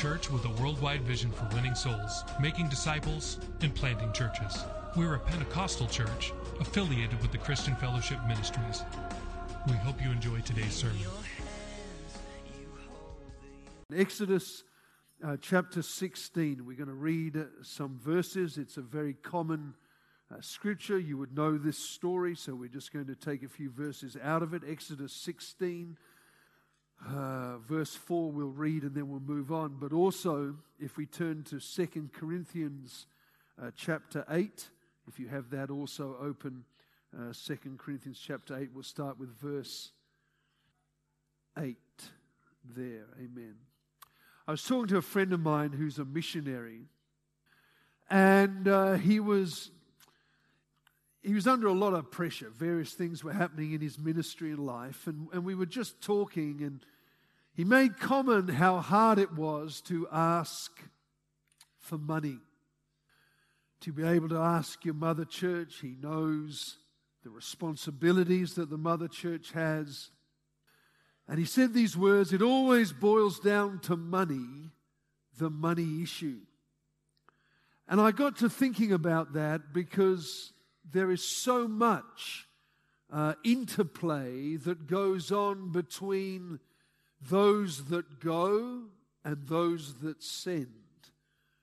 Church 0.00 0.30
with 0.30 0.46
a 0.46 0.62
worldwide 0.62 1.02
vision 1.02 1.30
for 1.30 1.46
winning 1.54 1.74
souls, 1.74 2.24
making 2.40 2.66
disciples, 2.70 3.38
and 3.60 3.74
planting 3.74 4.10
churches. 4.12 4.64
We're 4.96 5.16
a 5.16 5.18
Pentecostal 5.18 5.88
church 5.88 6.32
affiliated 6.58 7.20
with 7.20 7.32
the 7.32 7.36
Christian 7.36 7.76
Fellowship 7.76 8.18
Ministries. 8.26 8.82
We 9.66 9.74
hope 9.74 10.02
you 10.02 10.10
enjoy 10.10 10.40
today's 10.40 10.72
sermon. 10.72 10.96
Exodus 13.94 14.64
uh, 15.22 15.36
chapter 15.38 15.82
16. 15.82 16.64
We're 16.64 16.78
going 16.78 16.88
to 16.88 16.94
read 16.94 17.36
some 17.60 18.00
verses. 18.02 18.56
It's 18.56 18.78
a 18.78 18.82
very 18.82 19.12
common 19.12 19.74
uh, 20.32 20.40
scripture. 20.40 20.98
You 20.98 21.18
would 21.18 21.36
know 21.36 21.58
this 21.58 21.76
story, 21.76 22.34
so 22.36 22.54
we're 22.54 22.68
just 22.68 22.90
going 22.90 23.08
to 23.08 23.14
take 23.14 23.42
a 23.42 23.48
few 23.48 23.70
verses 23.70 24.16
out 24.22 24.42
of 24.42 24.54
it. 24.54 24.62
Exodus 24.66 25.12
16, 25.12 25.98
uh, 27.06 27.58
verse 27.58 27.94
4, 27.94 28.30
we'll 28.30 28.48
read 28.48 28.82
and 28.82 28.94
then 28.94 29.08
we'll 29.08 29.20
move 29.20 29.52
on. 29.52 29.76
But 29.80 29.92
also, 29.92 30.56
if 30.78 30.96
we 30.96 31.06
turn 31.06 31.44
to 31.44 31.58
Second 31.58 32.12
Corinthians 32.12 33.06
uh, 33.60 33.70
chapter 33.76 34.24
8, 34.30 34.68
if 35.08 35.18
you 35.18 35.28
have 35.28 35.50
that 35.50 35.70
also 35.70 36.16
open, 36.20 36.64
uh, 37.18 37.32
Corinthians 37.78 38.20
chapter 38.24 38.56
8, 38.56 38.70
we'll 38.74 38.82
start 38.82 39.18
with 39.18 39.30
verse 39.40 39.92
8 41.58 41.76
there. 42.76 43.06
Amen. 43.18 43.54
I 44.46 44.52
was 44.52 44.62
talking 44.62 44.88
to 44.88 44.98
a 44.98 45.02
friend 45.02 45.32
of 45.32 45.40
mine 45.40 45.72
who's 45.72 45.98
a 45.98 46.04
missionary, 46.04 46.82
and 48.08 48.68
uh, 48.68 48.94
he 48.94 49.20
was 49.20 49.70
he 51.22 51.34
was 51.34 51.46
under 51.46 51.66
a 51.66 51.72
lot 51.72 51.92
of 51.92 52.10
pressure. 52.10 52.50
Various 52.50 52.92
things 52.92 53.22
were 53.22 53.32
happening 53.32 53.72
in 53.72 53.80
his 53.80 53.98
ministry 53.98 54.50
and 54.50 54.64
life, 54.64 55.06
and, 55.06 55.28
and 55.32 55.44
we 55.44 55.54
were 55.54 55.66
just 55.66 56.00
talking, 56.00 56.62
and 56.62 56.84
he 57.54 57.64
made 57.64 57.98
comment 57.98 58.50
how 58.50 58.78
hard 58.78 59.18
it 59.18 59.34
was 59.34 59.80
to 59.82 60.08
ask 60.10 60.70
for 61.78 61.98
money. 61.98 62.38
To 63.82 63.92
be 63.92 64.04
able 64.04 64.28
to 64.30 64.38
ask 64.38 64.84
your 64.84 64.94
mother 64.94 65.24
church, 65.24 65.78
he 65.80 65.96
knows 66.00 66.76
the 67.22 67.30
responsibilities 67.30 68.54
that 68.54 68.70
the 68.70 68.78
mother 68.78 69.08
church 69.08 69.52
has. 69.52 70.10
And 71.28 71.38
he 71.38 71.44
said 71.44 71.72
these 71.72 71.96
words 71.96 72.32
it 72.32 72.42
always 72.42 72.92
boils 72.92 73.40
down 73.40 73.78
to 73.80 73.96
money, 73.96 74.70
the 75.38 75.50
money 75.50 76.02
issue. 76.02 76.40
And 77.88 78.00
I 78.00 78.10
got 78.10 78.38
to 78.38 78.48
thinking 78.48 78.92
about 78.92 79.32
that 79.34 79.72
because 79.72 80.52
there 80.88 81.10
is 81.10 81.24
so 81.24 81.66
much 81.66 82.48
uh, 83.12 83.34
interplay 83.44 84.56
that 84.56 84.86
goes 84.86 85.32
on 85.32 85.72
between 85.72 86.60
those 87.20 87.86
that 87.86 88.20
go 88.20 88.82
and 89.24 89.36
those 89.46 89.94
that 90.02 90.22
send, 90.22 90.68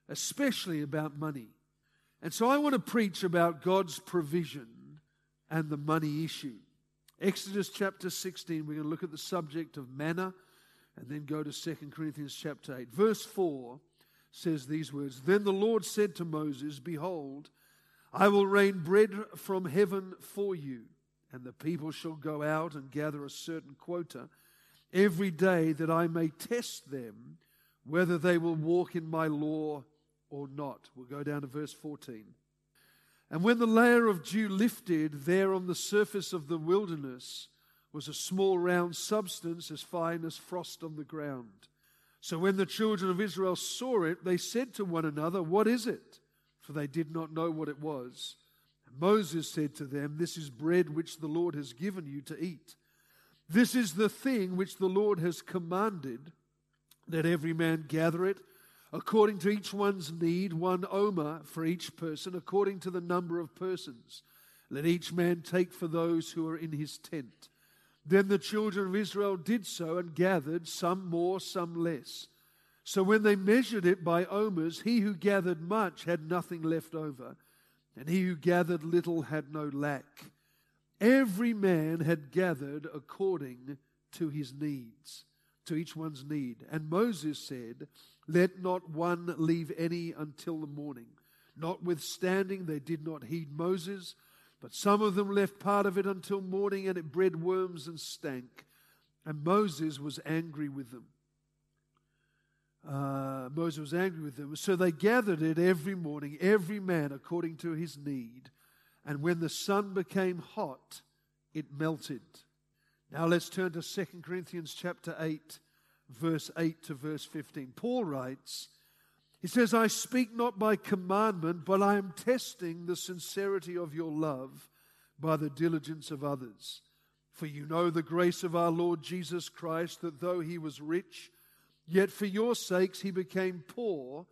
especially 0.09 0.81
about 0.81 1.17
money. 1.17 1.49
And 2.21 2.33
so 2.33 2.49
I 2.49 2.57
want 2.57 2.73
to 2.73 2.79
preach 2.79 3.23
about 3.23 3.61
God's 3.61 3.99
provision 3.99 4.67
and 5.49 5.69
the 5.69 5.77
money 5.77 6.23
issue. 6.23 6.55
Exodus 7.19 7.69
chapter 7.69 8.09
16, 8.09 8.65
we're 8.65 8.73
going 8.73 8.83
to 8.83 8.89
look 8.89 9.03
at 9.03 9.11
the 9.11 9.17
subject 9.17 9.77
of 9.77 9.89
manna 9.89 10.33
and 10.95 11.09
then 11.09 11.25
go 11.25 11.43
to 11.43 11.51
2 11.51 11.89
Corinthians 11.91 12.35
chapter 12.35 12.77
8. 12.77 12.89
Verse 12.91 13.23
4 13.23 13.79
says 14.31 14.67
these 14.67 14.93
words 14.93 15.21
Then 15.21 15.43
the 15.43 15.53
Lord 15.53 15.85
said 15.85 16.15
to 16.15 16.25
Moses, 16.25 16.79
Behold, 16.79 17.49
I 18.13 18.27
will 18.27 18.47
rain 18.47 18.83
bread 18.83 19.11
from 19.35 19.65
heaven 19.65 20.13
for 20.19 20.55
you, 20.55 20.83
and 21.31 21.43
the 21.43 21.53
people 21.53 21.91
shall 21.91 22.15
go 22.15 22.43
out 22.43 22.73
and 22.73 22.89
gather 22.89 23.25
a 23.25 23.29
certain 23.29 23.75
quota 23.77 24.29
every 24.93 25.31
day 25.31 25.73
that 25.73 25.89
I 25.89 26.07
may 26.07 26.29
test 26.29 26.89
them 26.89 27.37
whether 27.85 28.17
they 28.17 28.37
will 28.37 28.55
walk 28.55 28.95
in 28.95 29.09
my 29.09 29.27
law 29.27 29.83
or 30.29 30.47
not. 30.47 30.89
We'll 30.95 31.05
go 31.05 31.23
down 31.23 31.41
to 31.41 31.47
verse 31.47 31.73
14. 31.73 32.25
And 33.29 33.43
when 33.43 33.59
the 33.59 33.67
layer 33.67 34.07
of 34.07 34.23
dew 34.23 34.49
lifted, 34.49 35.25
there 35.25 35.53
on 35.53 35.67
the 35.67 35.75
surface 35.75 36.33
of 36.33 36.47
the 36.47 36.57
wilderness 36.57 37.47
was 37.93 38.07
a 38.07 38.13
small 38.13 38.57
round 38.57 38.95
substance 38.95 39.71
as 39.71 39.81
fine 39.81 40.23
as 40.25 40.37
frost 40.37 40.83
on 40.83 40.95
the 40.95 41.03
ground. 41.03 41.67
So 42.21 42.37
when 42.37 42.57
the 42.57 42.65
children 42.65 43.09
of 43.09 43.21
Israel 43.21 43.55
saw 43.55 44.03
it, 44.03 44.23
they 44.23 44.37
said 44.37 44.73
to 44.75 44.85
one 44.85 45.05
another, 45.05 45.41
What 45.41 45.67
is 45.67 45.87
it? 45.87 46.19
For 46.67 46.73
they 46.73 46.85
did 46.85 47.13
not 47.13 47.31
know 47.31 47.49
what 47.49 47.69
it 47.69 47.79
was. 47.79 48.35
And 48.85 48.99
Moses 48.99 49.49
said 49.49 49.73
to 49.75 49.85
them, 49.85 50.17
This 50.17 50.35
is 50.35 50.49
bread 50.49 50.93
which 50.93 51.19
the 51.19 51.27
Lord 51.27 51.55
has 51.55 51.71
given 51.71 52.05
you 52.05 52.19
to 52.23 52.37
eat. 52.37 52.75
This 53.47 53.73
is 53.73 53.93
the 53.93 54.09
thing 54.09 54.57
which 54.57 54.75
the 54.75 54.87
Lord 54.87 55.21
has 55.21 55.41
commanded, 55.41 56.33
that 57.07 57.25
every 57.25 57.53
man 57.53 57.85
gather 57.87 58.25
it 58.25 58.39
according 58.91 59.39
to 59.39 59.49
each 59.49 59.73
one's 59.73 60.11
need, 60.11 60.51
one 60.51 60.83
omer 60.91 61.39
for 61.45 61.63
each 61.63 61.95
person, 61.95 62.35
according 62.35 62.81
to 62.81 62.91
the 62.91 62.99
number 62.99 63.39
of 63.39 63.55
persons. 63.55 64.23
Let 64.69 64.85
each 64.85 65.13
man 65.13 65.43
take 65.43 65.71
for 65.71 65.87
those 65.87 66.31
who 66.33 66.49
are 66.49 66.57
in 66.57 66.73
his 66.73 66.97
tent. 66.97 67.47
Then 68.05 68.27
the 68.27 68.37
children 68.37 68.87
of 68.87 68.95
Israel 68.97 69.37
did 69.37 69.65
so 69.65 69.99
and 69.99 70.13
gathered, 70.13 70.67
some 70.67 71.09
more, 71.09 71.39
some 71.39 71.81
less. 71.81 72.27
So 72.87 73.03
when 73.03 73.23
they 73.23 73.35
measured 73.35 73.85
it 73.85 74.05
by 74.05 74.23
omers, 74.27 74.79
he 74.79 75.01
who 75.01 75.13
gathered 75.13 75.59
much 75.59 76.05
had 76.05 76.29
nothing 76.29 76.61
left 76.61 76.95
over, 76.95 77.35
and 77.97 78.07
he 78.07 78.23
who 78.23 78.37
gathered 78.37 78.81
little 78.81 79.23
had 79.23 79.51
no 79.51 79.69
lack. 79.73 80.31
Every 81.01 81.53
man 81.53 81.99
had 81.99 82.31
gathered 82.31 82.87
according 82.93 83.77
to 84.13 84.29
his 84.29 84.53
needs, 84.53 85.25
to 85.65 85.75
each 85.75 85.97
one's 85.97 86.23
need. 86.23 86.65
And 86.71 86.89
Moses 86.89 87.37
said, 87.39 87.89
Let 88.25 88.61
not 88.61 88.89
one 88.89 89.35
leave 89.37 89.73
any 89.77 90.13
until 90.17 90.61
the 90.61 90.65
morning. 90.65 91.07
Notwithstanding, 91.57 92.67
they 92.67 92.79
did 92.79 93.05
not 93.05 93.25
heed 93.25 93.51
Moses, 93.51 94.15
but 94.61 94.73
some 94.73 95.01
of 95.01 95.15
them 95.15 95.29
left 95.29 95.59
part 95.59 95.85
of 95.85 95.97
it 95.97 96.05
until 96.05 96.39
morning, 96.39 96.87
and 96.87 96.97
it 96.97 97.11
bred 97.11 97.43
worms 97.43 97.85
and 97.85 97.99
stank. 97.99 98.65
And 99.25 99.43
Moses 99.43 99.99
was 99.99 100.21
angry 100.25 100.69
with 100.69 100.91
them. 100.91 101.07
Uh, 102.87 103.49
Moses 103.53 103.79
was 103.79 103.93
angry 103.93 104.23
with 104.23 104.37
them. 104.37 104.55
So 104.55 104.75
they 104.75 104.91
gathered 104.91 105.41
it 105.41 105.59
every 105.59 105.95
morning, 105.95 106.37
every 106.39 106.79
man 106.79 107.11
according 107.11 107.57
to 107.57 107.71
his 107.71 107.97
need. 107.97 108.49
And 109.05 109.21
when 109.21 109.39
the 109.39 109.49
sun 109.49 109.93
became 109.93 110.39
hot, 110.39 111.01
it 111.53 111.65
melted. 111.77 112.21
Now 113.11 113.25
let's 113.25 113.49
turn 113.49 113.73
to 113.73 113.81
2 113.81 114.21
Corinthians 114.21 114.73
chapter 114.73 115.15
8, 115.19 115.59
verse 116.09 116.49
8 116.57 116.83
to 116.83 116.93
verse 116.93 117.25
15. 117.25 117.73
Paul 117.75 118.05
writes, 118.05 118.69
he 119.39 119.47
says, 119.47 119.73
I 119.73 119.87
speak 119.87 120.35
not 120.35 120.57
by 120.57 120.75
commandment, 120.75 121.63
but 121.63 121.81
I 121.81 121.95
am 121.95 122.13
testing 122.15 122.85
the 122.85 122.95
sincerity 122.95 123.77
of 123.77 123.93
your 123.93 124.11
love 124.11 124.69
by 125.19 125.37
the 125.37 125.49
diligence 125.49 126.09
of 126.09 126.23
others. 126.23 126.81
For 127.31 127.45
you 127.45 127.65
know 127.65 127.89
the 127.89 128.01
grace 128.01 128.43
of 128.43 128.55
our 128.55 128.71
Lord 128.71 129.03
Jesus 129.03 129.47
Christ, 129.47 130.01
that 130.01 130.19
though 130.19 130.39
he 130.39 130.57
was 130.57 130.81
rich, 130.81 131.31
yet 131.87 132.11
for 132.11 132.25
your 132.25 132.55
sakes 132.55 133.01
he 133.01 133.11
became 133.11 133.63
poor, 133.67 134.25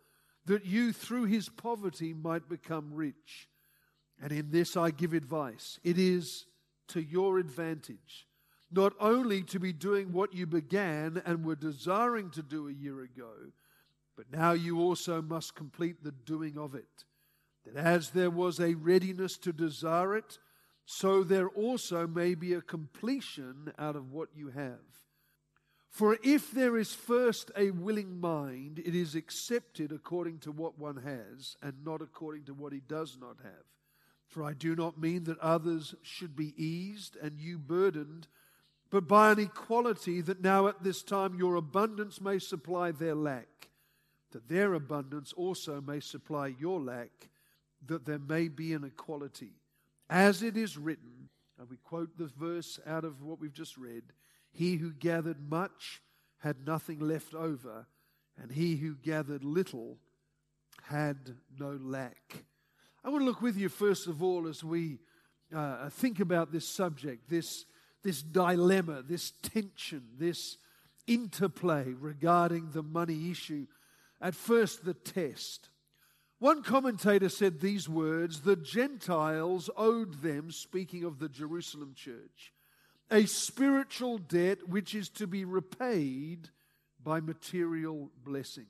that 0.44 0.64
you 0.64 0.92
through 0.92 1.24
his 1.24 1.48
poverty 1.48 2.12
might 2.14 2.48
become 2.48 2.92
rich. 2.92 3.48
And 4.22 4.32
in 4.32 4.50
this 4.50 4.76
I 4.76 4.90
give 4.90 5.12
advice. 5.12 5.78
It 5.82 5.98
is 5.98 6.46
to 6.88 7.00
your 7.00 7.38
advantage, 7.38 8.26
not 8.70 8.92
only 9.00 9.42
to 9.42 9.58
be 9.58 9.72
doing 9.72 10.12
what 10.12 10.34
you 10.34 10.46
began 10.46 11.20
and 11.26 11.44
were 11.44 11.56
desiring 11.56 12.30
to 12.30 12.42
do 12.42 12.68
a 12.68 12.72
year 12.72 13.02
ago, 13.02 13.32
but 14.16 14.32
now 14.32 14.52
you 14.52 14.80
also 14.80 15.20
must 15.20 15.54
complete 15.54 16.02
the 16.02 16.12
doing 16.12 16.56
of 16.56 16.74
it. 16.74 17.04
That 17.66 17.76
as 17.76 18.10
there 18.10 18.30
was 18.30 18.60
a 18.60 18.74
readiness 18.74 19.36
to 19.38 19.52
desire 19.52 20.16
it, 20.16 20.38
so 20.86 21.24
there 21.24 21.48
also 21.48 22.06
may 22.06 22.34
be 22.34 22.54
a 22.54 22.62
completion 22.62 23.72
out 23.76 23.96
of 23.96 24.12
what 24.12 24.28
you 24.34 24.48
have. 24.48 24.78
For 25.96 26.18
if 26.22 26.50
there 26.50 26.76
is 26.76 26.92
first 26.92 27.50
a 27.56 27.70
willing 27.70 28.20
mind, 28.20 28.78
it 28.84 28.94
is 28.94 29.14
accepted 29.14 29.92
according 29.92 30.40
to 30.40 30.52
what 30.52 30.78
one 30.78 30.98
has, 30.98 31.56
and 31.62 31.72
not 31.86 32.02
according 32.02 32.44
to 32.44 32.52
what 32.52 32.74
he 32.74 32.80
does 32.80 33.16
not 33.18 33.38
have. 33.42 33.64
For 34.28 34.44
I 34.44 34.52
do 34.52 34.76
not 34.76 35.00
mean 35.00 35.24
that 35.24 35.38
others 35.38 35.94
should 36.02 36.36
be 36.36 36.52
eased 36.62 37.16
and 37.16 37.40
you 37.40 37.58
burdened, 37.58 38.28
but 38.90 39.08
by 39.08 39.32
an 39.32 39.38
equality 39.38 40.20
that 40.20 40.42
now 40.42 40.66
at 40.66 40.82
this 40.84 41.02
time 41.02 41.38
your 41.38 41.54
abundance 41.54 42.20
may 42.20 42.40
supply 42.40 42.92
their 42.92 43.14
lack, 43.14 43.70
that 44.32 44.50
their 44.50 44.74
abundance 44.74 45.32
also 45.32 45.80
may 45.80 46.00
supply 46.00 46.48
your 46.48 46.78
lack, 46.78 47.30
that 47.86 48.04
there 48.04 48.18
may 48.18 48.48
be 48.48 48.74
an 48.74 48.84
equality. 48.84 49.54
As 50.10 50.42
it 50.42 50.58
is 50.58 50.76
written, 50.76 51.30
and 51.58 51.70
we 51.70 51.78
quote 51.78 52.18
the 52.18 52.30
verse 52.38 52.78
out 52.86 53.06
of 53.06 53.22
what 53.22 53.40
we've 53.40 53.50
just 53.50 53.78
read 53.78 54.02
He 54.56 54.76
who 54.76 54.90
gathered 54.90 55.50
much 55.50 56.00
had 56.38 56.66
nothing 56.66 56.98
left 56.98 57.34
over, 57.34 57.86
and 58.40 58.50
he 58.50 58.76
who 58.76 58.94
gathered 58.94 59.44
little 59.44 59.98
had 60.84 61.36
no 61.58 61.78
lack. 61.78 62.44
I 63.04 63.10
want 63.10 63.20
to 63.20 63.26
look 63.26 63.42
with 63.42 63.58
you, 63.58 63.68
first 63.68 64.06
of 64.06 64.22
all, 64.22 64.48
as 64.48 64.64
we 64.64 64.98
uh, 65.54 65.90
think 65.90 66.20
about 66.20 66.52
this 66.52 66.66
subject, 66.66 67.28
this, 67.28 67.66
this 68.02 68.22
dilemma, 68.22 69.02
this 69.02 69.32
tension, 69.42 70.04
this 70.18 70.56
interplay 71.06 71.92
regarding 71.92 72.70
the 72.70 72.82
money 72.82 73.30
issue. 73.30 73.66
At 74.22 74.34
first, 74.34 74.86
the 74.86 74.94
test. 74.94 75.68
One 76.38 76.62
commentator 76.62 77.28
said 77.28 77.60
these 77.60 77.90
words 77.90 78.40
the 78.40 78.56
Gentiles 78.56 79.68
owed 79.76 80.22
them, 80.22 80.50
speaking 80.50 81.04
of 81.04 81.18
the 81.18 81.28
Jerusalem 81.28 81.92
church, 81.94 82.54
a 83.10 83.26
spiritual 83.26 84.18
debt 84.18 84.68
which 84.68 84.94
is 84.94 85.08
to 85.10 85.26
be 85.26 85.44
repaid 85.44 86.48
by 87.02 87.20
material 87.20 88.10
blessing. 88.24 88.66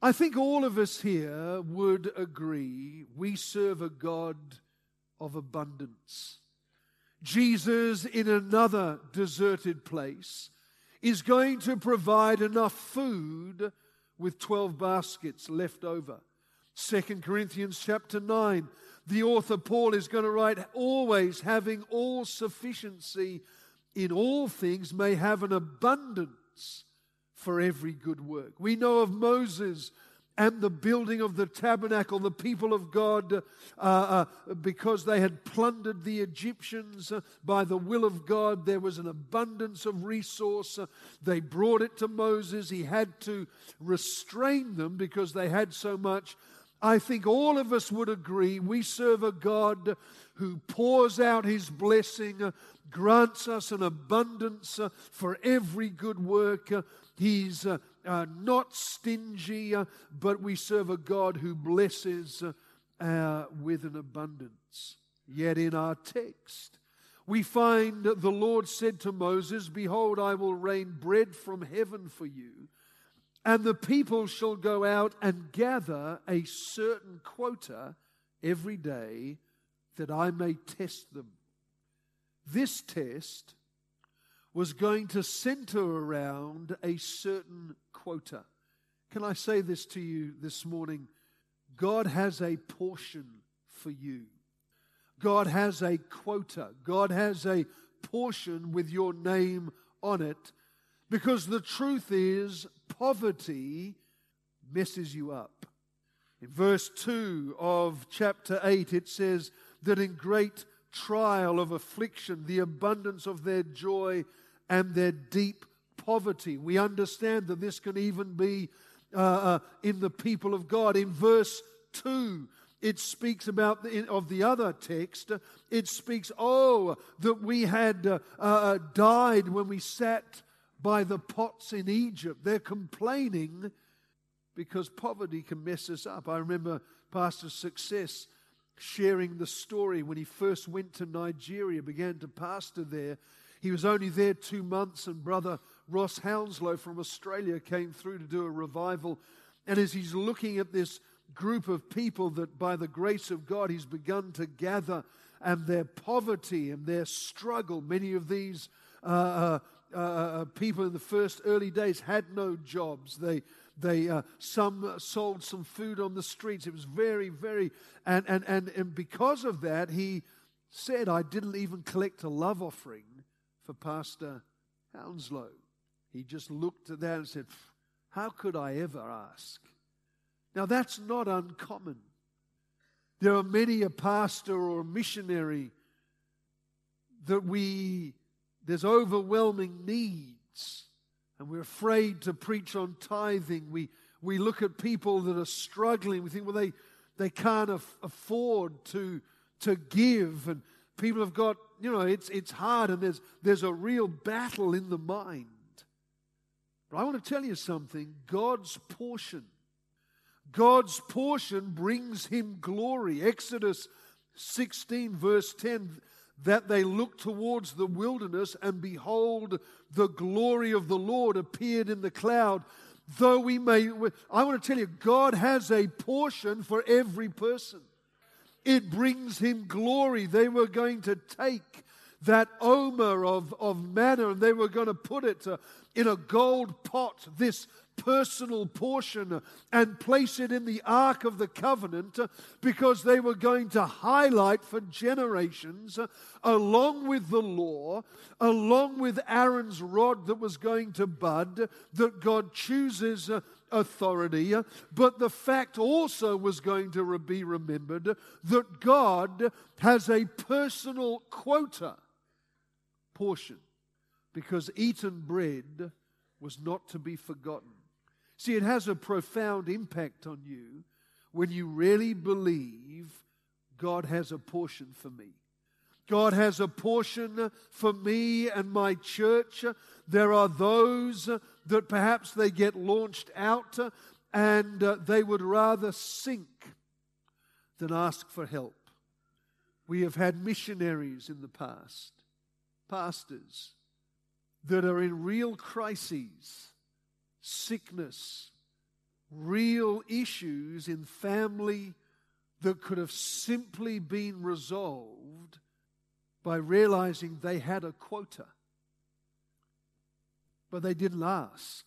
I 0.00 0.12
think 0.12 0.36
all 0.36 0.64
of 0.64 0.78
us 0.78 1.00
here 1.00 1.60
would 1.60 2.10
agree 2.16 3.04
we 3.16 3.36
serve 3.36 3.82
a 3.82 3.90
God 3.90 4.36
of 5.20 5.34
abundance. 5.34 6.38
Jesus, 7.22 8.04
in 8.04 8.28
another 8.28 9.00
deserted 9.12 9.84
place, 9.84 10.50
is 11.02 11.22
going 11.22 11.58
to 11.60 11.76
provide 11.76 12.40
enough 12.40 12.72
food 12.72 13.72
with 14.18 14.38
12 14.38 14.78
baskets 14.78 15.50
left 15.50 15.84
over. 15.84 16.20
2 16.76 17.02
Corinthians 17.20 17.80
chapter 17.84 18.20
9, 18.20 18.68
the 19.08 19.22
author 19.22 19.56
Paul 19.56 19.94
is 19.94 20.08
going 20.08 20.24
to 20.24 20.30
write, 20.30 20.58
always 20.74 21.40
having 21.40 21.82
all 21.90 22.24
sufficiency 22.24 23.40
in 23.94 24.12
all 24.12 24.48
things 24.48 24.92
may 24.92 25.14
have 25.14 25.42
an 25.42 25.52
abundance 25.52 26.84
for 27.34 27.60
every 27.60 27.92
good 27.92 28.20
work. 28.20 28.52
We 28.58 28.76
know 28.76 28.98
of 28.98 29.10
Moses 29.10 29.90
and 30.38 30.60
the 30.60 30.70
building 30.70 31.20
of 31.20 31.34
the 31.34 31.46
tabernacle, 31.46 32.20
the 32.20 32.30
people 32.30 32.72
of 32.72 32.92
God, 32.92 33.32
uh, 33.32 33.40
uh, 33.80 34.24
because 34.54 35.04
they 35.04 35.18
had 35.18 35.44
plundered 35.44 36.04
the 36.04 36.20
Egyptians 36.20 37.10
uh, 37.10 37.22
by 37.44 37.64
the 37.64 37.76
will 37.76 38.04
of 38.04 38.24
God, 38.24 38.64
there 38.64 38.78
was 38.78 38.98
an 38.98 39.08
abundance 39.08 39.84
of 39.84 40.04
resource. 40.04 40.78
Uh, 40.78 40.86
they 41.20 41.40
brought 41.40 41.82
it 41.82 41.96
to 41.98 42.06
Moses. 42.06 42.70
He 42.70 42.84
had 42.84 43.20
to 43.22 43.48
restrain 43.80 44.76
them 44.76 44.96
because 44.96 45.32
they 45.32 45.48
had 45.48 45.74
so 45.74 45.96
much. 45.96 46.36
I 46.80 46.98
think 46.98 47.26
all 47.26 47.58
of 47.58 47.72
us 47.72 47.90
would 47.90 48.08
agree 48.08 48.60
we 48.60 48.82
serve 48.82 49.22
a 49.22 49.32
God 49.32 49.96
who 50.34 50.58
pours 50.68 51.18
out 51.18 51.44
his 51.44 51.68
blessing, 51.70 52.52
grants 52.90 53.48
us 53.48 53.72
an 53.72 53.82
abundance 53.82 54.78
for 55.10 55.38
every 55.42 55.90
good 55.90 56.24
work. 56.24 56.70
He's 57.16 57.66
uh, 57.66 57.78
not 58.04 58.74
stingy, 58.74 59.74
but 60.18 60.40
we 60.40 60.54
serve 60.54 60.90
a 60.90 60.96
God 60.96 61.38
who 61.38 61.54
blesses 61.54 62.44
uh, 63.00 63.44
with 63.60 63.84
an 63.84 63.96
abundance. 63.96 64.96
Yet 65.26 65.58
in 65.58 65.74
our 65.74 65.96
text, 65.96 66.78
we 67.26 67.42
find 67.42 68.04
the 68.04 68.30
Lord 68.30 68.68
said 68.68 69.00
to 69.00 69.12
Moses, 69.12 69.68
Behold, 69.68 70.18
I 70.18 70.34
will 70.34 70.54
rain 70.54 70.96
bread 70.98 71.36
from 71.36 71.62
heaven 71.62 72.08
for 72.08 72.24
you, 72.24 72.68
and 73.48 73.64
the 73.64 73.72
people 73.72 74.26
shall 74.26 74.56
go 74.56 74.84
out 74.84 75.14
and 75.22 75.50
gather 75.52 76.20
a 76.28 76.44
certain 76.44 77.18
quota 77.24 77.96
every 78.42 78.76
day 78.76 79.38
that 79.96 80.10
I 80.10 80.30
may 80.30 80.52
test 80.52 81.14
them. 81.14 81.30
This 82.46 82.82
test 82.82 83.54
was 84.52 84.74
going 84.74 85.06
to 85.08 85.22
center 85.22 85.80
around 85.80 86.76
a 86.82 86.98
certain 86.98 87.74
quota. 87.94 88.44
Can 89.10 89.24
I 89.24 89.32
say 89.32 89.62
this 89.62 89.86
to 89.86 90.00
you 90.00 90.34
this 90.42 90.66
morning? 90.66 91.08
God 91.74 92.06
has 92.06 92.42
a 92.42 92.58
portion 92.58 93.24
for 93.66 93.90
you. 93.90 94.24
God 95.20 95.46
has 95.46 95.80
a 95.80 95.96
quota. 95.96 96.72
God 96.84 97.10
has 97.10 97.46
a 97.46 97.64
portion 98.02 98.72
with 98.72 98.90
your 98.90 99.14
name 99.14 99.72
on 100.02 100.20
it 100.20 100.52
because 101.08 101.46
the 101.46 101.60
truth 101.60 102.12
is, 102.12 102.66
poverty 102.88 103.94
messes 104.72 105.14
you 105.14 105.32
up. 105.32 105.66
In 106.40 106.48
verse 106.48 106.90
2 106.96 107.56
of 107.58 108.06
chapter 108.10 108.60
8, 108.62 108.92
it 108.92 109.08
says 109.08 109.50
that 109.82 109.98
in 109.98 110.14
great 110.14 110.64
trial 110.92 111.58
of 111.58 111.72
affliction, 111.72 112.44
the 112.46 112.60
abundance 112.60 113.26
of 113.26 113.44
their 113.44 113.62
joy 113.62 114.24
and 114.68 114.94
their 114.94 115.12
deep 115.12 115.64
poverty. 115.96 116.56
We 116.56 116.78
understand 116.78 117.48
that 117.48 117.60
this 117.60 117.80
can 117.80 117.98
even 117.98 118.34
be 118.34 118.68
uh, 119.14 119.20
uh, 119.20 119.58
in 119.82 120.00
the 120.00 120.10
people 120.10 120.54
of 120.54 120.68
God. 120.68 120.96
In 120.96 121.10
verse 121.10 121.62
2, 121.94 122.48
it 122.80 122.98
speaks 122.98 123.48
about 123.48 123.82
the, 123.82 124.08
of 124.08 124.28
the 124.28 124.44
other 124.44 124.72
text. 124.72 125.32
It 125.70 125.88
speaks, 125.88 126.30
oh, 126.38 126.96
that 127.18 127.42
we 127.42 127.62
had 127.62 128.06
uh, 128.06 128.18
uh, 128.38 128.78
died 128.94 129.48
when 129.48 129.66
we 129.66 129.80
sat 129.80 130.42
by 130.80 131.04
the 131.04 131.18
pots 131.18 131.72
in 131.72 131.88
Egypt. 131.88 132.44
They're 132.44 132.58
complaining 132.58 133.70
because 134.54 134.88
poverty 134.88 135.42
can 135.42 135.62
mess 135.62 135.88
us 135.90 136.06
up. 136.06 136.28
I 136.28 136.38
remember 136.38 136.80
Pastor 137.10 137.50
Success 137.50 138.26
sharing 138.76 139.38
the 139.38 139.46
story 139.46 140.02
when 140.02 140.16
he 140.16 140.24
first 140.24 140.68
went 140.68 140.92
to 140.94 141.06
Nigeria, 141.06 141.82
began 141.82 142.18
to 142.18 142.28
pastor 142.28 142.84
there. 142.84 143.18
He 143.60 143.70
was 143.70 143.84
only 143.84 144.08
there 144.08 144.34
two 144.34 144.62
months, 144.62 145.06
and 145.06 145.22
Brother 145.22 145.58
Ross 145.88 146.18
Hounslow 146.18 146.76
from 146.76 146.98
Australia 146.98 147.58
came 147.58 147.92
through 147.92 148.18
to 148.18 148.24
do 148.24 148.44
a 148.44 148.50
revival. 148.50 149.18
And 149.66 149.78
as 149.78 149.92
he's 149.92 150.14
looking 150.14 150.58
at 150.58 150.72
this 150.72 151.00
group 151.34 151.68
of 151.68 151.90
people 151.90 152.30
that 152.30 152.58
by 152.58 152.76
the 152.76 152.88
grace 152.88 153.30
of 153.30 153.46
God 153.46 153.70
he's 153.70 153.84
begun 153.84 154.32
to 154.32 154.46
gather 154.46 155.04
and 155.40 155.66
their 155.66 155.84
poverty 155.84 156.70
and 156.70 156.86
their 156.86 157.04
struggle, 157.04 157.80
many 157.80 158.14
of 158.14 158.28
these 158.28 158.68
uh, 159.02 159.58
uh, 159.94 159.98
uh, 159.98 160.02
uh 160.02 160.44
people 160.44 160.84
in 160.84 160.92
the 160.92 160.98
first 160.98 161.40
early 161.44 161.70
days 161.70 162.00
had 162.00 162.34
no 162.34 162.56
jobs. 162.56 163.16
They, 163.16 163.42
they 163.76 164.08
uh, 164.08 164.22
some 164.38 164.94
sold 164.98 165.42
some 165.42 165.64
food 165.64 166.00
on 166.00 166.14
the 166.14 166.22
streets. 166.22 166.66
It 166.66 166.72
was 166.72 166.84
very, 166.84 167.28
very, 167.28 167.70
and, 168.06 168.24
and, 168.28 168.44
and, 168.46 168.68
and 168.70 168.94
because 168.94 169.44
of 169.44 169.60
that, 169.62 169.90
he 169.90 170.22
said, 170.70 171.08
I 171.08 171.22
didn't 171.22 171.56
even 171.56 171.82
collect 171.82 172.22
a 172.22 172.28
love 172.28 172.62
offering 172.62 173.04
for 173.64 173.74
Pastor 173.74 174.42
Hounslow. 174.94 175.50
He 176.12 176.24
just 176.24 176.50
looked 176.50 176.90
at 176.90 177.00
that 177.00 177.18
and 177.18 177.28
said, 177.28 177.46
How 178.10 178.30
could 178.30 178.56
I 178.56 178.76
ever 178.76 179.00
ask? 179.00 179.60
Now, 180.54 180.66
that's 180.66 180.98
not 180.98 181.28
uncommon. 181.28 181.98
There 183.20 183.34
are 183.34 183.42
many 183.42 183.82
a 183.82 183.90
pastor 183.90 184.54
or 184.54 184.80
a 184.80 184.84
missionary 184.84 185.72
that 187.26 187.44
we, 187.44 188.14
there's 188.68 188.84
overwhelming 188.84 189.86
needs, 189.86 190.84
and 191.38 191.48
we're 191.48 191.62
afraid 191.62 192.20
to 192.22 192.34
preach 192.34 192.76
on 192.76 192.96
tithing. 193.00 193.70
We, 193.70 193.88
we 194.20 194.36
look 194.36 194.60
at 194.60 194.76
people 194.76 195.22
that 195.22 195.38
are 195.38 195.46
struggling. 195.46 196.22
We 196.22 196.28
think, 196.28 196.44
well, 196.44 196.54
they, 196.54 196.74
they 197.16 197.30
can't 197.30 197.70
af- 197.70 197.96
afford 198.02 198.84
to, 198.86 199.22
to 199.60 199.74
give. 199.74 200.48
And 200.48 200.60
people 200.98 201.22
have 201.22 201.32
got, 201.32 201.56
you 201.80 201.90
know, 201.90 202.00
it's, 202.00 202.28
it's 202.28 202.50
hard, 202.50 202.90
and 202.90 203.00
there's, 203.00 203.22
there's 203.42 203.62
a 203.62 203.72
real 203.72 204.06
battle 204.06 204.74
in 204.74 204.90
the 204.90 204.98
mind. 204.98 205.46
But 206.90 206.98
I 206.98 207.04
want 207.04 207.24
to 207.24 207.26
tell 207.26 207.44
you 207.44 207.54
something 207.54 208.16
God's 208.26 208.78
portion, 208.90 209.44
God's 210.52 211.00
portion 211.08 211.70
brings 211.70 212.26
him 212.26 212.58
glory. 212.60 213.22
Exodus 213.22 213.88
16, 214.34 215.16
verse 215.16 215.54
10 215.54 216.02
that 216.44 216.68
they 216.68 216.84
looked 216.84 217.20
towards 217.20 217.72
the 217.72 217.86
wilderness, 217.86 218.56
and 218.62 218.80
behold, 218.80 219.58
the 219.94 220.08
glory 220.08 220.72
of 220.72 220.88
the 220.88 220.98
Lord 220.98 221.36
appeared 221.36 221.90
in 221.90 222.00
the 222.00 222.10
cloud. 222.10 222.62
Though 223.18 223.40
we 223.40 223.58
may, 223.58 223.88
I 224.30 224.44
want 224.44 224.62
to 224.62 224.66
tell 224.66 224.78
you, 224.78 224.86
God 224.86 225.34
has 225.34 225.70
a 225.70 225.88
portion 225.88 226.62
for 226.62 226.84
every 226.86 227.28
person. 227.28 227.80
It 228.64 228.90
brings 228.90 229.38
him 229.38 229.64
glory. 229.66 230.26
They 230.26 230.48
were 230.48 230.66
going 230.66 231.02
to 231.02 231.16
take 231.16 231.84
that 232.22 232.48
omer 232.60 233.24
of, 233.24 233.54
of 233.60 233.82
manna, 233.82 234.30
and 234.30 234.40
they 234.40 234.52
were 234.52 234.68
going 234.68 234.86
to 234.86 234.94
put 234.94 235.24
it 235.24 235.46
uh, 235.46 235.56
in 235.94 236.06
a 236.06 236.16
gold 236.16 236.82
pot, 236.84 237.26
this 237.38 237.66
personal 237.98 238.64
portion, 238.64 239.42
and 239.70 240.00
place 240.00 240.40
it 240.40 240.50
in 240.50 240.64
the 240.64 240.80
Ark 240.86 241.24
of 241.24 241.36
the 241.36 241.46
Covenant 241.46 242.18
uh, 242.18 242.28
because 242.60 243.02
they 243.02 243.20
were 243.20 243.34
going 243.34 243.68
to 243.70 243.84
highlight 243.84 244.64
for 244.64 244.80
generations, 244.80 245.98
uh, 245.98 246.06
along 246.42 247.06
with 247.06 247.28
the 247.28 247.42
law, 247.42 248.02
along 248.40 248.98
with 248.98 249.18
Aaron's 249.28 249.82
rod 249.82 250.26
that 250.26 250.40
was 250.40 250.56
going 250.56 250.92
to 250.92 251.06
bud, 251.06 251.68
that 251.92 252.20
God 252.20 252.54
chooses 252.54 253.28
uh, 253.28 253.40
authority, 253.70 254.54
but 254.92 255.18
the 255.18 255.30
fact 255.30 255.78
also 255.78 256.36
was 256.36 256.60
going 256.60 256.90
to 256.92 257.18
be 257.18 257.44
remembered 257.44 258.16
that 258.44 258.80
God 258.80 259.52
has 259.80 260.08
a 260.08 260.24
personal 260.24 261.20
quota 261.30 261.96
portion 263.14 263.58
because 264.32 264.70
eaten 264.76 265.20
bread 265.20 265.90
was 266.40 266.58
not 266.60 266.88
to 266.90 266.98
be 266.98 267.16
forgotten. 267.16 267.68
See, 268.38 268.54
it 268.54 268.62
has 268.62 268.88
a 268.88 268.94
profound 268.94 269.68
impact 269.68 270.26
on 270.26 270.38
you 270.44 270.84
when 271.32 271.50
you 271.50 271.66
really 271.66 272.14
believe 272.14 273.12
God 273.76 274.06
has 274.06 274.32
a 274.32 274.38
portion 274.38 274.94
for 274.94 275.10
me. 275.10 275.34
God 276.08 276.32
has 276.32 276.60
a 276.60 276.68
portion 276.68 277.50
for 277.70 277.92
me 277.92 278.48
and 278.48 278.72
my 278.72 278.94
church. 278.94 279.64
There 280.06 280.32
are 280.32 280.48
those 280.48 281.28
that 281.66 281.88
perhaps 281.88 282.32
they 282.32 282.50
get 282.50 282.74
launched 282.74 283.30
out 283.36 283.76
and 284.32 284.82
uh, 284.82 284.96
they 285.04 285.22
would 285.22 285.42
rather 285.42 285.90
sink 285.90 286.46
than 287.78 287.92
ask 287.92 288.30
for 288.30 288.46
help. 288.46 288.76
We 289.88 290.02
have 290.02 290.14
had 290.14 290.44
missionaries 290.44 291.28
in 291.28 291.40
the 291.40 291.48
past, 291.48 292.12
pastors, 292.88 293.72
that 294.64 294.84
are 294.84 295.02
in 295.02 295.24
real 295.24 295.56
crises, 295.56 296.68
sickness, 297.48 298.50
real 299.30 300.02
issues 300.08 300.88
in 300.88 301.04
family 301.04 301.94
that 302.60 302.80
could 302.80 302.98
have 302.98 303.12
simply 303.12 303.98
been 303.98 304.42
resolved 304.42 305.58
by 306.42 306.56
realizing 306.56 307.38
they 307.40 307.58
had 307.58 307.84
a 307.84 307.92
quota. 307.92 308.46
But 310.70 310.82
they 310.82 310.94
didn't 310.94 311.22
ask. 311.22 311.84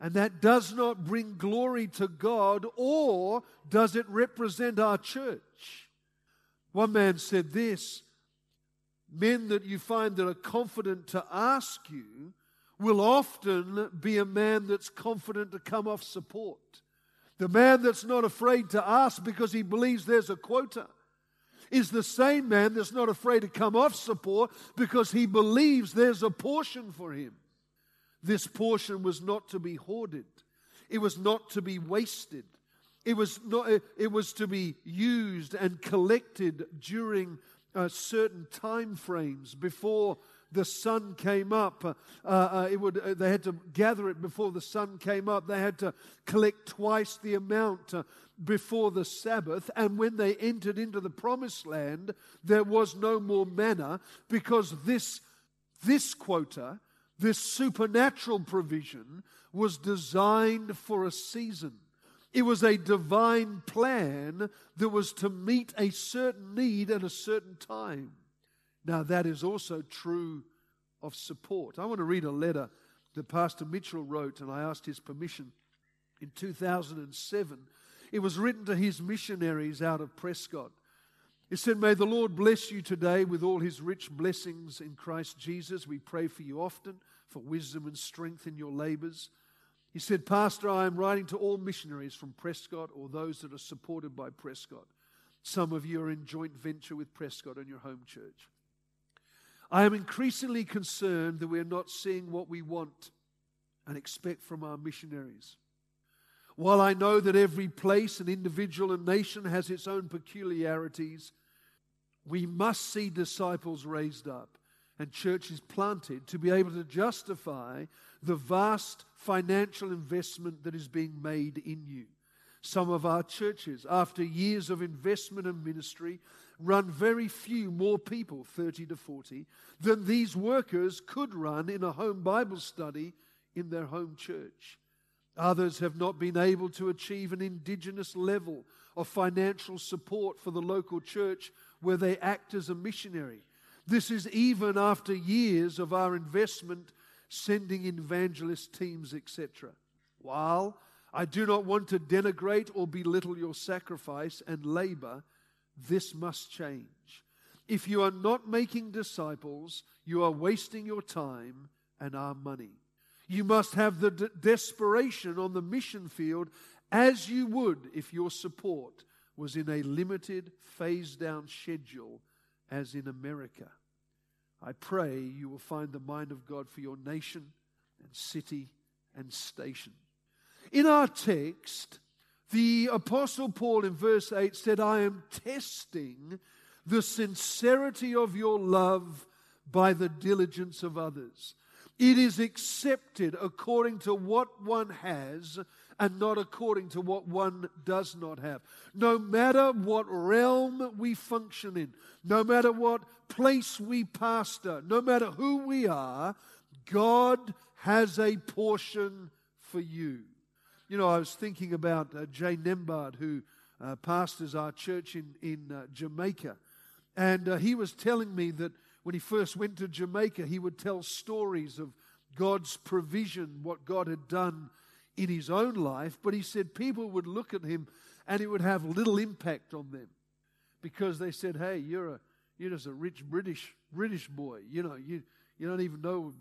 And 0.00 0.14
that 0.14 0.42
does 0.42 0.74
not 0.74 1.04
bring 1.04 1.36
glory 1.36 1.86
to 1.88 2.08
God, 2.08 2.66
or 2.76 3.42
does 3.68 3.96
it 3.96 4.06
represent 4.08 4.78
our 4.78 4.98
church? 4.98 5.88
One 6.72 6.92
man 6.92 7.18
said 7.18 7.52
this 7.52 8.02
Men 9.10 9.48
that 9.48 9.64
you 9.64 9.78
find 9.78 10.16
that 10.16 10.28
are 10.28 10.34
confident 10.34 11.06
to 11.08 11.24
ask 11.32 11.80
you 11.88 12.34
will 12.78 13.00
often 13.00 13.90
be 13.98 14.18
a 14.18 14.24
man 14.24 14.66
that's 14.66 14.88
confident 14.88 15.52
to 15.52 15.58
come 15.58 15.88
off 15.88 16.02
support. 16.02 16.58
The 17.38 17.48
man 17.48 17.82
that's 17.82 18.04
not 18.04 18.24
afraid 18.24 18.70
to 18.70 18.86
ask 18.86 19.22
because 19.22 19.52
he 19.52 19.62
believes 19.62 20.04
there's 20.04 20.30
a 20.30 20.36
quota 20.36 20.86
is 21.70 21.90
the 21.90 22.02
same 22.02 22.48
man 22.48 22.74
that's 22.74 22.92
not 22.92 23.08
afraid 23.08 23.40
to 23.40 23.48
come 23.48 23.76
off 23.76 23.94
support 23.94 24.50
because 24.76 25.12
he 25.12 25.26
believes 25.26 25.92
there's 25.92 26.22
a 26.22 26.30
portion 26.30 26.92
for 26.92 27.12
him. 27.12 27.34
This 28.22 28.46
portion 28.46 29.02
was 29.02 29.20
not 29.20 29.48
to 29.50 29.58
be 29.58 29.76
hoarded, 29.76 30.26
it 30.88 30.98
was 30.98 31.18
not 31.18 31.50
to 31.50 31.62
be 31.62 31.78
wasted. 31.78 32.44
It 33.04 33.16
was, 33.16 33.38
not, 33.46 33.70
it 33.96 34.10
was 34.10 34.32
to 34.32 34.48
be 34.48 34.74
used 34.82 35.54
and 35.54 35.80
collected 35.80 36.66
during 36.80 37.38
uh, 37.72 37.86
certain 37.86 38.48
time 38.50 38.96
frames 38.96 39.54
before 39.54 40.18
the 40.52 40.64
sun 40.64 41.14
came 41.14 41.52
up. 41.52 41.84
Uh, 41.84 41.94
uh, 42.24 42.68
it 42.70 42.80
would, 42.80 42.98
uh, 42.98 43.14
they 43.14 43.30
had 43.30 43.42
to 43.44 43.56
gather 43.72 44.08
it 44.08 44.20
before 44.20 44.52
the 44.52 44.60
sun 44.60 44.98
came 44.98 45.28
up. 45.28 45.46
They 45.46 45.58
had 45.58 45.78
to 45.78 45.94
collect 46.24 46.66
twice 46.66 47.18
the 47.22 47.34
amount 47.34 47.94
uh, 47.94 48.04
before 48.42 48.90
the 48.90 49.04
Sabbath. 49.04 49.70
And 49.76 49.98
when 49.98 50.16
they 50.16 50.36
entered 50.36 50.78
into 50.78 51.00
the 51.00 51.10
promised 51.10 51.66
land, 51.66 52.14
there 52.44 52.64
was 52.64 52.96
no 52.96 53.20
more 53.20 53.46
manna 53.46 54.00
because 54.28 54.74
this, 54.84 55.20
this 55.84 56.14
quota, 56.14 56.80
this 57.18 57.38
supernatural 57.38 58.40
provision, 58.40 59.22
was 59.52 59.78
designed 59.78 60.76
for 60.76 61.04
a 61.04 61.10
season. 61.10 61.72
It 62.32 62.42
was 62.42 62.62
a 62.62 62.76
divine 62.76 63.62
plan 63.66 64.50
that 64.76 64.88
was 64.90 65.14
to 65.14 65.30
meet 65.30 65.72
a 65.78 65.88
certain 65.88 66.54
need 66.54 66.90
at 66.90 67.02
a 67.02 67.08
certain 67.08 67.56
time. 67.56 68.12
Now, 68.86 69.02
that 69.02 69.26
is 69.26 69.42
also 69.42 69.82
true 69.82 70.44
of 71.02 71.14
support. 71.14 71.78
I 71.78 71.86
want 71.86 71.98
to 71.98 72.04
read 72.04 72.24
a 72.24 72.30
letter 72.30 72.70
that 73.14 73.28
Pastor 73.28 73.64
Mitchell 73.64 74.02
wrote, 74.02 74.40
and 74.40 74.50
I 74.50 74.62
asked 74.62 74.86
his 74.86 75.00
permission 75.00 75.52
in 76.20 76.30
2007. 76.34 77.58
It 78.12 78.20
was 78.20 78.38
written 78.38 78.64
to 78.66 78.76
his 78.76 79.02
missionaries 79.02 79.82
out 79.82 80.00
of 80.00 80.14
Prescott. 80.14 80.70
It 81.50 81.58
said, 81.58 81.78
May 81.78 81.94
the 81.94 82.06
Lord 82.06 82.36
bless 82.36 82.70
you 82.70 82.82
today 82.82 83.24
with 83.24 83.42
all 83.42 83.58
his 83.58 83.80
rich 83.80 84.10
blessings 84.10 84.80
in 84.80 84.94
Christ 84.94 85.38
Jesus. 85.38 85.86
We 85.86 85.98
pray 85.98 86.28
for 86.28 86.42
you 86.42 86.60
often 86.60 86.96
for 87.28 87.40
wisdom 87.40 87.86
and 87.86 87.98
strength 87.98 88.46
in 88.46 88.56
your 88.56 88.72
labors. 88.72 89.30
He 89.92 89.98
said, 89.98 90.26
Pastor, 90.26 90.68
I 90.68 90.86
am 90.86 90.96
writing 90.96 91.26
to 91.26 91.36
all 91.36 91.58
missionaries 91.58 92.14
from 92.14 92.34
Prescott 92.36 92.90
or 92.94 93.08
those 93.08 93.40
that 93.40 93.52
are 93.52 93.58
supported 93.58 94.14
by 94.14 94.30
Prescott. 94.30 94.86
Some 95.42 95.72
of 95.72 95.86
you 95.86 96.02
are 96.02 96.10
in 96.10 96.24
joint 96.24 96.56
venture 96.56 96.96
with 96.96 97.14
Prescott 97.14 97.56
and 97.56 97.68
your 97.68 97.78
home 97.78 98.00
church. 98.06 98.48
I 99.70 99.84
am 99.84 99.94
increasingly 99.94 100.64
concerned 100.64 101.40
that 101.40 101.48
we're 101.48 101.64
not 101.64 101.90
seeing 101.90 102.30
what 102.30 102.48
we 102.48 102.62
want 102.62 103.10
and 103.86 103.96
expect 103.96 104.42
from 104.42 104.62
our 104.62 104.76
missionaries. 104.76 105.56
While 106.56 106.80
I 106.80 106.94
know 106.94 107.20
that 107.20 107.36
every 107.36 107.68
place 107.68 108.18
and 108.18 108.28
individual 108.28 108.92
and 108.92 109.04
nation 109.04 109.44
has 109.44 109.70
its 109.70 109.86
own 109.86 110.08
peculiarities, 110.08 111.32
we 112.26 112.46
must 112.46 112.92
see 112.92 113.10
disciples 113.10 113.84
raised 113.84 114.26
up 114.26 114.56
and 114.98 115.12
churches 115.12 115.60
planted 115.60 116.26
to 116.26 116.38
be 116.38 116.50
able 116.50 116.70
to 116.70 116.84
justify 116.84 117.84
the 118.22 118.34
vast 118.34 119.04
financial 119.14 119.90
investment 119.90 120.64
that 120.64 120.74
is 120.74 120.88
being 120.88 121.20
made 121.20 121.58
in 121.58 121.84
you. 121.86 122.06
Some 122.62 122.90
of 122.90 123.04
our 123.04 123.22
churches, 123.22 123.86
after 123.88 124.24
years 124.24 124.70
of 124.70 124.82
investment 124.82 125.46
and 125.46 125.64
ministry, 125.64 126.20
run 126.58 126.90
very 126.90 127.28
few 127.28 127.70
more 127.70 127.98
people, 127.98 128.44
30 128.44 128.86
to 128.86 128.96
40, 128.96 129.46
than 129.80 130.06
these 130.06 130.34
workers 130.36 131.00
could 131.00 131.34
run 131.34 131.68
in 131.68 131.82
a 131.84 131.92
home 131.92 132.22
Bible 132.22 132.58
study 132.58 133.12
in 133.54 133.70
their 133.70 133.84
home 133.84 134.14
church. 134.16 134.78
Others 135.36 135.80
have 135.80 135.96
not 135.96 136.18
been 136.18 136.36
able 136.36 136.70
to 136.70 136.88
achieve 136.88 137.32
an 137.32 137.42
indigenous 137.42 138.16
level 138.16 138.64
of 138.96 139.06
financial 139.06 139.78
support 139.78 140.40
for 140.40 140.50
the 140.50 140.62
local 140.62 141.00
church 141.00 141.52
where 141.80 141.98
they 141.98 142.16
act 142.18 142.54
as 142.54 142.70
a 142.70 142.74
missionary. 142.74 143.40
This 143.86 144.10
is 144.10 144.28
even 144.30 144.78
after 144.78 145.14
years 145.14 145.78
of 145.78 145.92
our 145.92 146.16
investment 146.16 146.92
sending 147.28 147.84
evangelist 147.84 148.72
teams, 148.72 149.12
etc. 149.12 149.70
While 150.18 150.78
I 151.12 151.24
do 151.24 151.46
not 151.46 151.64
want 151.64 151.88
to 151.88 151.98
denigrate 151.98 152.70
or 152.74 152.86
belittle 152.86 153.36
your 153.36 153.54
sacrifice 153.54 154.42
and 154.46 154.64
labor, 154.64 155.22
this 155.76 156.14
must 156.14 156.50
change. 156.50 157.24
If 157.68 157.88
you 157.88 158.02
are 158.02 158.10
not 158.10 158.48
making 158.48 158.92
disciples, 158.92 159.82
you 160.04 160.22
are 160.22 160.30
wasting 160.30 160.86
your 160.86 161.02
time 161.02 161.68
and 162.00 162.14
our 162.14 162.34
money. 162.34 162.78
You 163.28 163.44
must 163.44 163.74
have 163.74 164.00
the 164.00 164.10
de- 164.10 164.28
desperation 164.28 165.38
on 165.38 165.52
the 165.52 165.62
mission 165.62 166.08
field 166.08 166.50
as 166.92 167.28
you 167.28 167.46
would 167.46 167.90
if 167.92 168.12
your 168.12 168.30
support 168.30 169.04
was 169.36 169.56
in 169.56 169.68
a 169.68 169.82
limited, 169.82 170.52
phased 170.62 171.18
down 171.20 171.48
schedule 171.48 172.22
as 172.70 172.94
in 172.94 173.08
America. 173.08 173.70
I 174.62 174.72
pray 174.72 175.18
you 175.18 175.48
will 175.48 175.58
find 175.58 175.92
the 175.92 176.00
mind 176.00 176.30
of 176.30 176.46
God 176.46 176.70
for 176.70 176.80
your 176.80 176.96
nation 176.96 177.52
and 178.02 178.08
city 178.12 178.70
and 179.16 179.32
station. 179.32 179.92
In 180.72 180.86
our 180.86 181.08
text, 181.08 181.98
the 182.50 182.88
Apostle 182.92 183.48
Paul 183.50 183.84
in 183.84 183.94
verse 183.94 184.32
8 184.32 184.54
said, 184.54 184.80
I 184.80 185.00
am 185.00 185.24
testing 185.30 186.38
the 186.84 187.02
sincerity 187.02 188.14
of 188.14 188.36
your 188.36 188.58
love 188.58 189.26
by 189.70 189.92
the 189.92 190.08
diligence 190.08 190.82
of 190.82 190.96
others. 190.96 191.54
It 191.98 192.18
is 192.18 192.38
accepted 192.38 193.36
according 193.40 194.00
to 194.00 194.14
what 194.14 194.62
one 194.62 194.90
has 194.90 195.58
and 195.98 196.18
not 196.18 196.36
according 196.36 196.90
to 196.90 197.00
what 197.00 197.26
one 197.26 197.70
does 197.84 198.14
not 198.14 198.38
have. 198.38 198.60
No 198.94 199.18
matter 199.18 199.72
what 199.72 200.04
realm 200.08 200.94
we 200.98 201.14
function 201.14 201.76
in, 201.76 201.94
no 202.22 202.44
matter 202.44 202.70
what 202.70 203.02
place 203.28 203.80
we 203.80 204.04
pastor, 204.04 204.82
no 204.86 205.00
matter 205.00 205.26
who 205.26 205.66
we 205.66 205.86
are, 205.86 206.36
God 206.90 207.54
has 207.76 208.18
a 208.18 208.36
portion 208.36 209.30
for 209.58 209.80
you. 209.80 210.20
You 210.88 210.96
know, 210.96 211.08
I 211.08 211.18
was 211.18 211.34
thinking 211.34 211.72
about 211.72 212.14
uh, 212.14 212.26
Jay 212.26 212.56
Nembard, 212.56 213.16
who 213.16 213.42
uh, 213.80 213.96
pastors 213.96 214.54
our 214.54 214.70
church 214.70 215.16
in, 215.16 215.34
in 215.42 215.72
uh, 215.74 215.86
Jamaica. 215.92 216.56
And 217.16 217.48
uh, 217.48 217.56
he 217.56 217.74
was 217.74 217.92
telling 217.92 218.36
me 218.36 218.52
that 218.52 218.70
when 219.02 219.12
he 219.12 219.18
first 219.18 219.56
went 219.56 219.76
to 219.78 219.88
Jamaica, 219.88 220.46
he 220.46 220.60
would 220.60 220.78
tell 220.78 221.02
stories 221.02 221.80
of 221.80 221.92
God's 222.36 222.76
provision, 222.76 223.60
what 223.64 223.84
God 223.84 224.06
had 224.06 224.28
done 224.28 224.70
in 225.16 225.28
his 225.28 225.50
own 225.50 225.74
life. 225.74 226.18
But 226.22 226.34
he 226.34 226.42
said 226.42 226.72
people 226.72 227.10
would 227.10 227.26
look 227.26 227.52
at 227.52 227.64
him 227.64 227.88
and 228.28 228.40
it 228.40 228.46
would 228.46 228.60
have 228.60 228.84
little 228.84 229.18
impact 229.18 229.74
on 229.74 229.90
them 229.90 230.08
because 230.82 231.18
they 231.18 231.32
said, 231.32 231.56
"Hey, 231.56 231.78
you're 231.78 232.14
a 232.14 232.20
you're 232.58 232.70
just 232.70 232.86
a 232.86 232.92
rich 232.92 233.24
British 233.24 233.74
British 233.92 234.28
boy. 234.28 234.60
You 234.68 234.82
know, 234.82 234.94
you 234.94 235.22
you 235.58 235.66
don't 235.68 235.80
even 235.80 236.00
know 236.00 236.34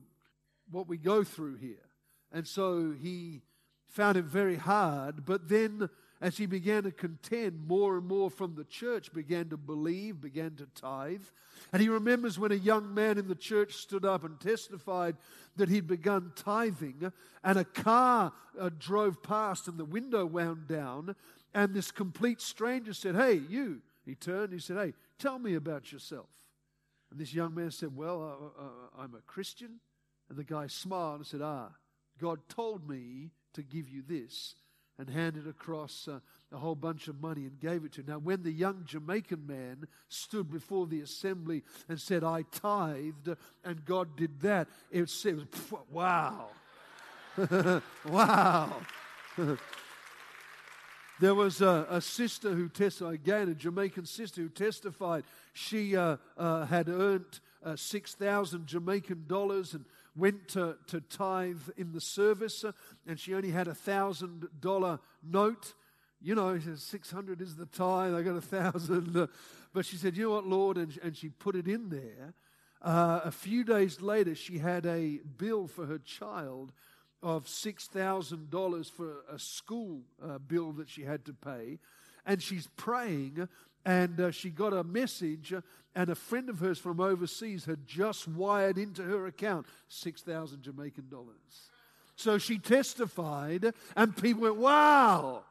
what 0.69 0.87
we 0.87 0.97
go 0.97 1.23
through 1.23 1.55
here." 1.55 1.89
And 2.31 2.47
so 2.47 2.91
he 2.91 3.41
found 3.87 4.17
it 4.17 4.25
very 4.25 4.55
hard. 4.55 5.25
But 5.25 5.47
then, 5.47 5.89
as 6.21 6.37
he 6.37 6.45
began 6.45 6.83
to 6.83 6.91
contend, 6.91 7.67
more 7.67 7.97
and 7.97 8.07
more 8.07 8.29
from 8.29 8.55
the 8.55 8.63
church 8.63 9.13
began 9.13 9.49
to 9.49 9.57
believe, 9.57 10.21
began 10.21 10.55
to 10.55 10.67
tithe. 10.75 11.23
And 11.71 11.81
he 11.81 11.89
remembers 11.89 12.39
when 12.39 12.51
a 12.51 12.55
young 12.55 12.93
man 12.93 13.17
in 13.17 13.27
the 13.27 13.35
church 13.35 13.75
stood 13.75 14.05
up 14.05 14.23
and 14.23 14.39
testified 14.39 15.15
that 15.57 15.69
he'd 15.69 15.87
begun 15.87 16.31
tithing, 16.35 17.11
and 17.43 17.57
a 17.57 17.65
car 17.65 18.33
uh, 18.59 18.69
drove 18.77 19.23
past 19.23 19.67
and 19.67 19.77
the 19.77 19.85
window 19.85 20.25
wound 20.25 20.67
down, 20.67 21.15
and 21.53 21.73
this 21.73 21.91
complete 21.91 22.41
stranger 22.41 22.93
said, 22.93 23.15
Hey, 23.15 23.41
you. 23.49 23.81
He 24.05 24.13
turned, 24.13 24.53
he 24.53 24.59
said, 24.59 24.77
Hey, 24.77 24.93
tell 25.17 25.39
me 25.39 25.55
about 25.55 25.91
yourself. 25.91 26.29
And 27.09 27.19
this 27.19 27.33
young 27.33 27.55
man 27.55 27.71
said, 27.71 27.95
Well, 27.95 28.53
uh, 28.59 28.61
uh, 28.61 29.03
I'm 29.03 29.15
a 29.15 29.21
Christian. 29.21 29.79
And 30.29 30.37
the 30.37 30.43
guy 30.43 30.67
smiled 30.67 31.17
and 31.17 31.25
said, 31.25 31.41
Ah, 31.41 31.69
God 32.19 32.39
told 32.49 32.87
me 32.87 33.31
to 33.55 33.63
give 33.63 33.89
you 33.89 34.03
this 34.07 34.55
and 34.97 35.09
handed 35.09 35.47
across 35.47 36.07
uh, 36.07 36.19
a 36.53 36.57
whole 36.57 36.75
bunch 36.75 37.07
of 37.07 37.19
money 37.19 37.41
and 37.41 37.59
gave 37.59 37.83
it 37.83 37.91
to. 37.93 38.01
Him. 38.01 38.07
Now, 38.07 38.19
when 38.19 38.43
the 38.43 38.51
young 38.51 38.83
Jamaican 38.85 39.45
man 39.45 39.87
stood 40.07 40.49
before 40.49 40.87
the 40.87 41.01
assembly 41.01 41.63
and 41.89 41.99
said, 41.99 42.23
I 42.23 42.43
tithed 42.43 43.35
and 43.63 43.85
God 43.85 44.15
did 44.15 44.41
that, 44.41 44.67
it 44.91 45.11
it 45.25 45.39
wow. 45.91 46.47
wow. 48.09 48.73
there 51.19 51.35
was 51.35 51.61
a, 51.61 51.87
a, 51.89 51.99
sister 51.99 52.53
who 52.53 52.69
testified, 52.69 53.15
again, 53.15 53.49
a 53.49 53.55
Jamaican 53.55 54.05
sister 54.05 54.41
who 54.41 54.49
testified. 54.49 55.25
She 55.51 55.97
uh, 55.97 56.17
uh, 56.37 56.65
had 56.65 56.87
earned 56.87 57.41
uh, 57.65 57.75
6,000 57.75 58.67
Jamaican 58.67 59.25
dollars 59.27 59.73
and 59.73 59.85
went 60.15 60.47
to, 60.49 60.77
to 60.87 61.01
tithe 61.01 61.61
in 61.75 61.91
the 61.91 61.99
service, 61.99 62.63
uh, 62.63 62.71
and 63.05 63.19
she 63.19 63.33
only 63.33 63.51
had 63.51 63.67
a 63.67 63.75
thousand 63.75 64.47
dollar 64.59 64.99
note. 65.23 65.73
You 66.21 66.35
know, 66.35 66.57
she 66.57 66.65
said, 66.65 66.79
600 66.79 67.41
is 67.41 67.55
the 67.55 67.65
tithe, 67.65 68.15
I 68.15 68.21
got 68.21 68.37
a 68.37 68.41
thousand. 68.41 69.17
Uh, 69.17 69.27
but 69.73 69.85
she 69.85 69.97
said, 69.97 70.15
You 70.15 70.25
know 70.25 70.35
what, 70.35 70.47
Lord? 70.47 70.77
And, 70.77 70.97
and 71.03 71.17
she 71.17 71.29
put 71.29 71.55
it 71.55 71.67
in 71.67 71.89
there. 71.89 72.33
Uh, 72.81 73.21
a 73.23 73.31
few 73.31 73.63
days 73.63 73.99
later, 73.99 74.35
she 74.35 74.59
had 74.59 74.85
a 74.85 75.19
bill 75.37 75.67
for 75.67 75.85
her 75.87 75.97
child 75.97 76.71
of 77.23 77.45
$6,000 77.45 78.91
for 78.91 79.23
a 79.29 79.39
school 79.39 80.01
uh, 80.23 80.37
bill 80.37 80.71
that 80.73 80.87
she 80.87 81.01
had 81.01 81.25
to 81.25 81.33
pay. 81.33 81.79
And 82.25 82.41
she's 82.41 82.67
praying, 82.77 83.49
and 83.85 84.19
uh, 84.19 84.31
she 84.31 84.49
got 84.49 84.73
a 84.73 84.83
message, 84.83 85.53
uh, 85.53 85.61
and 85.93 86.09
a 86.09 86.15
friend 86.15 86.49
of 86.49 86.59
hers 86.59 86.79
from 86.79 86.99
overseas 86.99 87.65
had 87.65 87.85
just 87.85 88.27
wired 88.27 88.77
into 88.77 89.03
her 89.03 89.27
account 89.27 89.67
6,000 89.87 90.61
Jamaican 90.61 91.07
dollars. 91.09 91.69
So 92.15 92.37
she 92.37 92.57
testified, 92.57 93.73
and 93.95 94.15
people 94.17 94.43
went, 94.43 94.57
Wow! 94.57 95.43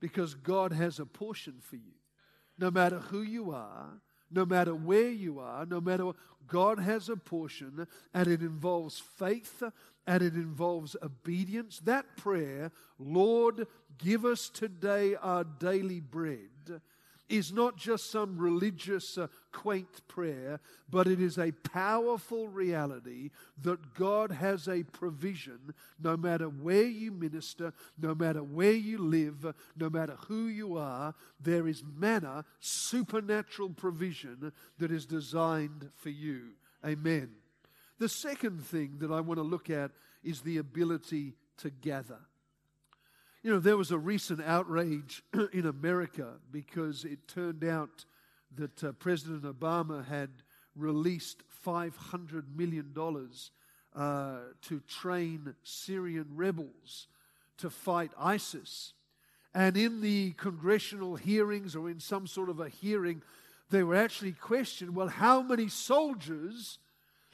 Because 0.00 0.34
God 0.34 0.72
has 0.72 0.98
a 0.98 1.06
portion 1.06 1.54
for 1.60 1.76
you. 1.76 1.94
No 2.58 2.70
matter 2.70 2.98
who 2.98 3.22
you 3.22 3.50
are, 3.52 3.88
no 4.30 4.44
matter 4.44 4.74
where 4.74 5.10
you 5.10 5.38
are, 5.38 5.64
no 5.64 5.80
matter 5.80 6.06
what, 6.06 6.16
God 6.46 6.78
has 6.78 7.08
a 7.08 7.16
portion, 7.16 7.86
and 8.14 8.28
it 8.28 8.40
involves 8.40 9.02
faith 9.18 9.62
and 10.06 10.22
it 10.22 10.34
involves 10.34 10.96
obedience. 11.02 11.80
That 11.80 12.16
prayer, 12.16 12.70
Lord, 12.98 13.66
give 13.98 14.24
us 14.24 14.48
today 14.48 15.16
our 15.16 15.44
daily 15.44 16.00
bread, 16.00 16.80
is 17.28 17.52
not 17.52 17.76
just 17.76 18.10
some 18.10 18.38
religious, 18.38 19.18
uh, 19.18 19.26
quaint 19.52 20.06
prayer, 20.08 20.60
but 20.88 21.06
it 21.06 21.20
is 21.20 21.38
a 21.38 21.52
powerful 21.52 22.48
reality 22.48 23.30
that 23.62 23.94
God 23.94 24.30
has 24.30 24.68
a 24.68 24.84
provision 24.84 25.74
no 26.02 26.16
matter 26.16 26.48
where 26.48 26.84
you 26.84 27.10
minister, 27.10 27.72
no 28.00 28.14
matter 28.14 28.42
where 28.42 28.72
you 28.72 28.98
live, 28.98 29.54
no 29.76 29.90
matter 29.90 30.16
who 30.28 30.46
you 30.46 30.76
are. 30.76 31.14
There 31.40 31.66
is 31.66 31.82
manna, 31.96 32.44
supernatural 32.60 33.70
provision 33.70 34.52
that 34.78 34.90
is 34.90 35.06
designed 35.06 35.90
for 35.96 36.10
you. 36.10 36.50
Amen. 36.84 37.30
The 37.98 38.08
second 38.08 38.64
thing 38.64 38.98
that 38.98 39.10
I 39.10 39.20
want 39.20 39.38
to 39.38 39.42
look 39.44 39.70
at 39.70 39.90
is 40.22 40.42
the 40.42 40.58
ability 40.58 41.34
to 41.58 41.70
gather. 41.70 42.18
You 43.46 43.52
know, 43.52 43.58
there 43.60 43.76
was 43.76 43.92
a 43.92 43.98
recent 43.98 44.42
outrage 44.44 45.22
in 45.52 45.66
America 45.66 46.32
because 46.50 47.04
it 47.04 47.28
turned 47.28 47.62
out 47.62 48.04
that 48.56 48.82
uh, 48.82 48.90
President 48.90 49.44
Obama 49.44 50.04
had 50.04 50.30
released 50.74 51.44
$500 51.64 52.42
million 52.56 52.92
uh, 53.94 54.38
to 54.62 54.80
train 54.88 55.54
Syrian 55.62 56.26
rebels 56.34 57.06
to 57.58 57.70
fight 57.70 58.10
ISIS. 58.18 58.94
And 59.54 59.76
in 59.76 60.00
the 60.00 60.32
congressional 60.32 61.14
hearings 61.14 61.76
or 61.76 61.88
in 61.88 62.00
some 62.00 62.26
sort 62.26 62.48
of 62.50 62.58
a 62.58 62.68
hearing, 62.68 63.22
they 63.70 63.84
were 63.84 63.94
actually 63.94 64.32
questioned 64.32 64.96
well, 64.96 65.06
how 65.06 65.40
many 65.40 65.68
soldiers 65.68 66.80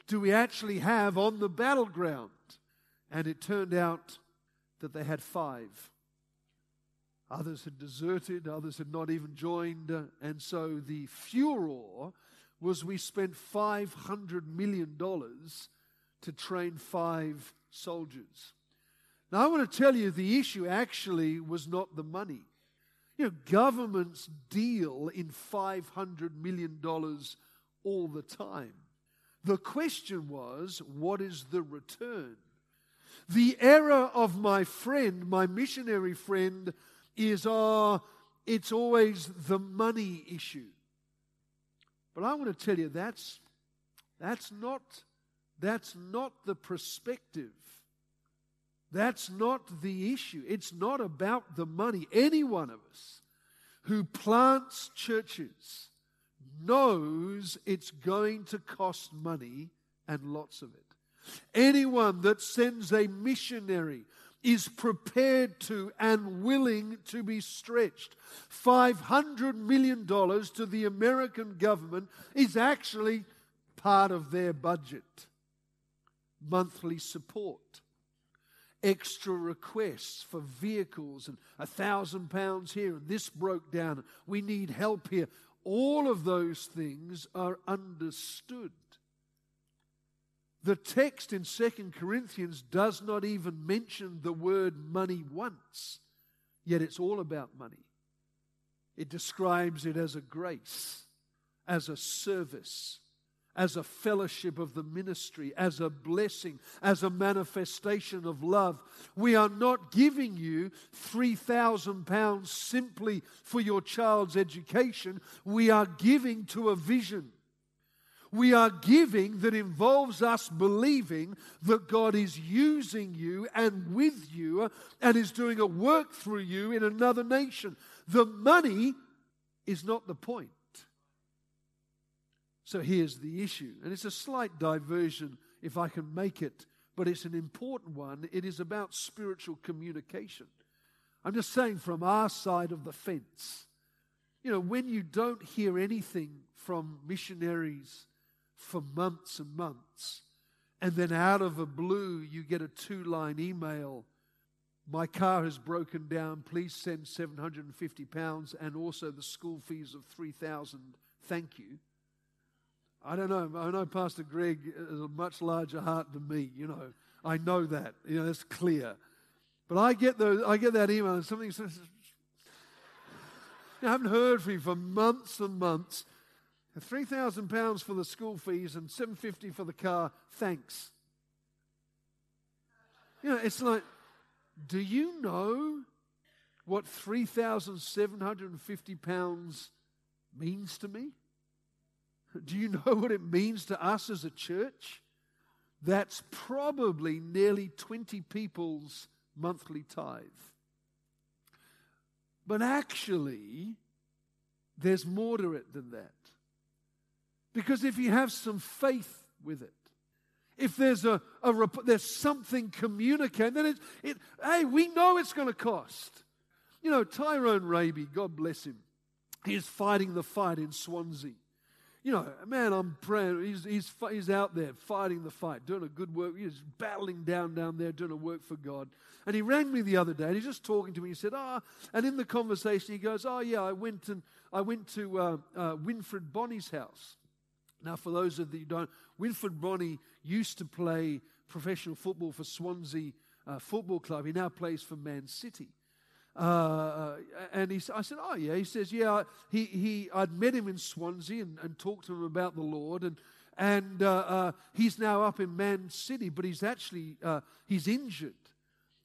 do 0.09 0.21
we 0.21 0.31
actually 0.31 0.81
have 0.81 1.17
on 1.17 1.39
the 1.39 1.49
battleground? 1.49 2.29
And 3.11 3.27
it 3.27 3.41
turned 3.41 3.73
out 3.73 4.19
that 4.81 4.93
they 4.93 5.05
had 5.05 5.23
five. 5.23 5.89
Others 7.33 7.65
had 7.65 7.79
deserted, 7.79 8.47
others 8.47 8.77
had 8.77 8.93
not 8.93 9.09
even 9.09 9.35
joined. 9.35 9.91
And 10.21 10.43
so 10.43 10.81
the 10.85 11.07
furor 11.07 12.13
was 12.61 12.85
we 12.85 12.99
spent 12.99 13.33
$500 13.33 14.47
million 14.47 14.99
to 14.99 16.33
train 16.33 16.77
five 16.77 17.55
soldiers. 17.71 18.53
Now, 19.31 19.45
I 19.45 19.47
want 19.47 19.71
to 19.71 19.79
tell 19.79 19.97
you 19.97 20.11
the 20.11 20.39
issue 20.39 20.67
actually 20.67 21.41
was 21.41 21.67
not 21.67 21.97
the 21.97 22.05
money. 22.05 22.45
You 23.17 23.27
know, 23.27 23.33
governments 23.51 24.29
deal 24.51 25.09
in 25.15 25.31
$500 25.53 26.37
million 26.37 26.81
all 27.83 28.09
the 28.09 28.23
time. 28.23 28.75
The 29.43 29.57
question 29.57 30.29
was, 30.29 30.83
what 30.87 31.23
is 31.23 31.47
the 31.51 31.63
return? 31.63 32.37
The 33.29 33.57
error 33.59 34.11
of 34.15 34.39
my 34.39 34.65
friend, 34.65 35.27
my 35.29 35.47
missionary 35.47 36.15
friend, 36.15 36.75
is, 37.17 37.47
oh, 37.49 38.03
it's 38.47 38.73
always 38.73 39.27
the 39.47 39.59
money 39.59 40.25
issue. 40.31 40.69
But 42.15 42.25
I 42.25 42.35
want 42.35 42.57
to 42.59 42.65
tell 42.65 42.79
you 42.79 42.89
that's, 42.89 43.41
that's, 44.21 44.53
not, 44.53 44.83
that's 45.59 45.95
not 45.97 46.33
the 46.45 46.55
perspective. 46.55 47.53
That's 48.91 49.31
not 49.31 49.81
the 49.81 50.13
issue. 50.13 50.43
It's 50.47 50.73
not 50.73 51.01
about 51.01 51.57
the 51.57 51.65
money. 51.65 52.07
Any 52.13 52.45
one 52.45 52.69
of 52.69 52.81
us 52.91 53.23
who 53.85 54.05
plants 54.05 54.91
churches 54.95 55.89
knows 56.61 57.59
it's 57.65 57.91
going 57.91 58.45
to 58.45 58.59
cost 58.59 59.13
money 59.13 59.71
and 60.07 60.35
lots 60.35 60.63
of 60.63 60.75
it. 60.75 60.81
Anyone 61.55 62.21
that 62.23 62.41
sends 62.41 62.93
a 62.93 63.07
missionary 63.07 64.05
is 64.43 64.69
prepared 64.69 65.61
to 65.61 65.93
and 65.99 66.43
willing 66.43 66.99
to 67.07 67.23
be 67.23 67.41
stretched. 67.41 68.17
$500 68.65 69.55
million 69.55 70.07
to 70.07 70.67
the 70.67 70.85
American 70.85 71.57
government 71.59 72.09
is 72.35 72.57
actually 72.57 73.25
part 73.77 74.11
of 74.11 74.31
their 74.31 74.53
budget. 74.53 75.27
Monthly 76.49 76.99
support, 76.99 77.81
extra 78.83 79.33
requests 79.33 80.25
for 80.29 80.41
vehicles, 80.41 81.29
and 81.29 81.37
a 81.59 81.67
thousand 81.67 82.31
pounds 82.31 82.73
here, 82.73 82.97
and 82.97 83.09
this 83.09 83.29
broke 83.29 83.71
down. 83.71 84.03
We 84.27 84.43
need 84.43 84.71
help 84.71 85.09
here. 85.09 85.29
All 85.65 86.11
of 86.11 86.25
those 86.25 86.67
things 86.67 87.29
are 87.35 87.61
understood. 87.69 88.73
The 90.65 90.77
text 90.77 91.33
in 91.33 91.45
Second 91.45 91.95
Corinthians 91.95 92.63
does 92.63 93.03
not 93.03 93.25
even 93.25 93.67
mention 93.67 94.21
the 94.23 94.33
word 94.33 94.75
money 94.93 95.25
once, 95.31 95.99
yet 96.65 96.83
it's 96.83 97.01
all 97.01 97.19
about 97.19 97.51
money. 97.59 97.85
It 98.97 99.09
describes 99.09 99.87
it 99.87 99.97
as 99.97 100.15
a 100.15 100.21
grace, 100.21 101.07
as 101.67 101.89
a 101.89 101.97
service, 101.97 103.01
as 103.57 103.77
a 103.77 103.83
fellowship 103.83 104.59
of 104.59 104.75
the 104.75 104.83
ministry, 104.83 105.53
as 105.57 105.81
a 105.81 105.91
blessing, 105.91 106.61
as 106.81 107.03
a 107.03 107.11
manifestation 107.11 108.27
of 108.27 108.43
love. 108.45 108.81
We 109.17 109.35
are 109.35 109.49
not 109.49 109.91
giving 109.91 110.37
you 110.37 110.71
£3,000 111.13 112.47
simply 112.47 113.23
for 113.43 113.61
your 113.61 113.81
child's 113.81 114.37
education. 114.37 115.21
We 115.45 115.71
are 115.71 115.87
giving 115.87 116.45
to 116.47 116.71
a 116.71 116.77
vision. 116.77 117.33
We 118.33 118.55
are 118.55 118.71
giving 118.71 119.41
that 119.41 119.55
involves 119.55 120.23
us 120.23 120.49
believing 120.49 121.37
that 121.63 121.87
God 121.87 122.15
is 122.15 122.39
using 122.39 123.15
you 123.15 123.47
and 123.55 123.95
with 123.95 124.29
you 124.33 124.71
and 125.03 125.17
is 125.17 125.33
doing 125.33 125.61
a 125.61 125.67
work 125.67 126.15
through 126.15 126.41
you 126.41 126.73
in 126.73 126.83
another 126.83 127.23
nation. 127.23 127.77
The 128.09 128.25
money 128.25 128.95
is 129.67 129.85
not 129.85 130.07
the 130.07 130.15
point. 130.15 130.49
So 132.65 132.81
here's 132.81 133.19
the 133.19 133.43
issue. 133.43 133.75
And 133.85 133.93
it's 133.93 134.07
a 134.07 134.11
slight 134.11 134.59
diversion 134.59 135.37
if 135.61 135.77
I 135.77 135.89
can 135.89 136.15
make 136.15 136.41
it, 136.41 136.65
but 136.97 137.07
it's 137.07 137.27
an 137.27 137.35
important 137.35 137.95
one. 137.95 138.31
It 138.33 138.47
is 138.47 138.61
about 138.61 138.95
spiritual 138.95 139.59
communication. 139.63 140.47
I'm 141.23 141.35
just 141.35 141.53
saying 141.53 141.79
from 141.79 142.03
our 142.03 142.31
side 142.31 142.73
of 142.73 142.85
the 142.85 142.93
fence. 142.93 143.67
You 144.43 144.51
know, 144.51 144.61
when 144.61 144.89
you 144.89 145.03
don't 145.03 145.43
hear 145.43 145.79
anything 145.79 146.41
from 146.57 146.99
missionaries 147.07 148.07
for 148.63 148.83
months 148.95 149.39
and 149.39 149.57
months, 149.57 150.23
and 150.81 150.93
then 150.95 151.13
out 151.13 151.43
of 151.43 151.59
a 151.59 151.67
blue 151.67 152.21
you 152.21 152.43
get 152.43 152.63
a 152.63 152.69
two 152.69 153.05
line 153.05 153.39
email 153.39 154.05
my 154.91 155.07
car 155.07 155.45
has 155.45 155.59
broken 155.59 156.09
down. 156.09 156.43
Please 156.49 156.75
send 156.75 157.07
750 157.07 158.05
pounds 158.07 158.55
and 158.61 158.77
also 158.77 159.11
the 159.11 159.23
school 159.23 159.61
fees 159.65 159.95
of 159.95 160.05
3,000. 160.07 160.81
Thank 161.29 161.59
you. 161.59 161.79
I 163.05 163.17
don't 163.17 163.29
know. 163.29 163.51
I 163.57 163.71
know 163.71 163.87
Pastor 163.87 164.23
Greg 164.23 164.61
has 164.77 165.01
a 165.01 165.09
much 165.09 165.41
larger 165.43 165.81
heart 165.81 166.13
than 166.13 166.29
me. 166.29 166.51
You 166.57 166.69
know, 166.69 166.93
I 167.25 167.37
know 167.39 167.67
that. 167.67 167.95
You 168.07 168.21
know, 168.21 168.27
that's 168.27 168.45
clear. 168.45 168.95
But 169.69 169.79
I 169.79 169.93
get 169.95 170.19
those. 170.19 170.43
I 170.47 170.57
get 170.57 170.73
that 170.75 170.91
email, 170.91 171.15
and 171.15 171.25
something 171.25 171.51
says, 171.51 171.81
"I 173.83 173.87
haven't 173.87 174.11
heard 174.11 174.43
from 174.43 174.53
you 174.53 174.61
for 174.61 174.77
months 174.77 175.41
and 175.41 175.59
months. 175.59 176.05
Three 176.81 177.05
thousand 177.05 177.49
pounds 177.49 177.83
for 177.83 177.95
the 177.95 178.05
school 178.05 178.39
fees 178.39 178.77
and 178.77 178.91
seven 178.91 179.15
fifty 179.15 179.51
for 179.51 179.65
the 179.65 179.73
car. 179.73 180.13
Thanks." 180.33 180.91
You 183.23 183.31
know, 183.31 183.37
it's 183.37 183.63
like, 183.63 183.85
do 184.67 184.81
you 184.81 185.21
know 185.21 185.83
what 186.65 186.87
three 186.87 187.27
thousand 187.27 187.81
seven 187.81 188.21
hundred 188.21 188.51
and 188.51 188.61
fifty 188.61 188.95
pounds 188.95 189.71
means 190.37 190.79
to 190.79 190.89
me? 190.89 191.11
Do 192.45 192.57
you 192.57 192.69
know 192.69 192.95
what 192.95 193.13
it 193.13 193.21
means 193.21 193.67
to 193.67 193.83
us 193.85 194.09
as 194.09 194.25
a 194.25 194.31
church? 194.31 195.03
That's 195.83 196.23
probably 196.31 197.21
nearly 197.21 197.69
20 197.77 198.21
people's 198.23 199.09
monthly 199.37 199.83
tithe. 199.83 200.23
But 202.47 202.63
actually, 202.63 203.75
there's 204.79 205.05
more 205.05 205.39
to 205.39 205.55
it 205.55 205.73
than 205.73 205.91
that. 205.91 206.22
Because 207.55 207.85
if 207.85 207.99
you 207.99 208.11
have 208.11 208.33
some 208.33 208.59
faith 208.59 209.25
with 209.45 209.63
it, 209.63 209.73
if 210.57 210.77
there's 210.77 211.05
a, 211.05 211.21
a 211.43 211.53
there's 211.85 212.19
something 212.19 212.71
communicated, 212.71 213.55
then 213.55 213.67
it, 213.67 213.79
it 214.03 214.17
hey, 214.43 214.65
we 214.65 214.89
know 214.89 215.19
it's 215.19 215.33
going 215.33 215.49
to 215.49 215.55
cost. 215.55 216.25
You 216.83 216.91
know, 216.91 217.05
Tyrone 217.05 217.65
Raby, 217.65 218.07
God 218.07 218.37
bless 218.37 218.65
him, 218.65 218.79
he's 219.45 219.67
fighting 219.67 220.15
the 220.15 220.23
fight 220.23 220.59
in 220.59 220.73
Swansea 220.73 221.35
you 222.05 222.11
know, 222.11 222.27
man, 222.47 222.73
I'm 222.73 222.97
praying. 223.01 223.45
He's, 223.45 223.65
he's, 223.65 223.95
he's 224.11 224.29
out 224.29 224.55
there 224.55 224.73
fighting 224.75 225.23
the 225.23 225.31
fight, 225.31 225.65
doing 225.67 225.85
a 225.85 225.89
good 225.89 226.15
work. 226.15 226.37
He's 226.37 226.61
battling 226.79 227.23
down 227.23 227.55
down 227.55 227.77
there, 227.77 227.93
doing 227.93 228.11
a 228.11 228.17
work 228.17 228.43
for 228.43 228.57
God. 228.57 228.89
And 229.25 229.37
he 229.37 229.43
rang 229.43 229.71
me 229.71 229.83
the 229.83 229.97
other 229.97 230.13
day, 230.13 230.25
and 230.25 230.35
he's 230.35 230.45
just 230.45 230.65
talking 230.65 230.95
to 230.95 231.01
me. 231.01 231.11
He 231.11 231.15
said, 231.15 231.33
"Ah," 231.33 231.61
and 231.93 232.05
in 232.05 232.17
the 232.17 232.25
conversation, 232.25 232.93
he 232.93 232.99
goes, 232.99 233.25
"Oh 233.25 233.39
yeah, 233.39 233.63
I 233.63 233.71
went 233.71 234.09
and 234.09 234.23
I 234.53 234.63
went 234.63 234.89
to 234.95 235.19
uh, 235.19 235.37
uh, 235.57 235.77
Wilfried 235.77 236.33
Bony's 236.33 236.71
house." 236.71 237.19
Now, 237.85 237.97
for 237.97 238.13
those 238.13 238.39
of 238.39 238.53
you 238.53 238.61
who 238.61 238.67
don't, 238.67 238.91
Wilfried 239.21 239.61
Bony 239.61 239.99
used 240.23 240.59
to 240.59 240.65
play 240.65 241.21
professional 241.49 241.95
football 241.95 242.33
for 242.33 242.45
Swansea 242.45 243.13
uh, 243.47 243.59
Football 243.59 244.01
Club. 244.01 244.27
He 244.27 244.33
now 244.33 244.49
plays 244.49 244.83
for 244.83 244.97
Man 244.97 245.27
City. 245.27 245.69
Uh, 246.35 246.41
uh, 246.41 247.17
and 247.53 247.71
he, 247.71 247.81
I 247.95 248.03
said, 248.03 248.19
Oh, 248.21 248.35
yeah. 248.35 248.55
He 248.55 248.65
says, 248.65 248.93
Yeah, 248.93 249.25
he, 249.51 249.65
he, 249.65 250.11
I'd 250.15 250.33
met 250.33 250.55
him 250.55 250.69
in 250.69 250.79
Swansea 250.79 251.43
and, 251.43 251.59
and 251.63 251.79
talked 251.79 252.07
to 252.07 252.15
him 252.15 252.25
about 252.25 252.55
the 252.55 252.63
Lord. 252.63 253.03
And, 253.03 253.17
and 253.59 254.03
uh, 254.03 254.25
uh, 254.27 254.53
he's 254.73 254.99
now 254.99 255.23
up 255.23 255.41
in 255.41 255.55
Man 255.55 255.91
City, 255.91 256.31
but 256.31 256.45
he's 256.45 256.63
actually, 256.63 257.17
uh, 257.23 257.41
he's 257.67 257.87
injured. 257.87 258.35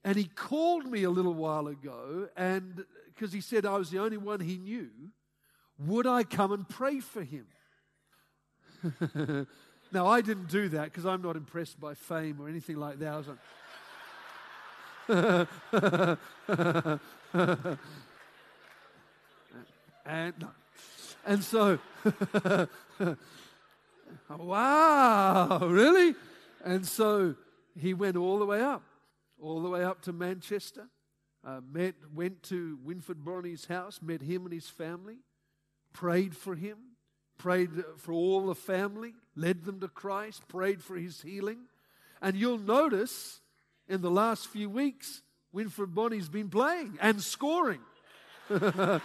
And 0.03 0.15
he 0.15 0.25
called 0.25 0.85
me 0.85 1.03
a 1.03 1.09
little 1.09 1.33
while 1.33 1.67
ago, 1.67 2.29
and 2.37 2.85
because 3.13 3.33
he 3.33 3.41
said 3.41 3.65
I 3.65 3.77
was 3.77 3.89
the 3.89 3.99
only 3.99 4.15
one 4.15 4.39
he 4.39 4.57
knew, 4.57 4.89
would 5.79 6.07
I 6.07 6.23
come 6.23 6.53
and 6.53 6.67
pray 6.67 7.01
for 7.01 7.23
him? 7.23 7.47
now, 9.91 10.07
I 10.07 10.21
didn't 10.21 10.47
do 10.49 10.69
that 10.69 10.85
because 10.85 11.05
I'm 11.05 11.21
not 11.21 11.35
impressed 11.35 11.79
by 11.79 11.93
fame 11.93 12.37
or 12.39 12.47
anything 12.49 12.77
like 12.77 12.99
that. 12.99 13.13
I 13.13 13.17
was 13.17 13.27
like, 13.27 13.37
and, 20.05 20.33
no. 20.39 20.49
and 21.25 21.43
so, 21.43 21.79
wow, 24.37 25.59
really? 25.61 26.15
And 26.65 26.85
so 26.85 27.35
he 27.79 27.93
went 27.93 28.17
all 28.17 28.39
the 28.39 28.45
way 28.45 28.61
up, 28.61 28.83
all 29.41 29.61
the 29.61 29.69
way 29.69 29.83
up 29.83 30.01
to 30.03 30.13
Manchester. 30.13 30.87
Uh, 31.45 31.61
met, 31.71 31.95
went 32.13 32.43
to 32.43 32.77
Wilfried 32.85 33.23
Bony's 33.23 33.65
house, 33.65 34.01
met 34.01 34.21
him 34.21 34.43
and 34.43 34.53
his 34.53 34.67
family, 34.67 35.19
prayed 35.93 36.35
for 36.35 36.55
him, 36.55 36.77
prayed 37.37 37.69
for 37.97 38.13
all 38.13 38.47
the 38.47 38.55
family, 38.55 39.13
led 39.35 39.63
them 39.63 39.79
to 39.79 39.87
Christ, 39.87 40.47
prayed 40.47 40.83
for 40.83 40.95
his 40.95 41.21
healing. 41.21 41.59
And 42.21 42.35
you'll 42.35 42.57
notice 42.57 43.41
in 43.87 44.01
the 44.01 44.11
last 44.11 44.47
few 44.47 44.69
weeks, 44.69 45.21
Wilfried 45.53 45.93
Bony's 45.93 46.29
been 46.29 46.49
playing 46.49 46.97
and 47.01 47.21
scoring. 47.21 47.79
now, 48.49 48.99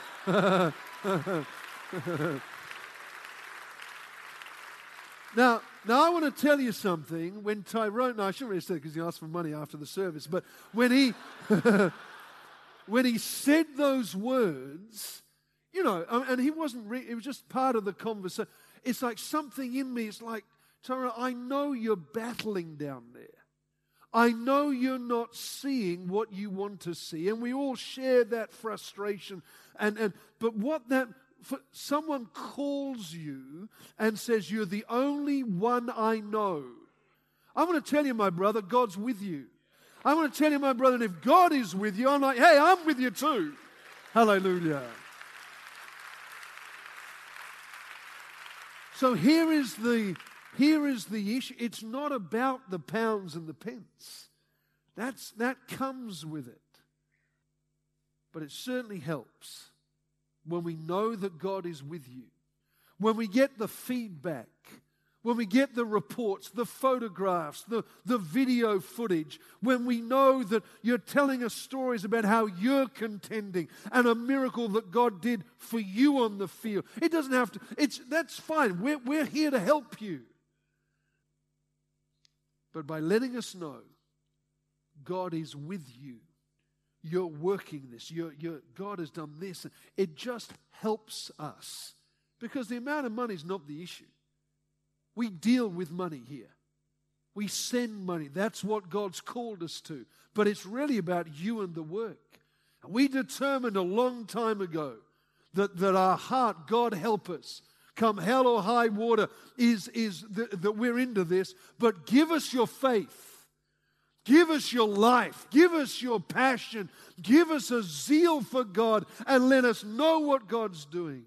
now 5.36 6.06
I 6.06 6.10
want 6.10 6.24
to 6.24 6.30
tell 6.30 6.60
you 6.60 6.72
something. 6.72 7.42
When 7.42 7.62
Tyrone, 7.62 8.16
no, 8.16 8.24
I 8.24 8.30
shouldn't 8.30 8.50
really 8.50 8.60
say 8.60 8.74
because 8.74 8.94
he 8.94 9.00
asked 9.00 9.18
for 9.18 9.28
money 9.28 9.54
after 9.54 9.76
the 9.76 9.86
service, 9.86 10.26
but 10.26 10.44
when 10.72 10.90
he 10.90 11.14
when 12.86 13.04
he 13.04 13.18
said 13.18 13.66
those 13.76 14.14
words, 14.14 15.22
you 15.72 15.82
know, 15.82 16.04
and 16.10 16.40
he 16.40 16.50
wasn't. 16.50 16.88
Re- 16.88 17.06
it 17.08 17.14
was 17.14 17.24
just 17.24 17.48
part 17.48 17.76
of 17.76 17.84
the 17.84 17.92
conversation. 17.92 18.50
It's 18.84 19.02
like 19.02 19.18
something 19.18 19.74
in 19.74 19.92
me. 19.92 20.06
It's 20.06 20.22
like 20.22 20.44
Tyrone, 20.82 21.12
I 21.16 21.32
know 21.32 21.72
you're 21.72 21.96
battling 21.96 22.76
down 22.76 23.04
there. 23.14 23.26
I 24.14 24.30
know 24.30 24.70
you're 24.70 24.98
not 24.98 25.34
seeing 25.34 26.08
what 26.08 26.32
you 26.32 26.50
want 26.50 26.80
to 26.80 26.94
see, 26.94 27.28
and 27.28 27.40
we 27.40 27.54
all 27.54 27.76
share 27.76 28.24
that 28.24 28.52
frustration. 28.52 29.42
And, 29.78 29.96
and 29.96 30.12
but 30.38 30.54
what 30.54 30.88
that 30.90 31.08
someone 31.72 32.26
calls 32.26 33.12
you 33.12 33.68
and 33.98 34.18
says 34.18 34.50
you're 34.50 34.66
the 34.66 34.84
only 34.88 35.42
one 35.42 35.90
I 35.94 36.20
know. 36.20 36.64
I 37.56 37.64
want 37.64 37.84
to 37.84 37.90
tell 37.90 38.06
you, 38.06 38.14
my 38.14 38.30
brother, 38.30 38.60
God's 38.62 38.96
with 38.96 39.22
you. 39.22 39.46
I 40.04 40.14
want 40.14 40.32
to 40.32 40.38
tell 40.38 40.50
you, 40.50 40.58
my 40.58 40.72
brother, 40.72 40.96
and 40.96 41.04
if 41.04 41.22
God 41.22 41.52
is 41.52 41.74
with 41.74 41.96
you, 41.96 42.08
I'm 42.08 42.20
like, 42.20 42.36
hey, 42.36 42.58
I'm 42.60 42.84
with 42.84 42.98
you 42.98 43.10
too. 43.10 43.54
Hallelujah. 44.12 44.82
So 49.02 49.14
here 49.14 49.50
is 49.50 49.74
the 49.74 50.14
here 50.56 50.86
is 50.86 51.06
the 51.06 51.36
issue. 51.36 51.56
It's 51.58 51.82
not 51.82 52.12
about 52.12 52.70
the 52.70 52.78
pounds 52.78 53.34
and 53.34 53.48
the 53.48 53.52
pence. 53.52 54.28
That's, 54.94 55.32
that 55.32 55.56
comes 55.66 56.24
with 56.24 56.46
it. 56.46 56.60
But 58.32 58.44
it 58.44 58.52
certainly 58.52 59.00
helps 59.00 59.70
when 60.46 60.62
we 60.62 60.76
know 60.76 61.16
that 61.16 61.36
God 61.36 61.66
is 61.66 61.82
with 61.82 62.08
you, 62.08 62.26
when 63.00 63.16
we 63.16 63.26
get 63.26 63.58
the 63.58 63.66
feedback, 63.66 64.46
when 65.22 65.36
we 65.36 65.46
get 65.46 65.74
the 65.74 65.84
reports, 65.84 66.50
the 66.50 66.66
photographs, 66.66 67.62
the, 67.62 67.84
the 68.04 68.18
video 68.18 68.80
footage, 68.80 69.40
when 69.60 69.86
we 69.86 70.00
know 70.00 70.42
that 70.42 70.64
you're 70.82 70.98
telling 70.98 71.44
us 71.44 71.54
stories 71.54 72.04
about 72.04 72.24
how 72.24 72.46
you're 72.46 72.88
contending 72.88 73.68
and 73.92 74.06
a 74.06 74.14
miracle 74.14 74.68
that 74.68 74.90
God 74.90 75.20
did 75.20 75.44
for 75.58 75.78
you 75.78 76.18
on 76.18 76.38
the 76.38 76.48
field. 76.48 76.84
It 77.00 77.12
doesn't 77.12 77.32
have 77.32 77.52
to, 77.52 77.60
it's, 77.78 78.00
that's 78.08 78.38
fine. 78.38 78.80
We're, 78.80 78.98
we're 78.98 79.24
here 79.24 79.50
to 79.50 79.60
help 79.60 80.00
you. 80.00 80.22
But 82.72 82.86
by 82.86 83.00
letting 83.00 83.36
us 83.36 83.54
know 83.54 83.78
God 85.04 85.34
is 85.34 85.54
with 85.54 85.86
you, 86.00 86.16
you're 87.02 87.26
working 87.26 87.88
this, 87.90 88.10
you're, 88.10 88.32
you're, 88.38 88.62
God 88.74 88.98
has 88.98 89.10
done 89.10 89.34
this, 89.38 89.66
it 89.96 90.16
just 90.16 90.52
helps 90.70 91.30
us. 91.38 91.94
Because 92.40 92.68
the 92.68 92.76
amount 92.76 93.06
of 93.06 93.12
money 93.12 93.34
is 93.34 93.44
not 93.44 93.68
the 93.68 93.82
issue. 93.82 94.04
We 95.14 95.30
deal 95.30 95.68
with 95.68 95.90
money 95.90 96.22
here. 96.26 96.54
We 97.34 97.48
send 97.48 98.04
money. 98.04 98.28
That's 98.28 98.62
what 98.62 98.90
God's 98.90 99.20
called 99.20 99.62
us 99.62 99.80
to. 99.82 100.04
But 100.34 100.46
it's 100.46 100.66
really 100.66 100.98
about 100.98 101.34
you 101.34 101.62
and 101.62 101.74
the 101.74 101.82
work. 101.82 102.18
We 102.86 103.08
determined 103.08 103.76
a 103.76 103.82
long 103.82 104.26
time 104.26 104.60
ago 104.60 104.96
that, 105.54 105.76
that 105.78 105.94
our 105.94 106.16
heart, 106.16 106.66
God 106.66 106.94
help 106.94 107.30
us, 107.30 107.62
come 107.94 108.18
hell 108.18 108.46
or 108.46 108.62
high 108.62 108.88
water, 108.88 109.28
is, 109.56 109.88
is 109.88 110.24
that 110.30 110.76
we're 110.76 110.98
into 110.98 111.24
this. 111.24 111.54
But 111.78 112.06
give 112.06 112.30
us 112.30 112.52
your 112.52 112.66
faith. 112.66 113.28
Give 114.24 114.50
us 114.50 114.72
your 114.72 114.88
life. 114.88 115.46
Give 115.50 115.72
us 115.72 116.00
your 116.00 116.20
passion. 116.20 116.90
Give 117.20 117.50
us 117.50 117.70
a 117.70 117.82
zeal 117.82 118.40
for 118.40 118.64
God 118.64 119.06
and 119.26 119.48
let 119.48 119.64
us 119.64 119.84
know 119.84 120.20
what 120.20 120.48
God's 120.48 120.84
doing. 120.84 121.24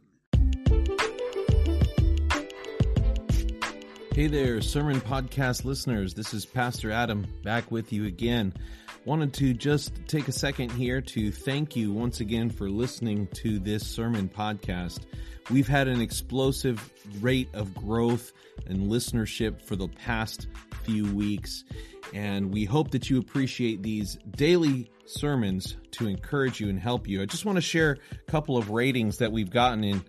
Hey 4.16 4.28
there, 4.28 4.62
Sermon 4.62 5.02
Podcast 5.02 5.66
listeners. 5.66 6.14
This 6.14 6.34
is 6.34 6.46
Pastor 6.46 6.90
Adam 6.90 7.28
back 7.44 7.70
with 7.70 7.92
you 7.92 8.06
again. 8.06 8.54
Wanted 9.04 9.34
to 9.34 9.54
just 9.54 9.92
take 10.08 10.30
a 10.30 10.32
second 10.32 10.72
here 10.72 11.02
to 11.02 11.34
thank 11.34 11.76
you 11.76 11.92
once 11.92 12.22
again 12.22 12.50
for 12.50 12.70
listening 12.70 13.28
to 13.34 13.60
this 13.60 13.86
sermon 13.86 14.30
podcast. 14.30 15.02
We've 15.52 15.68
had 15.68 15.90
an 15.90 16.00
explosive 16.00 16.94
rate 17.20 17.50
of 17.54 17.76
growth 17.76 18.32
and 18.68 18.90
listenership 18.90 19.62
for 19.62 19.76
the 19.76 19.90
past 19.90 20.48
few 20.86 21.14
weeks, 21.14 21.66
and 22.14 22.54
we 22.54 22.64
hope 22.64 22.92
that 22.92 23.10
you 23.10 23.20
appreciate 23.20 23.84
these 23.84 24.18
daily 24.38 24.90
sermons 25.06 25.76
to 25.92 26.08
encourage 26.08 26.62
you 26.62 26.70
and 26.70 26.80
help 26.80 27.06
you. 27.06 27.22
I 27.22 27.26
just 27.26 27.44
want 27.44 27.58
to 27.58 27.62
share 27.62 27.98
a 28.14 28.32
couple 28.32 28.56
of 28.56 28.70
ratings 28.70 29.18
that 29.18 29.34
we've 29.34 29.52
gotten 29.52 29.84
in 29.84 30.06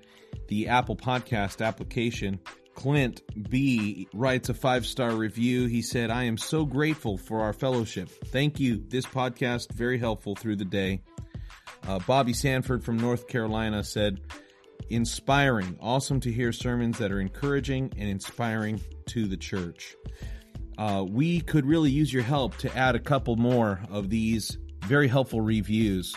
the 0.47 0.69
Apple 0.69 0.95
Podcast 0.95 1.61
application. 1.61 2.38
Clint 2.77 3.23
B 3.51 4.07
writes 4.15 4.49
a 4.51 4.55
five 4.55 4.87
star 4.87 5.11
review. 5.11 5.67
He 5.67 5.83
said, 5.83 6.11
I 6.11 6.25
am 6.25 6.37
so 6.37 6.65
grateful 6.65 7.17
for 7.17 7.41
our 7.41 7.53
fellowship. 7.53 8.09
Thank 8.27 8.61
you. 8.61 8.85
This 8.89 9.07
podcast, 9.07 9.73
very 9.73 9.99
helpful 9.99 10.37
through 10.37 10.57
the 10.57 10.65
day. 10.65 11.01
Uh, 11.89 11.99
Bobby 12.01 12.35
Sanford 12.35 12.85
from 12.85 12.99
North 12.99 13.29
Carolina 13.29 13.83
said, 13.83 14.21
inspiring. 14.91 15.79
Awesome 15.81 16.21
to 16.21 16.31
hear 16.31 16.53
sermons 16.53 16.99
that 16.99 17.11
are 17.11 17.21
encouraging 17.21 17.93
and 17.97 18.09
inspiring 18.09 18.81
to 19.07 19.27
the 19.27 19.37
church. 19.37 19.97
Uh, 20.79 21.05
we 21.09 21.41
could 21.41 21.65
really 21.65 21.91
use 21.91 22.12
your 22.12 22.23
help 22.23 22.57
to 22.59 22.77
add 22.77 22.95
a 22.95 23.01
couple 23.01 23.37
more 23.37 23.81
of 23.91 24.11
these 24.11 24.59
very 24.85 25.09
helpful 25.09 25.41
reviews. 25.41 26.15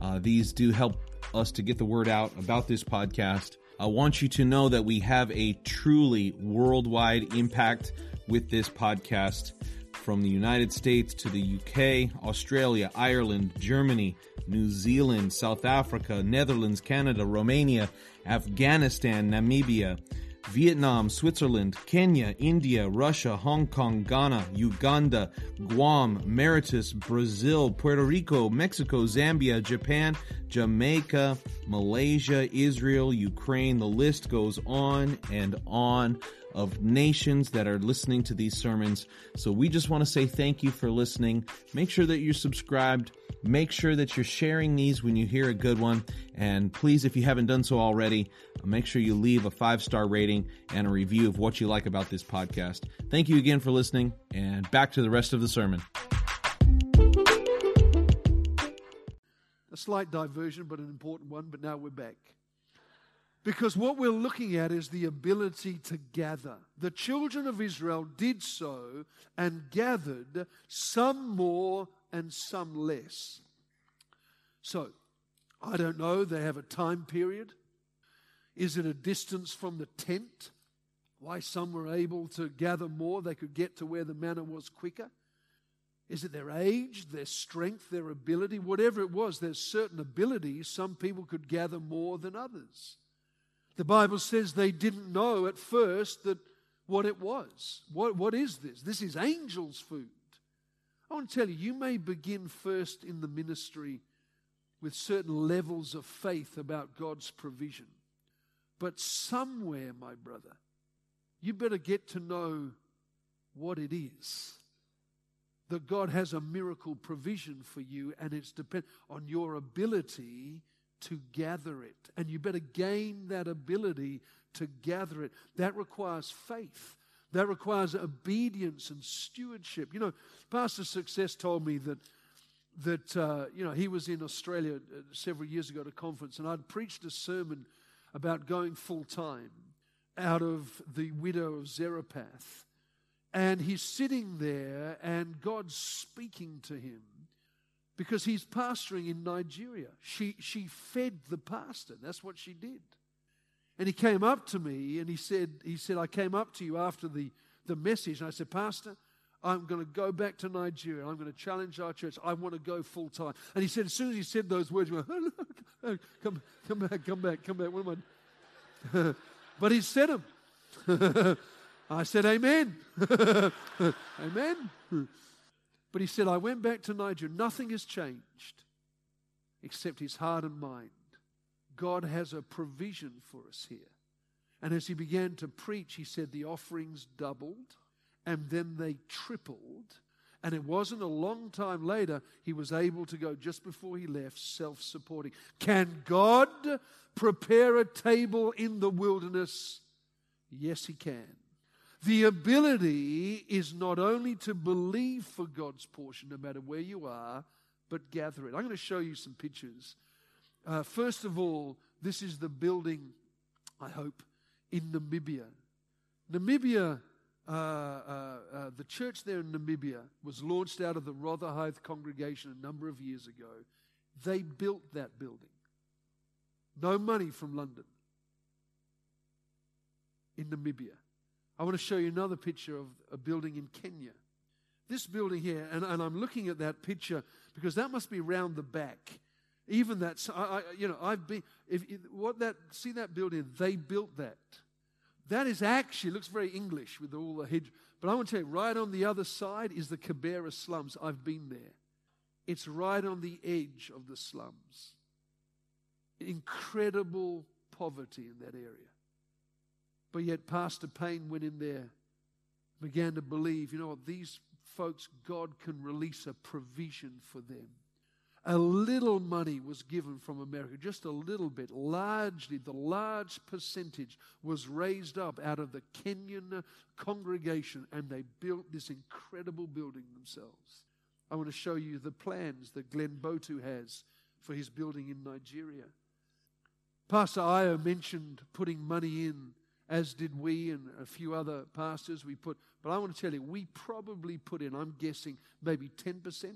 Uh, 0.00 0.18
these 0.20 0.52
do 0.52 0.70
help 0.70 0.96
us 1.32 1.50
to 1.52 1.62
get 1.62 1.78
the 1.78 1.84
word 1.84 2.08
out 2.08 2.30
about 2.38 2.68
this 2.68 2.84
podcast. 2.84 3.56
I 3.84 3.86
want 3.86 4.22
you 4.22 4.28
to 4.30 4.46
know 4.46 4.70
that 4.70 4.86
we 4.86 4.98
have 5.00 5.30
a 5.30 5.52
truly 5.62 6.34
worldwide 6.40 7.34
impact 7.34 7.92
with 8.28 8.48
this 8.48 8.66
podcast. 8.66 9.52
From 9.92 10.22
the 10.22 10.28
United 10.30 10.72
States 10.72 11.12
to 11.12 11.28
the 11.28 11.58
UK, 11.58 12.10
Australia, 12.26 12.90
Ireland, 12.94 13.50
Germany, 13.58 14.16
New 14.46 14.70
Zealand, 14.70 15.34
South 15.34 15.66
Africa, 15.66 16.22
Netherlands, 16.22 16.80
Canada, 16.80 17.26
Romania, 17.26 17.90
Afghanistan, 18.24 19.30
Namibia, 19.30 19.98
Vietnam, 20.46 21.08
Switzerland, 21.08 21.76
Kenya, 21.86 22.34
India, 22.38 22.88
Russia, 22.88 23.36
Hong 23.36 23.66
Kong, 23.66 24.02
Ghana, 24.02 24.44
Uganda, 24.54 25.30
Guam, 25.68 26.22
Mauritius, 26.24 26.92
Brazil, 26.92 27.70
Puerto 27.70 28.02
Rico, 28.02 28.48
Mexico, 28.50 29.04
Zambia, 29.06 29.62
Japan, 29.62 30.16
Jamaica, 30.48 31.36
Malaysia, 31.66 32.48
Israel, 32.54 33.12
Ukraine. 33.12 33.78
The 33.78 33.86
list 33.86 34.28
goes 34.28 34.58
on 34.66 35.18
and 35.32 35.60
on 35.66 36.18
of 36.54 36.80
nations 36.80 37.50
that 37.50 37.66
are 37.66 37.78
listening 37.78 38.22
to 38.24 38.34
these 38.34 38.56
sermons. 38.56 39.06
So 39.36 39.50
we 39.50 39.68
just 39.68 39.90
want 39.90 40.02
to 40.02 40.06
say 40.10 40.26
thank 40.26 40.62
you 40.62 40.70
for 40.70 40.90
listening. 40.90 41.44
Make 41.74 41.90
sure 41.90 42.06
that 42.06 42.20
you're 42.20 42.32
subscribed. 42.32 43.12
Make 43.42 43.72
sure 43.72 43.96
that 43.96 44.16
you're 44.16 44.24
sharing 44.24 44.76
these 44.76 45.02
when 45.02 45.16
you 45.16 45.26
hear 45.26 45.48
a 45.48 45.54
good 45.54 45.78
one. 45.78 46.04
And 46.36 46.72
please, 46.72 47.04
if 47.04 47.16
you 47.16 47.24
haven't 47.24 47.46
done 47.46 47.64
so 47.64 47.78
already, 47.78 48.30
make 48.64 48.86
sure 48.86 49.02
you 49.02 49.14
leave 49.14 49.44
a 49.44 49.50
five 49.50 49.82
star 49.82 50.06
rating 50.06 50.48
and 50.72 50.86
a 50.86 50.90
review 50.90 51.28
of 51.28 51.38
what 51.38 51.60
you 51.60 51.66
like 51.66 51.86
about 51.86 52.08
this 52.08 52.22
podcast. 52.22 52.84
Thank 53.10 53.28
you 53.28 53.36
again 53.36 53.60
for 53.60 53.70
listening, 53.70 54.12
and 54.32 54.70
back 54.70 54.92
to 54.92 55.02
the 55.02 55.10
rest 55.10 55.32
of 55.32 55.40
the 55.40 55.48
sermon. 55.48 55.82
A 59.72 59.76
slight 59.76 60.12
diversion, 60.12 60.64
but 60.64 60.78
an 60.78 60.88
important 60.88 61.30
one. 61.30 61.46
But 61.50 61.60
now 61.60 61.76
we're 61.76 61.90
back. 61.90 62.14
Because 63.44 63.76
what 63.76 63.98
we're 63.98 64.08
looking 64.08 64.56
at 64.56 64.72
is 64.72 64.88
the 64.88 65.04
ability 65.04 65.74
to 65.84 65.98
gather. 66.12 66.56
The 66.78 66.90
children 66.90 67.46
of 67.46 67.60
Israel 67.60 68.08
did 68.16 68.42
so 68.42 69.04
and 69.36 69.64
gathered, 69.70 70.46
some 70.66 71.28
more 71.28 71.88
and 72.10 72.32
some 72.32 72.74
less. 72.74 73.42
So, 74.62 74.88
I 75.60 75.76
don't 75.76 75.98
know, 75.98 76.24
they 76.24 76.40
have 76.40 76.56
a 76.56 76.62
time 76.62 77.04
period. 77.04 77.52
Is 78.56 78.78
it 78.78 78.86
a 78.86 78.94
distance 78.94 79.52
from 79.52 79.76
the 79.76 79.88
tent? 79.98 80.50
Why 81.18 81.40
some 81.40 81.72
were 81.72 81.92
able 81.92 82.28
to 82.28 82.48
gather 82.48 82.88
more, 82.88 83.20
they 83.20 83.34
could 83.34 83.52
get 83.52 83.76
to 83.76 83.86
where 83.86 84.04
the 84.04 84.14
manna 84.14 84.42
was 84.42 84.70
quicker? 84.70 85.10
Is 86.08 86.24
it 86.24 86.32
their 86.32 86.50
age, 86.50 87.10
their 87.10 87.26
strength, 87.26 87.90
their 87.90 88.08
ability? 88.08 88.58
Whatever 88.58 89.02
it 89.02 89.10
was, 89.10 89.38
there's 89.38 89.58
certain 89.58 90.00
abilities. 90.00 90.68
Some 90.68 90.94
people 90.94 91.24
could 91.24 91.46
gather 91.46 91.80
more 91.80 92.16
than 92.16 92.36
others. 92.36 92.96
The 93.76 93.84
Bible 93.84 94.18
says 94.18 94.52
they 94.52 94.70
didn't 94.70 95.12
know 95.12 95.46
at 95.46 95.58
first 95.58 96.24
that 96.24 96.38
what 96.86 97.06
it 97.06 97.20
was. 97.20 97.82
What, 97.92 98.16
what 98.16 98.34
is 98.34 98.58
this? 98.58 98.82
This 98.82 99.02
is 99.02 99.16
angels' 99.16 99.80
food. 99.80 100.08
I 101.10 101.14
want 101.14 101.30
to 101.30 101.34
tell 101.34 101.48
you, 101.48 101.54
you 101.54 101.74
may 101.74 101.96
begin 101.96 102.48
first 102.48 103.04
in 103.04 103.20
the 103.20 103.28
ministry 103.28 104.00
with 104.80 104.94
certain 104.94 105.48
levels 105.48 105.94
of 105.94 106.04
faith 106.04 106.58
about 106.58 106.96
God's 106.98 107.30
provision. 107.30 107.86
But 108.78 109.00
somewhere, 109.00 109.92
my 109.98 110.14
brother, 110.14 110.56
you 111.40 111.54
better 111.54 111.78
get 111.78 112.08
to 112.08 112.20
know 112.20 112.70
what 113.54 113.78
it 113.78 113.94
is. 113.94 114.54
That 115.70 115.86
God 115.86 116.10
has 116.10 116.32
a 116.32 116.40
miracle 116.40 116.94
provision 116.94 117.62
for 117.64 117.80
you, 117.80 118.12
and 118.20 118.34
it's 118.34 118.52
dependent 118.52 118.92
on 119.08 119.26
your 119.26 119.54
ability 119.54 120.60
to 121.04 121.20
gather 121.32 121.82
it. 121.82 121.96
And 122.16 122.30
you 122.30 122.38
better 122.38 122.60
gain 122.60 123.28
that 123.28 123.48
ability 123.48 124.20
to 124.54 124.66
gather 124.82 125.24
it. 125.24 125.32
That 125.56 125.76
requires 125.76 126.30
faith. 126.30 126.96
That 127.32 127.46
requires 127.46 127.94
obedience 127.94 128.90
and 128.90 129.02
stewardship. 129.02 129.92
You 129.92 130.00
know, 130.00 130.12
Pastor 130.50 130.84
Success 130.84 131.34
told 131.34 131.66
me 131.66 131.78
that 131.78 131.98
that 132.82 133.16
uh, 133.16 133.46
you 133.54 133.64
know 133.64 133.72
he 133.72 133.88
was 133.88 134.08
in 134.08 134.22
Australia 134.22 134.76
uh, 134.76 135.00
several 135.12 135.48
years 135.48 135.70
ago 135.70 135.82
at 135.82 135.86
a 135.86 135.92
conference, 135.92 136.38
and 136.38 136.48
I'd 136.48 136.68
preached 136.68 137.04
a 137.04 137.10
sermon 137.10 137.66
about 138.14 138.46
going 138.46 138.74
full 138.74 139.04
time 139.04 139.50
out 140.16 140.42
of 140.42 140.82
the 140.92 141.12
widow 141.12 141.54
of 141.54 141.68
Zarephath, 141.68 142.66
and 143.32 143.60
he's 143.60 143.82
sitting 143.82 144.38
there, 144.38 144.98
and 145.02 145.40
God's 145.40 145.76
speaking 145.76 146.60
to 146.64 146.74
him 146.74 147.02
because 147.96 148.24
he's 148.24 148.44
pastoring 148.44 149.08
in 149.08 149.22
Nigeria. 149.22 149.88
She 150.00 150.36
she 150.38 150.66
fed 150.66 151.20
the 151.28 151.38
pastor. 151.38 151.94
That's 152.02 152.24
what 152.24 152.38
she 152.38 152.52
did. 152.52 152.80
And 153.78 153.86
he 153.86 153.92
came 153.92 154.22
up 154.22 154.46
to 154.48 154.58
me 154.58 154.98
and 155.00 155.08
he 155.08 155.16
said, 155.16 155.50
he 155.64 155.76
said, 155.76 155.98
I 155.98 156.06
came 156.06 156.34
up 156.34 156.54
to 156.56 156.64
you 156.64 156.78
after 156.78 157.08
the, 157.08 157.30
the 157.66 157.74
message, 157.74 158.20
and 158.20 158.28
I 158.28 158.30
said, 158.30 158.48
Pastor, 158.50 158.96
I'm 159.42 159.66
going 159.66 159.84
to 159.84 159.90
go 159.90 160.12
back 160.12 160.38
to 160.38 160.48
Nigeria. 160.48 161.06
I'm 161.06 161.16
going 161.16 161.30
to 161.30 161.36
challenge 161.36 161.80
our 161.80 161.92
church. 161.92 162.16
I 162.24 162.34
want 162.34 162.54
to 162.54 162.60
go 162.60 162.82
full 162.82 163.08
time. 163.08 163.34
And 163.54 163.62
he 163.62 163.68
said, 163.68 163.86
as 163.86 163.92
soon 163.92 164.10
as 164.10 164.16
he 164.16 164.22
said 164.22 164.48
those 164.48 164.70
words, 164.70 164.90
he 164.90 164.96
went, 164.96 165.06
oh, 165.82 165.98
come, 166.22 166.40
come 166.68 166.78
back, 166.78 167.04
come 167.04 167.20
back, 167.20 167.44
come 167.44 167.56
back. 167.56 167.72
What 167.72 167.86
am 167.86 168.04
I? 168.94 169.14
but 169.60 169.72
he 169.72 169.80
said 169.80 170.08
them. 170.86 171.36
I 171.90 172.02
said, 172.04 172.24
Amen. 172.24 172.74
Amen. 174.20 174.70
But 175.94 176.00
he 176.00 176.08
said, 176.08 176.26
I 176.26 176.38
went 176.38 176.60
back 176.60 176.82
to 176.82 176.92
Nigeria. 176.92 177.32
Nothing 177.32 177.70
has 177.70 177.84
changed 177.84 178.64
except 179.62 180.00
his 180.00 180.16
heart 180.16 180.42
and 180.42 180.58
mind. 180.58 180.90
God 181.76 182.04
has 182.04 182.32
a 182.32 182.42
provision 182.42 183.12
for 183.22 183.42
us 183.48 183.66
here. 183.68 183.92
And 184.60 184.74
as 184.74 184.88
he 184.88 184.94
began 184.94 185.36
to 185.36 185.46
preach, 185.46 185.94
he 185.94 186.02
said 186.02 186.32
the 186.32 186.46
offerings 186.46 187.06
doubled 187.16 187.76
and 188.26 188.50
then 188.50 188.74
they 188.76 188.96
tripled. 189.08 190.00
And 190.42 190.52
it 190.52 190.64
wasn't 190.64 191.02
a 191.02 191.06
long 191.06 191.50
time 191.50 191.86
later, 191.86 192.22
he 192.42 192.52
was 192.52 192.72
able 192.72 193.06
to 193.06 193.16
go 193.16 193.36
just 193.36 193.62
before 193.62 193.96
he 193.96 194.08
left, 194.08 194.36
self 194.36 194.82
supporting. 194.82 195.30
Can 195.60 196.02
God 196.06 196.48
prepare 197.14 197.76
a 197.76 197.84
table 197.84 198.50
in 198.56 198.80
the 198.80 198.90
wilderness? 198.90 199.78
Yes, 200.50 200.86
he 200.86 200.94
can. 200.94 201.36
The 202.04 202.24
ability 202.24 203.44
is 203.48 203.72
not 203.72 203.98
only 203.98 204.34
to 204.36 204.54
believe 204.54 205.24
for 205.24 205.46
God's 205.46 205.86
portion, 205.86 206.28
no 206.30 206.36
matter 206.36 206.60
where 206.60 206.80
you 206.80 207.06
are, 207.06 207.44
but 207.88 208.10
gather 208.10 208.46
it. 208.46 208.54
I'm 208.54 208.60
going 208.62 208.70
to 208.70 208.76
show 208.76 208.98
you 208.98 209.14
some 209.14 209.34
pictures. 209.34 209.96
Uh, 210.66 210.82
first 210.82 211.24
of 211.24 211.38
all, 211.38 211.78
this 212.02 212.20
is 212.20 212.38
the 212.38 212.48
building, 212.48 213.10
I 213.80 213.88
hope, 213.88 214.22
in 214.70 214.92
Namibia. 214.92 215.46
Namibia, 216.30 217.00
uh, 217.48 217.52
uh, 217.52 218.36
uh, 218.52 218.70
the 218.76 218.84
church 218.84 219.24
there 219.24 219.40
in 219.40 219.52
Namibia 219.52 220.00
was 220.22 220.42
launched 220.42 220.80
out 220.80 220.96
of 220.96 221.04
the 221.04 221.12
Rotherhithe 221.12 221.82
congregation 221.82 222.54
a 222.58 222.66
number 222.66 222.88
of 222.88 223.00
years 223.00 223.26
ago. 223.26 223.50
They 224.24 224.42
built 224.42 224.82
that 224.92 225.18
building. 225.18 225.48
No 226.80 226.98
money 226.98 227.30
from 227.30 227.56
London 227.56 227.84
in 230.36 230.46
Namibia. 230.46 230.96
I 231.58 231.64
want 231.64 231.74
to 231.74 231.82
show 231.82 231.96
you 231.96 232.08
another 232.08 232.36
picture 232.36 232.76
of 232.76 232.86
a 233.12 233.16
building 233.16 233.56
in 233.56 233.68
Kenya. 233.82 234.10
This 234.88 235.06
building 235.06 235.40
here, 235.40 235.66
and, 235.72 235.84
and 235.84 236.02
I'm 236.02 236.20
looking 236.20 236.48
at 236.48 236.58
that 236.58 236.82
picture 236.82 237.22
because 237.54 237.76
that 237.76 237.90
must 237.90 238.10
be 238.10 238.20
round 238.20 238.56
the 238.56 238.62
back. 238.62 239.20
Even 239.66 240.00
that, 240.00 240.26
I, 240.34 240.42
I, 240.42 240.62
you 240.76 240.88
know, 240.88 240.96
I've 241.00 241.26
been, 241.26 241.42
if, 241.68 241.84
if, 241.88 242.00
what 242.10 242.40
that, 242.40 242.56
see 242.70 242.92
that 242.92 243.14
building, 243.14 243.46
they 243.58 243.76
built 243.76 244.16
that. 244.18 244.36
That 245.28 245.46
is 245.46 245.62
actually, 245.62 246.10
looks 246.10 246.28
very 246.28 246.48
English 246.48 247.00
with 247.00 247.14
all 247.14 247.36
the 247.36 247.46
hedge. 247.46 247.72
But 248.00 248.10
I 248.10 248.14
want 248.14 248.28
to 248.28 248.36
tell 248.36 248.46
you, 248.46 248.52
right 248.52 248.76
on 248.76 248.90
the 248.90 249.06
other 249.06 249.24
side 249.24 249.72
is 249.72 249.88
the 249.88 249.96
Kibera 249.96 250.52
slums. 250.52 250.98
I've 251.02 251.24
been 251.24 251.48
there. 251.48 251.72
It's 252.46 252.68
right 252.68 253.02
on 253.02 253.22
the 253.22 253.40
edge 253.42 253.90
of 253.94 254.06
the 254.06 254.16
slums. 254.16 254.92
Incredible 256.20 257.46
poverty 257.70 258.26
in 258.26 258.44
that 258.44 258.54
area. 258.54 258.93
But 260.14 260.22
yet, 260.22 260.46
Pastor 260.46 260.86
Payne 260.86 261.28
went 261.28 261.42
in 261.42 261.58
there, 261.58 261.90
began 262.80 263.16
to 263.16 263.20
believe, 263.20 263.72
you 263.72 263.80
know 263.80 263.88
what, 263.88 264.06
these 264.06 264.38
folks, 264.76 265.08
God 265.26 265.58
can 265.58 265.82
release 265.82 266.28
a 266.28 266.34
provision 266.34 267.14
for 267.24 267.40
them. 267.40 267.66
A 268.44 268.56
little 268.56 269.18
money 269.18 269.58
was 269.58 269.82
given 269.82 270.20
from 270.20 270.40
America, 270.40 270.76
just 270.80 271.04
a 271.04 271.10
little 271.10 271.50
bit. 271.50 271.72
Largely, 271.72 272.58
the 272.58 272.72
large 272.72 273.44
percentage 273.46 274.16
was 274.40 274.68
raised 274.68 275.18
up 275.18 275.40
out 275.42 275.58
of 275.58 275.72
the 275.72 275.82
Kenyan 276.04 276.62
congregation, 276.96 277.84
and 277.90 278.08
they 278.08 278.22
built 278.38 278.70
this 278.70 278.90
incredible 278.90 279.66
building 279.66 280.04
themselves. 280.14 280.84
I 281.28 281.34
want 281.34 281.48
to 281.48 281.52
show 281.52 281.74
you 281.74 281.98
the 281.98 282.12
plans 282.12 282.70
that 282.74 282.88
Glenn 282.92 283.18
Botu 283.20 283.60
has 283.64 284.04
for 284.42 284.54
his 284.54 284.70
building 284.70 285.08
in 285.08 285.24
Nigeria. 285.24 285.86
Pastor 287.08 287.40
Io 287.40 287.76
mentioned 287.78 288.42
putting 288.52 288.78
money 288.78 289.26
in, 289.26 289.54
as 289.88 290.14
did 290.14 290.38
we 290.38 290.70
and 290.70 290.88
a 291.00 291.06
few 291.06 291.34
other 291.34 291.64
pastors. 291.74 292.24
We 292.24 292.34
put, 292.34 292.56
but 292.82 292.90
I 292.90 292.98
want 292.98 293.14
to 293.14 293.20
tell 293.20 293.32
you, 293.32 293.42
we 293.42 293.66
probably 293.74 294.38
put 294.38 294.62
in, 294.62 294.74
I'm 294.74 294.94
guessing, 294.98 295.36
maybe 295.62 295.90
10%. 296.02 296.52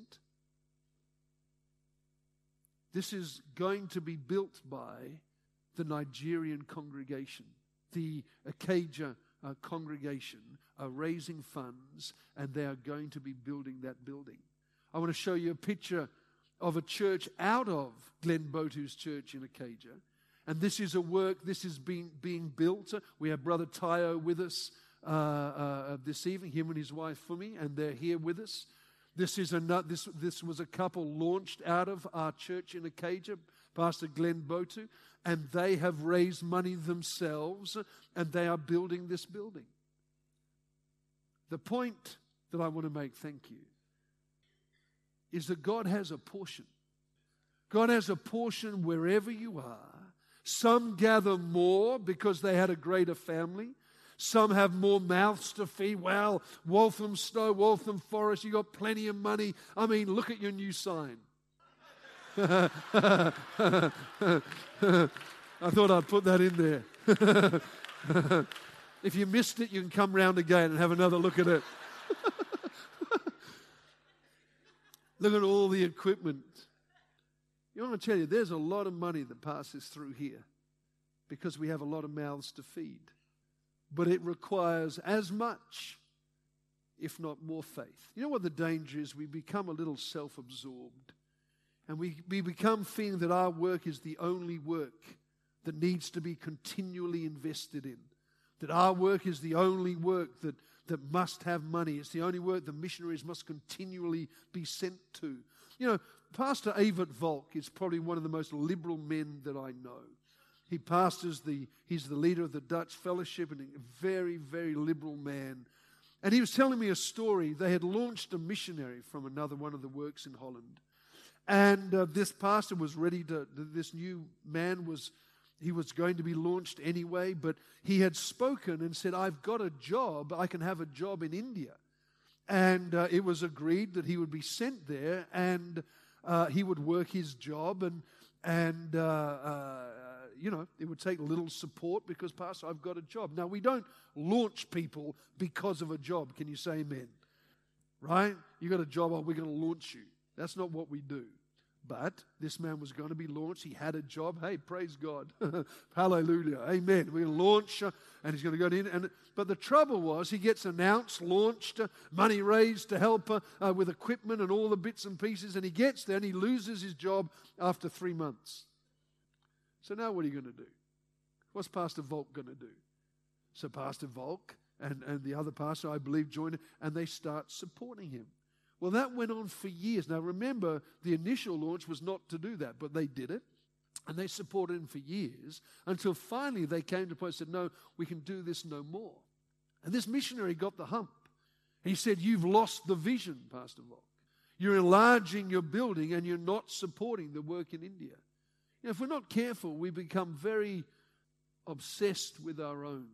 This 2.94 3.12
is 3.12 3.42
going 3.54 3.88
to 3.88 4.00
be 4.00 4.16
built 4.16 4.60
by 4.68 5.20
the 5.76 5.84
Nigerian 5.84 6.62
congregation. 6.62 7.44
The 7.92 8.24
Ikeja 8.48 9.14
uh, 9.44 9.54
congregation 9.62 10.40
are 10.78 10.88
raising 10.88 11.42
funds 11.42 12.14
and 12.36 12.52
they 12.52 12.64
are 12.64 12.76
going 12.76 13.10
to 13.10 13.20
be 13.20 13.32
building 13.32 13.80
that 13.82 14.04
building. 14.04 14.38
I 14.92 14.98
want 14.98 15.10
to 15.10 15.14
show 15.14 15.34
you 15.34 15.50
a 15.50 15.56
picture 15.56 16.08
of 16.60 16.76
a 16.76 16.82
church 16.82 17.28
out 17.38 17.68
of 17.68 17.92
Glenn 18.22 18.48
Botu's 18.50 18.94
church 18.94 19.34
in 19.34 19.40
Ikeja. 19.40 20.00
And 20.48 20.62
this 20.62 20.80
is 20.80 20.94
a 20.94 21.00
work, 21.02 21.44
this 21.44 21.62
is 21.62 21.78
being, 21.78 22.10
being 22.22 22.50
built. 22.56 22.94
We 23.18 23.28
have 23.28 23.44
Brother 23.44 23.66
Tayo 23.66 24.16
with 24.20 24.40
us 24.40 24.70
uh, 25.06 25.10
uh, 25.10 25.96
this 26.02 26.26
evening, 26.26 26.52
him 26.52 26.68
and 26.68 26.76
his 26.78 26.90
wife 26.90 27.20
Fumi, 27.28 27.60
and 27.60 27.76
they're 27.76 27.92
here 27.92 28.16
with 28.16 28.40
us. 28.40 28.64
This, 29.14 29.36
is 29.36 29.52
a, 29.52 29.60
this, 29.86 30.08
this 30.18 30.42
was 30.42 30.58
a 30.58 30.64
couple 30.64 31.04
launched 31.04 31.60
out 31.66 31.86
of 31.86 32.08
our 32.14 32.32
church 32.32 32.74
in 32.74 32.84
Ikeja, 32.84 33.36
Pastor 33.74 34.06
Glenn 34.06 34.42
Botu, 34.46 34.88
and 35.22 35.48
they 35.52 35.76
have 35.76 36.04
raised 36.04 36.42
money 36.42 36.74
themselves 36.74 37.76
and 38.16 38.32
they 38.32 38.48
are 38.48 38.56
building 38.56 39.06
this 39.06 39.26
building. 39.26 39.66
The 41.50 41.58
point 41.58 42.16
that 42.52 42.62
I 42.62 42.68
want 42.68 42.86
to 42.86 42.98
make, 42.98 43.14
thank 43.14 43.50
you, 43.50 43.66
is 45.30 45.48
that 45.48 45.62
God 45.62 45.86
has 45.86 46.10
a 46.10 46.16
portion. 46.16 46.64
God 47.68 47.90
has 47.90 48.08
a 48.08 48.16
portion 48.16 48.82
wherever 48.82 49.30
you 49.30 49.58
are. 49.58 49.97
Some 50.48 50.96
gather 50.96 51.36
more 51.36 51.98
because 51.98 52.40
they 52.40 52.56
had 52.56 52.70
a 52.70 52.74
greater 52.74 53.14
family. 53.14 53.72
Some 54.16 54.52
have 54.52 54.72
more 54.72 54.98
mouths 54.98 55.52
to 55.52 55.66
feed. 55.66 56.00
Well, 56.00 56.40
Walthamstow, 56.66 57.52
Waltham 57.52 58.00
Forest, 58.00 58.44
you 58.44 58.52
got 58.52 58.72
plenty 58.72 59.08
of 59.08 59.16
money. 59.16 59.54
I 59.76 59.84
mean, 59.84 60.10
look 60.10 60.30
at 60.30 60.40
your 60.40 60.52
new 60.52 60.72
sign. 60.72 61.18
I 62.38 62.40
thought 62.40 62.72
I'd 65.90 66.08
put 66.08 66.24
that 66.24 66.40
in 66.40 66.56
there. 66.56 66.82
if 69.02 69.14
you 69.14 69.26
missed 69.26 69.60
it, 69.60 69.70
you 69.70 69.82
can 69.82 69.90
come 69.90 70.14
round 70.14 70.38
again 70.38 70.70
and 70.70 70.78
have 70.78 70.92
another 70.92 71.18
look 71.18 71.38
at 71.38 71.46
it. 71.46 71.62
look 75.20 75.34
at 75.34 75.42
all 75.42 75.68
the 75.68 75.84
equipment. 75.84 76.57
You 77.78 77.84
want 77.88 78.00
to 78.00 78.10
tell 78.10 78.18
you, 78.18 78.26
there's 78.26 78.50
a 78.50 78.56
lot 78.56 78.86
of 78.86 78.92
money 78.92 79.22
that 79.22 79.40
passes 79.40 79.86
through 79.86 80.12
here 80.12 80.44
because 81.28 81.58
we 81.58 81.68
have 81.68 81.80
a 81.80 81.86
lot 81.86 82.04
of 82.04 82.10
mouths 82.10 82.52
to 82.52 82.62
feed 82.62 83.12
but 83.92 84.08
it 84.08 84.20
requires 84.22 84.98
as 84.98 85.32
much, 85.32 85.98
if 86.98 87.18
not 87.18 87.42
more, 87.42 87.62
faith. 87.62 88.10
You 88.14 88.22
know 88.22 88.28
what 88.28 88.42
the 88.42 88.50
danger 88.50 89.00
is? 89.00 89.14
We 89.14 89.26
become 89.26 89.68
a 89.68 89.72
little 89.72 89.96
self 89.96 90.38
absorbed. 90.38 91.12
And 91.88 91.98
we, 91.98 92.16
we 92.28 92.42
become 92.42 92.84
feeling 92.84 93.20
that 93.20 93.30
our 93.30 93.50
work 93.50 93.86
is 93.86 94.00
the 94.00 94.18
only 94.18 94.58
work 94.58 95.06
that 95.64 95.80
needs 95.80 96.10
to 96.10 96.20
be 96.20 96.34
continually 96.34 97.24
invested 97.24 97.86
in. 97.86 97.96
That 98.60 98.70
our 98.70 98.92
work 98.92 99.26
is 99.26 99.40
the 99.40 99.54
only 99.54 99.96
work 99.96 100.42
that, 100.42 100.56
that 100.88 101.10
must 101.10 101.44
have 101.44 101.62
money. 101.64 101.94
It's 101.94 102.10
the 102.10 102.20
only 102.20 102.40
work 102.40 102.66
the 102.66 102.72
missionaries 102.72 103.24
must 103.24 103.46
continually 103.46 104.28
be 104.52 104.66
sent 104.66 104.98
to. 105.14 105.38
You 105.78 105.86
know, 105.86 105.98
Pastor 106.36 106.72
Evert 106.76 107.10
Volk 107.10 107.54
is 107.54 107.68
probably 107.68 107.98
one 107.98 108.16
of 108.16 108.22
the 108.22 108.28
most 108.28 108.52
liberal 108.52 108.96
men 108.96 109.40
that 109.44 109.56
I 109.56 109.72
know. 109.82 110.02
He 110.68 110.78
pastors 110.78 111.40
the, 111.40 111.66
he's 111.86 112.08
the 112.08 112.14
leader 112.14 112.44
of 112.44 112.52
the 112.52 112.60
Dutch 112.60 112.94
fellowship 112.94 113.50
and 113.50 113.60
a 113.60 113.80
very, 114.00 114.36
very 114.36 114.74
liberal 114.74 115.16
man. 115.16 115.66
And 116.22 116.34
he 116.34 116.40
was 116.40 116.50
telling 116.50 116.78
me 116.78 116.90
a 116.90 116.96
story. 116.96 117.54
They 117.54 117.72
had 117.72 117.84
launched 117.84 118.34
a 118.34 118.38
missionary 118.38 119.00
from 119.10 119.24
another 119.24 119.56
one 119.56 119.72
of 119.72 119.82
the 119.82 119.88
works 119.88 120.26
in 120.26 120.34
Holland. 120.34 120.80
And 121.46 121.94
uh, 121.94 122.06
this 122.12 122.30
pastor 122.30 122.74
was 122.74 122.96
ready 122.96 123.24
to, 123.24 123.46
this 123.56 123.94
new 123.94 124.26
man 124.44 124.84
was, 124.84 125.12
he 125.58 125.72
was 125.72 125.92
going 125.92 126.16
to 126.16 126.22
be 126.22 126.34
launched 126.34 126.78
anyway, 126.84 127.32
but 127.32 127.56
he 127.82 128.00
had 128.00 128.14
spoken 128.16 128.82
and 128.82 128.94
said, 128.94 129.14
I've 129.14 129.40
got 129.40 129.62
a 129.62 129.70
job. 129.70 130.34
I 130.34 130.46
can 130.46 130.60
have 130.60 130.82
a 130.82 130.86
job 130.86 131.22
in 131.22 131.32
India. 131.32 131.72
And 132.48 132.94
uh, 132.94 133.08
it 133.10 133.24
was 133.24 133.42
agreed 133.42 133.94
that 133.94 134.04
he 134.04 134.18
would 134.18 134.30
be 134.30 134.42
sent 134.42 134.86
there 134.86 135.26
and 135.32 135.82
uh, 136.24 136.46
he 136.46 136.62
would 136.62 136.78
work 136.78 137.10
his 137.10 137.34
job. 137.34 137.82
And, 137.82 138.02
and 138.44 138.94
uh, 138.94 138.98
uh, 138.98 139.82
you 140.40 140.50
know, 140.50 140.66
it 140.78 140.86
would 140.86 141.00
take 141.00 141.20
little 141.20 141.50
support 141.50 142.06
because, 142.06 142.32
Pastor, 142.32 142.68
I've 142.68 142.82
got 142.82 142.96
a 142.96 143.02
job. 143.02 143.32
Now, 143.36 143.46
we 143.46 143.60
don't 143.60 143.84
launch 144.14 144.70
people 144.70 145.16
because 145.36 145.82
of 145.82 145.90
a 145.90 145.98
job. 145.98 146.34
Can 146.36 146.48
you 146.48 146.56
say 146.56 146.72
amen? 146.72 147.08
Right? 148.00 148.36
You 148.60 148.68
got 148.68 148.80
a 148.80 148.86
job, 148.86 149.12
oh, 149.12 149.20
we're 149.20 149.34
going 149.34 149.48
to 149.48 149.66
launch 149.66 149.94
you. 149.94 150.02
That's 150.36 150.56
not 150.56 150.70
what 150.70 150.90
we 150.90 151.00
do. 151.00 151.24
But 151.88 152.22
this 152.38 152.60
man 152.60 152.78
was 152.78 152.92
going 152.92 153.08
to 153.08 153.14
be 153.14 153.26
launched. 153.26 153.64
He 153.64 153.72
had 153.72 153.94
a 153.94 154.02
job. 154.02 154.40
Hey, 154.42 154.58
praise 154.58 154.94
God. 154.94 155.32
Hallelujah. 155.96 156.60
Amen. 156.68 157.06
To 157.06 157.26
launch, 157.26 157.82
uh, 157.82 157.90
and 158.22 158.34
he's 158.34 158.42
going 158.42 158.56
to 158.56 158.58
go 158.58 158.76
in. 158.76 158.86
And, 158.86 159.08
but 159.34 159.48
the 159.48 159.56
trouble 159.56 160.02
was, 160.02 160.28
he 160.28 160.36
gets 160.36 160.66
announced, 160.66 161.22
launched, 161.22 161.80
uh, 161.80 161.88
money 162.12 162.42
raised 162.42 162.90
to 162.90 162.98
help 162.98 163.30
uh, 163.30 163.40
uh, 163.60 163.72
with 163.72 163.88
equipment 163.88 164.42
and 164.42 164.50
all 164.50 164.68
the 164.68 164.76
bits 164.76 165.06
and 165.06 165.18
pieces. 165.18 165.56
And 165.56 165.64
he 165.64 165.70
gets 165.70 166.04
there 166.04 166.16
and 166.16 166.24
he 166.24 166.32
loses 166.32 166.82
his 166.82 166.94
job 166.94 167.30
after 167.58 167.88
three 167.88 168.14
months. 168.14 168.66
So 169.80 169.94
now 169.94 170.12
what 170.12 170.26
are 170.26 170.28
you 170.28 170.40
going 170.40 170.52
to 170.52 170.58
do? 170.58 170.68
What's 171.54 171.68
Pastor 171.68 172.02
Volk 172.02 172.32
going 172.34 172.48
to 172.48 172.54
do? 172.54 172.72
So 173.54 173.68
Pastor 173.68 174.06
Volk 174.06 174.56
and, 174.78 175.02
and 175.06 175.24
the 175.24 175.34
other 175.34 175.50
pastor, 175.50 175.90
I 175.90 175.98
believe, 175.98 176.28
join 176.28 176.58
and 176.82 176.94
they 176.94 177.06
start 177.06 177.50
supporting 177.50 178.10
him. 178.10 178.26
Well, 178.80 178.92
that 178.92 179.14
went 179.14 179.30
on 179.30 179.48
for 179.48 179.68
years. 179.68 180.08
Now, 180.08 180.20
remember, 180.20 180.82
the 181.02 181.14
initial 181.14 181.58
launch 181.58 181.88
was 181.88 182.00
not 182.00 182.28
to 182.28 182.38
do 182.38 182.56
that, 182.56 182.78
but 182.78 182.94
they 182.94 183.06
did 183.06 183.30
it. 183.30 183.42
And 184.06 184.16
they 184.16 184.26
supported 184.26 184.76
him 184.76 184.86
for 184.86 184.98
years 184.98 185.60
until 185.86 186.14
finally 186.14 186.64
they 186.64 186.82
came 186.82 187.06
to 187.06 187.12
a 187.12 187.16
point 187.16 187.30
and 187.30 187.34
said, 187.34 187.48
No, 187.48 187.70
we 187.96 188.06
can 188.06 188.20
do 188.20 188.42
this 188.42 188.64
no 188.64 188.82
more. 188.82 189.16
And 189.84 189.92
this 189.92 190.06
missionary 190.06 190.54
got 190.54 190.76
the 190.76 190.86
hump. 190.86 191.10
He 191.84 191.94
said, 191.94 192.20
You've 192.20 192.44
lost 192.44 192.86
the 192.86 192.94
vision, 192.94 193.40
Pastor 193.52 193.82
Volk. 193.86 194.04
You're 194.56 194.76
enlarging 194.76 195.50
your 195.50 195.62
building 195.62 196.14
and 196.14 196.26
you're 196.26 196.38
not 196.38 196.70
supporting 196.70 197.32
the 197.32 197.42
work 197.42 197.74
in 197.74 197.82
India. 197.82 198.16
You 198.82 198.88
know, 198.88 198.90
if 198.90 199.00
we're 199.00 199.06
not 199.06 199.30
careful, 199.30 199.76
we 199.76 199.90
become 199.90 200.36
very 200.40 200.84
obsessed 201.66 202.40
with 202.40 202.60
our 202.60 202.84
own. 202.84 203.06